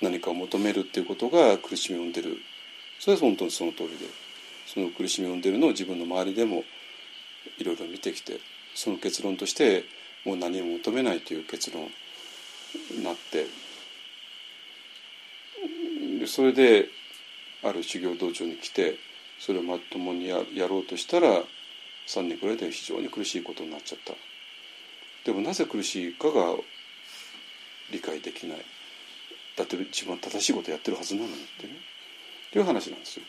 [0.00, 2.38] 何かを求めるっていうことが苦しみを生んでる。
[3.00, 4.27] それは本当にその通りで。
[4.72, 6.62] その苦しみを生んでるのを自分の周りでも
[7.58, 8.38] いろいろ見てきて
[8.74, 9.84] その結論として
[10.24, 13.46] もう何も求めないという結論になって
[16.20, 16.88] でそれで
[17.64, 18.96] ある修行道場に来て
[19.38, 20.36] それをまともにや
[20.68, 21.42] ろうとしたら
[22.06, 24.14] 3年くらいで非常に苦しいことになっちゃった。
[25.24, 26.54] でもなぜ苦しいかが
[27.92, 28.58] 理解できない。
[29.56, 31.74] だって自分は正しいことやってるはずなのにってね。
[32.48, 33.24] っていう話なんですよ。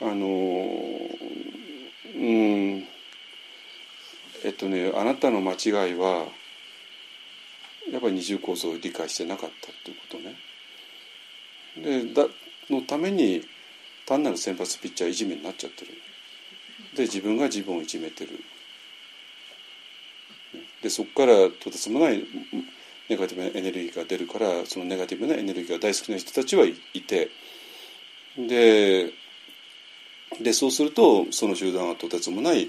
[0.00, 0.26] あの
[2.14, 2.86] うん。
[4.44, 6.26] えっとねあなたの間違いは
[7.90, 10.36] やっぱり二重構造を理解してなかったっていうことね。
[12.04, 12.26] でだ
[12.70, 13.42] のために
[14.06, 15.92] 単なる先発ピッチャーいじめになっちゃってる。
[16.96, 18.38] で自分が自分をいじめてる。
[20.82, 22.22] でそこからとてつもない
[23.08, 27.30] ネガティブなエネルギーが出るからそのネガティブなエネルギーが大好きな人たちはいて
[28.36, 29.12] で
[30.40, 32.68] でそうするとその集団はとてつもない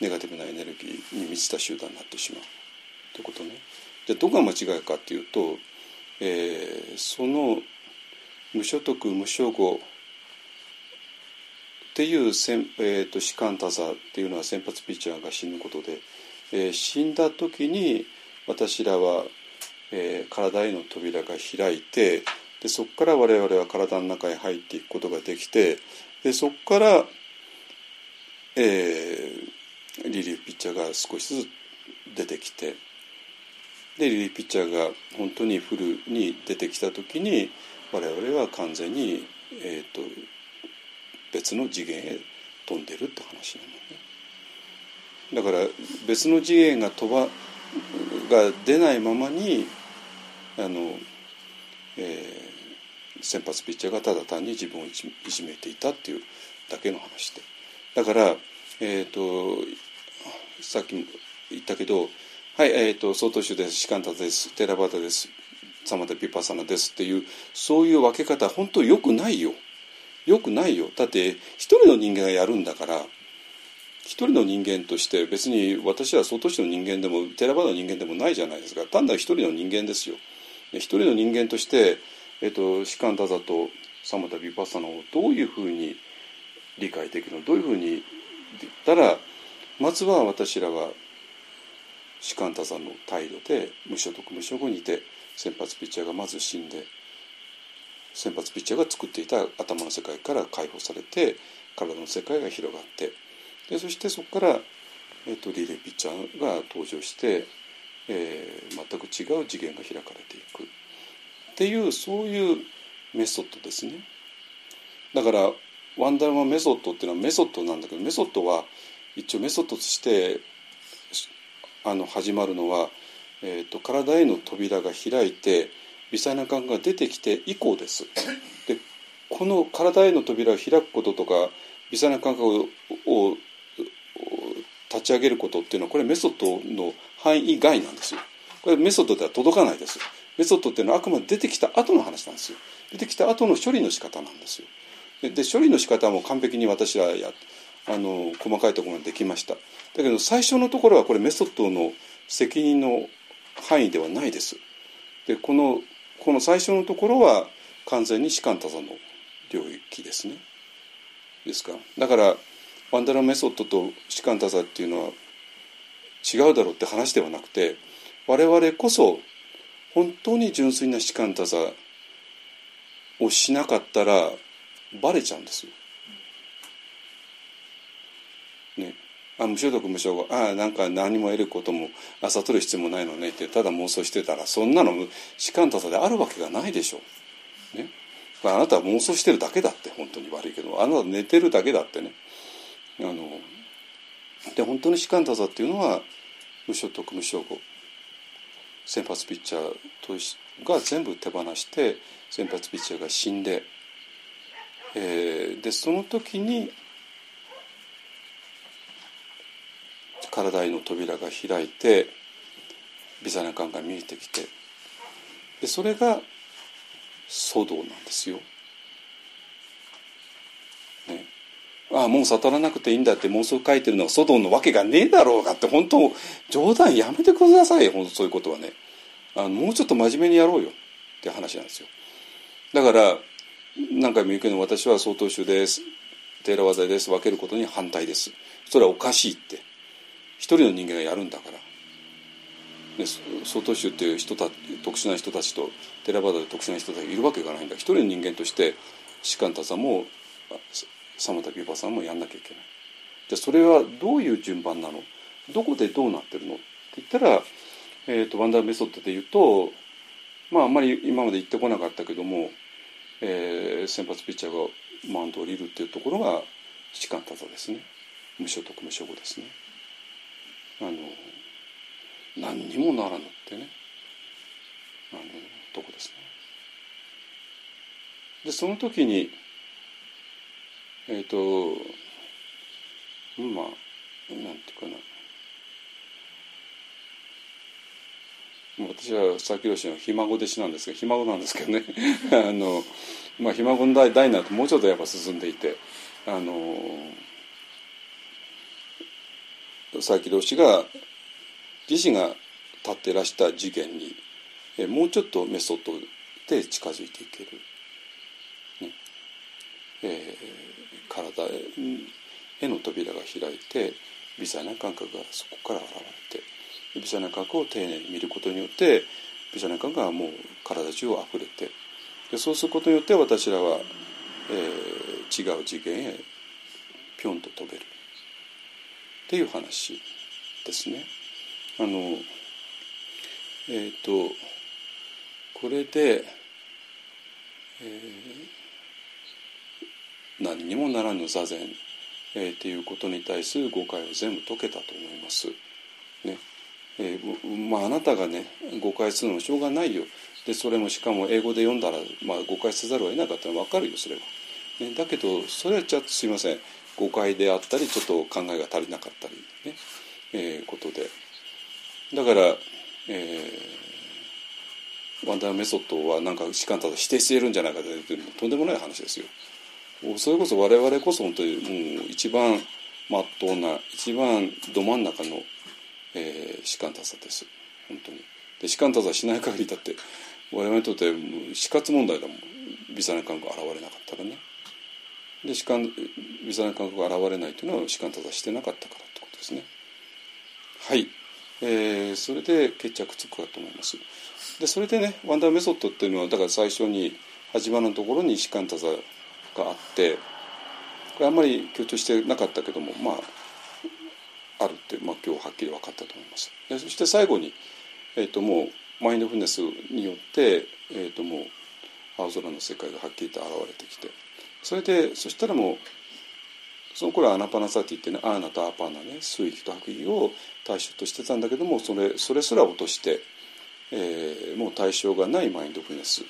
[0.00, 2.42] ネガティブなエネルギーに満ちた集団になってしまう
[3.14, 3.58] ということね。
[4.06, 5.56] でどこが間違いかっていうと、
[6.20, 7.60] えー、その
[8.54, 9.78] 無所得無所語っ
[11.94, 15.98] ていうせん、えーと、士官多座っていうのは先発ピッチャーが死ぬことで、
[16.52, 18.04] えー、死んだ時に
[18.46, 19.24] 私らは、
[19.90, 22.22] えー、体への扉が開いて
[22.60, 25.78] でそこから我々は体の中へ入っていくことができて
[26.26, 27.04] でそこから、
[28.56, 31.48] えー、リリーフピッチャーが少しずつ
[32.16, 32.74] 出てきて
[33.96, 37.48] でリリーフピッチャーが本当にフルに出てきた時に
[37.92, 39.24] 我々は完全に、
[39.62, 40.00] えーと、
[41.32, 42.18] 別の次元へ
[42.66, 45.44] 飛んでるって話なのね。
[45.44, 45.64] だから
[46.08, 47.28] 別の次元が飛ば
[48.28, 49.64] が出ないままに
[50.58, 50.98] あの、
[51.96, 52.45] えー、
[53.26, 56.22] 先発ピッチャーがただ単に自分をいじめていたっていう
[56.70, 57.42] だけの話で。
[57.94, 58.36] だから、
[58.80, 59.64] えーと、
[60.60, 61.04] さっきも
[61.50, 62.08] 言ったけど
[62.56, 63.74] 「はいえーと、総統主です。
[63.74, 64.52] シカンタです。
[64.54, 65.28] テラバタです。
[65.84, 67.24] サマダピパサナです」っていう
[67.54, 69.54] そういう分け方本当よくないよ。
[70.26, 70.90] よくないよ。
[70.96, 73.06] だって一人の人間がやるんだから
[74.02, 78.84] 一人の人間として別に私は総統主の人間でもテラバタの人間でもないじゃないですか。
[78.84, 80.16] 単なる一人の人間ですよ。
[80.72, 81.98] 一人の人間として
[82.42, 83.70] えっと、士官多座と
[84.02, 85.96] サマタビパッサナをどういうふうに
[86.78, 87.44] 理解できるの？
[87.44, 88.02] どういうふうに言っ
[88.84, 89.18] たら
[89.80, 90.90] まずは私らは
[92.20, 95.02] 士官多座の態度で無所得無所後にいて
[95.36, 96.84] 先発ピッチャーがまず死んで
[98.14, 101.36] 先発ピッチャーが作っていた頭の世界から解放されて
[101.76, 103.12] 体の世界が広がって
[103.68, 104.60] でそしてそこから、
[105.26, 107.46] えっと、リレーピッチャーが登場して、
[108.08, 110.66] えー、全く違う次元が開かれていく。
[111.56, 112.58] っていうそういう
[113.14, 113.92] メソッドですね
[115.14, 115.50] だから
[115.96, 118.64] ワンダーマンメソッドっていうのはメソッドなんだけどメソッドは
[119.16, 120.40] 一応メソッドとして
[121.82, 122.90] あの始まるのは、
[123.42, 125.70] えーと、体への扉が開いて
[126.12, 128.04] 微細な感覚が出てきて以降です。
[128.68, 128.76] で
[129.30, 131.48] この体への扉を開くこととか
[131.90, 132.68] 微細な感覚
[133.06, 133.36] を
[134.90, 138.20] 立ち上げることっていうのはこれメソッドの範囲外なんですよ。
[138.60, 139.98] これメソッドでは届かないです。
[140.38, 142.58] メソッドっていうのはあくまで出てきた後の話なんですよ。
[142.92, 144.68] 出てきた後の処理の仕方なんですよ。
[145.22, 147.32] で処理の仕方も完璧に私はや
[147.88, 149.54] あの細かいところまでできました。
[149.54, 149.58] だ
[149.94, 151.92] けど最初のところはこれメソッドの
[152.28, 153.08] 責任の
[153.68, 154.56] 範囲ではないです。
[155.26, 155.80] でこの
[156.20, 157.48] この最初のところは
[157.86, 158.88] 完全に士官多座の
[159.50, 160.36] 領域ですね。
[161.46, 161.72] ですか。
[161.96, 162.36] だから
[162.90, 165.10] ワンダラメソッドと士官多座っていうのは
[166.34, 167.76] 違うだろうって話ではなくて
[168.26, 169.20] 我々こそ
[169.96, 171.56] 本当に純粋な士官多座
[173.18, 174.30] をしなかったら
[175.00, 175.72] バレちゃうんですよ。
[178.76, 178.92] ね、
[179.38, 181.88] あ無所属無所属ああなんか何も得ることも
[182.20, 184.92] 朝取る必要もないのねってただ妄想してたらそんなの
[185.38, 187.00] 士官多座であるわけがないでしょ
[187.74, 187.78] う。
[187.78, 187.88] ね、
[188.44, 192.12] あなたは妄想してるだけだって本当に悪いけどあなた寝てるだけだってね。
[193.00, 193.40] あの
[194.54, 196.02] で本当に士官多座っていうのは
[196.68, 197.58] 無所得無所後
[198.86, 200.14] 先発ピッチャーと
[200.64, 201.96] が全部手放して
[202.30, 203.64] 先発ピッチャーが死んで、
[204.94, 206.70] えー、でその時に
[210.30, 212.06] 体の扉が開いて
[213.22, 214.42] ビザナカンが見えてきて
[215.60, 216.20] でそれが
[217.28, 218.36] 騒動なんですよ。
[221.08, 221.24] ね、
[221.96, 226.12] ああもう悟らなくていいんだって妄想書いてるのが騒動のわけがねえだろうがって本当
[226.50, 228.72] 冗談やめてください本当そういうことはね。
[229.34, 230.68] あのもうちょっと真面目にやろうよ。
[230.68, 230.72] っ
[231.22, 231.88] て話なんですよ。
[232.74, 233.16] だから
[233.92, 235.80] 何回も言うけど私は曹洞宗です。
[236.44, 237.08] テーラワザです。
[237.08, 238.30] 分けることに反対です。
[238.66, 239.56] それはおかしいって。
[240.38, 241.44] 一人の人間がやるんだか
[242.98, 243.06] ら、
[243.44, 244.50] 曹洞宗っていう人た
[244.84, 245.70] 特殊な人たちと
[246.04, 247.74] テラバダで特殊な人たちがいるわけがないんだ。
[247.74, 248.74] 一人の人間として
[249.22, 250.04] 士官多さも
[251.18, 252.64] サ田ビバさんもやんなきゃいけない。
[253.28, 255.02] じゃあそれはどういう順番なの？
[255.52, 256.54] どこでどうなってるの？
[256.54, 256.62] って
[256.96, 257.42] 言ったら、
[258.06, 259.72] えーと、ワンダーメソッドで言うと
[260.50, 262.50] まああんまり今まで言ってこなかったけども、
[263.20, 264.68] えー、先発ピッチャーが
[265.12, 266.42] マウンドを降りるっていうところが
[266.92, 267.80] 士官多座ですね。
[268.38, 269.46] 無所得無所後ですね。
[270.80, 270.92] あの
[272.36, 273.68] 何にもならぬってね。
[275.12, 275.22] あの
[275.72, 276.14] とこですね。
[278.44, 279.30] でその時に
[281.08, 281.80] えっ、ー、と
[283.40, 284.96] まあなんていうかな。
[288.78, 291.82] 私は佐々木氏のひ孫弟子なんですがひ孫なんですけどね。
[292.30, 292.84] あの、
[293.38, 295.76] まあ、ひ孫の代代になるともうちょっとやっぱ進んでいて
[296.26, 297.12] あの
[299.94, 300.84] 佐々木同士が
[301.88, 302.36] 自身が
[302.84, 304.14] 立ってらした事件に
[304.78, 305.92] えもうちょっとメソッド
[306.48, 307.60] で近づいていける、
[308.82, 308.92] ね。
[310.02, 311.42] えー、体
[312.60, 313.94] への扉が開いて
[314.38, 316.44] 微細な感覚がそこから現れて
[316.94, 319.02] 微細な感覚を丁寧に見ることによって
[319.52, 320.28] 微細な感覚がもう
[320.64, 321.70] 体中を溢れて
[322.30, 323.78] でそうすることによって私らは、
[324.50, 326.14] えー、違う次元へ
[327.18, 330.00] ぴょんと飛べるっていう話
[330.64, 331.04] ですね。
[331.78, 331.98] あの
[333.68, 334.34] えっ、ー、と
[335.54, 336.24] これで、
[337.80, 338.65] えー、
[340.40, 341.58] 何にもならぬ座禅、
[342.34, 345.48] えー、っていうことに対する誤解を全部解けたと思います。
[346.24, 346.38] ね
[346.98, 348.46] えー、まああなたがね
[348.80, 350.04] 誤解するのもしょうがないよ。
[350.46, 354.20] でそれもしかも英語で読んだら、まあ、誤解せざるを得なかったら分かるよそれは。
[354.80, 356.58] ね、だけどそれはちょっとすいません
[356.96, 359.34] 誤解であったりちょっと考えが足りなかったり
[359.64, 359.76] ね、
[360.32, 361.08] えー、ことで
[362.14, 362.56] だから、
[363.08, 369.26] えー、ワンダーメソッドはなんか士官ただ否定しているんじゃないかというとんでもない話ですよ。
[370.18, 371.56] それこそ我々こそ本当に
[371.96, 372.60] もう一番
[373.08, 375.42] まっとうな一番ど真ん中の、
[376.14, 377.46] えー、士官多さです
[377.88, 378.20] 本当に。
[378.60, 379.96] で士官多さしない限りだって
[380.52, 381.12] 我々にとって
[381.54, 382.36] 死活問題だもん
[382.94, 384.38] ビザネ感覚が現れなかったらね。
[385.44, 385.90] で士官
[386.46, 389.64] ビザネ感覚が現れないというのは士官多さしてなかったからってことですね。
[390.88, 391.06] はい。
[391.62, 393.96] えー、それで決着つくかと思います。
[394.60, 397.16] でそれでねワンダーメソッドっていうのはだから最初に
[397.52, 398.88] 始まるところに士官多座
[399.56, 400.18] があって
[401.14, 406.50] これあんまり強調してなかったけどもまああるって、まあ、今日はっきり分かったと思います。
[406.68, 407.52] でそして最後に、
[408.16, 408.68] えーと、も
[409.00, 409.60] うマインドフルネス
[409.90, 411.46] によって、えーと、もう
[412.18, 414.08] 青空の世界がはっきりと現れてきて
[414.62, 415.76] それでそしたらもう
[416.94, 420.30] その頃はアナパナサティってねアーナとアパーナね水域と白域を
[420.66, 423.20] 対象としてたんだけどもそれそれすら落として、
[423.92, 426.22] えー、もう対象がないマインドフルネス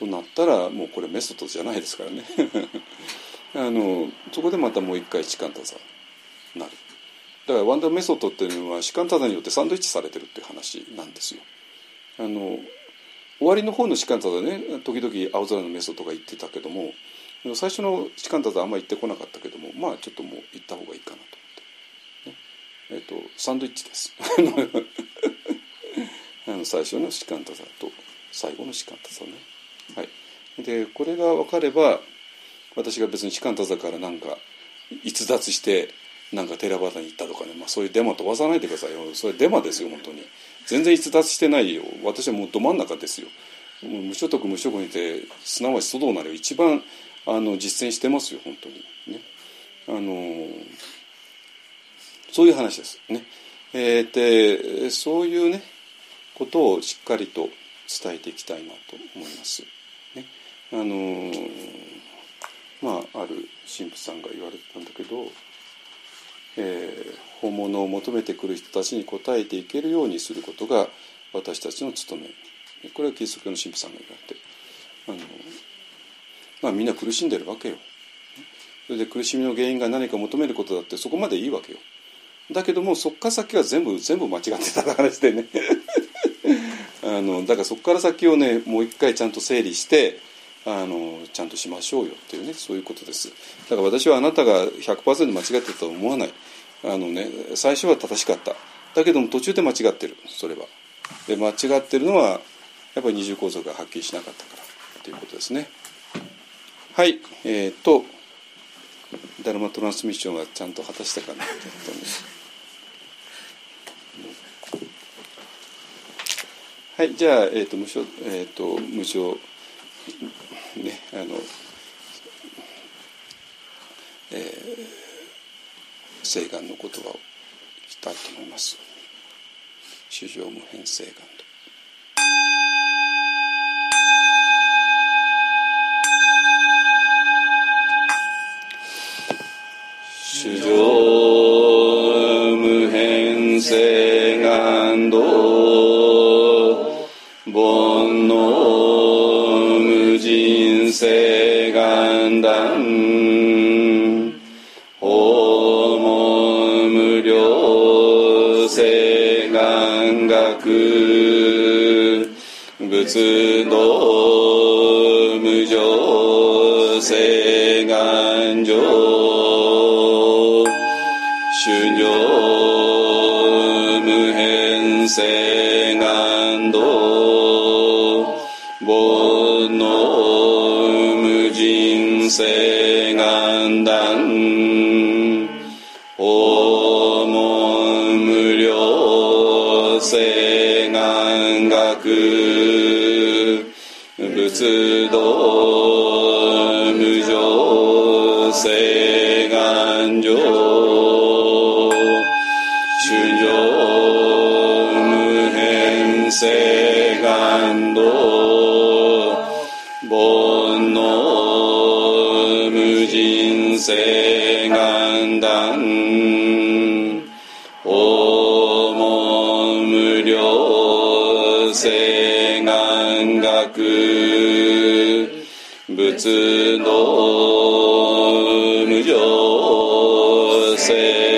[0.00, 2.24] となったらもうこれメソッドじゃないですからね。
[3.54, 5.76] あのそこでまたもう一回時間多座
[6.54, 6.72] なる。
[7.46, 11.42] だからワンダーメソッドっていうのは時間多座によってサンドイッチされてるっていう話なんですよ。
[12.18, 12.58] あの
[13.38, 16.94] 終わりの方の時間多座ね時々青空のメソッドが言ってたけども
[17.54, 21.22] 最初の時間だとあんまり行ってこなかったけどもまあちょっともう行った方がいいかなと
[22.26, 22.36] 思っ
[22.88, 24.14] て、ね、えっ、とサンドイッチです。
[26.48, 27.92] あの最初の士官多座と
[28.32, 29.49] 最後の士官多座ね。
[29.96, 30.08] はい。
[30.62, 32.00] でこれが分かれば
[32.76, 34.36] 私が別に士官多座からなんか
[35.04, 35.88] 逸脱して
[36.32, 39.14] なんか寺端に行ったとかね、まあ、そういうデマ飛ばさないでくださいよ。
[39.14, 40.22] それデマですよ本当に。
[40.66, 41.82] 全然逸脱してないよ。
[42.04, 43.28] 私はもうど真ん中ですよ。
[43.82, 46.82] 無所得無職にてすなわち祖道なりを一番
[47.26, 48.74] あの実践してますよ本当に。
[49.08, 49.20] ね。
[49.88, 50.46] あの
[52.30, 53.00] そういう話です。
[53.08, 53.24] ね。
[53.72, 55.62] えー、でそういうね
[56.34, 57.48] ことをしっかりと
[58.02, 59.64] 伝えていきたいなと思います。
[60.72, 61.32] あの
[62.82, 65.26] まあある神父さんが言われてたんだけど、
[66.56, 70.88] えー、本物を求めてくる人たちに応えていけるようにすることが
[71.32, 72.28] 私たちの務め
[72.90, 74.40] これはキリスト教の神父さんが言われて
[75.08, 75.18] あの、
[76.62, 77.76] まあ、みんな苦しんでるわけよ。
[78.86, 81.78] それで苦しみの原因が何か求めることだってそこまでいいわけよ。
[82.50, 85.46] だけどもそっから先は全部全部間違ってた話でね
[87.04, 90.18] あのだからそこから先をねもう一回ちゃんと整理して
[90.66, 93.32] あのちゃんとしましょうよっていうねそういうことです。
[93.68, 96.34] だから私はあなたが100%間違ってたとは思わない。
[96.84, 98.54] あのね最初は正しかった。
[98.94, 100.16] だけども途中で間違ってる。
[100.28, 100.66] それは。
[101.26, 102.40] で間違ってるのは
[102.94, 105.68] やっぱり二重構造がはっきりしなかったからということですね。
[106.94, 107.20] はい。
[107.44, 108.04] えー、っと
[109.42, 111.44] ダルマトランスミッションはちゃんと果たしたかな。
[111.44, 111.50] と
[111.90, 112.40] 思います
[116.96, 117.14] はい。
[117.14, 119.38] じゃあ、えーと、無償、えーと、無償
[120.76, 121.36] ねあの
[124.32, 124.86] えー、
[126.22, 128.78] 聖願の言葉をいきたいと思います。
[130.08, 131.20] 主上無変聖願と。
[140.32, 145.18] 主上無変聖願道
[147.46, 147.52] 煩
[148.28, 148.79] 悩
[150.30, 152.78] 人性願断
[155.00, 160.60] 訪問無料性願学
[162.78, 163.74] 仏道
[165.42, 168.76] 無常性願上
[171.58, 171.60] 主
[171.98, 172.06] 上
[174.00, 175.39] 無変性
[182.30, 184.22] 人性願断
[186.16, 187.34] 訪問
[188.24, 193.66] 無料性願学。
[194.16, 195.18] 仏道
[196.92, 200.30] 無常性願上
[203.02, 203.08] 主
[203.40, 203.42] 上
[205.02, 205.10] 無
[205.50, 206.46] 変性
[207.22, 207.89] 願
[213.12, 213.92] 人生
[214.68, 215.80] 願断
[217.82, 223.82] 訪問無料性願学
[225.88, 226.86] 仏道
[228.86, 231.29] 無常性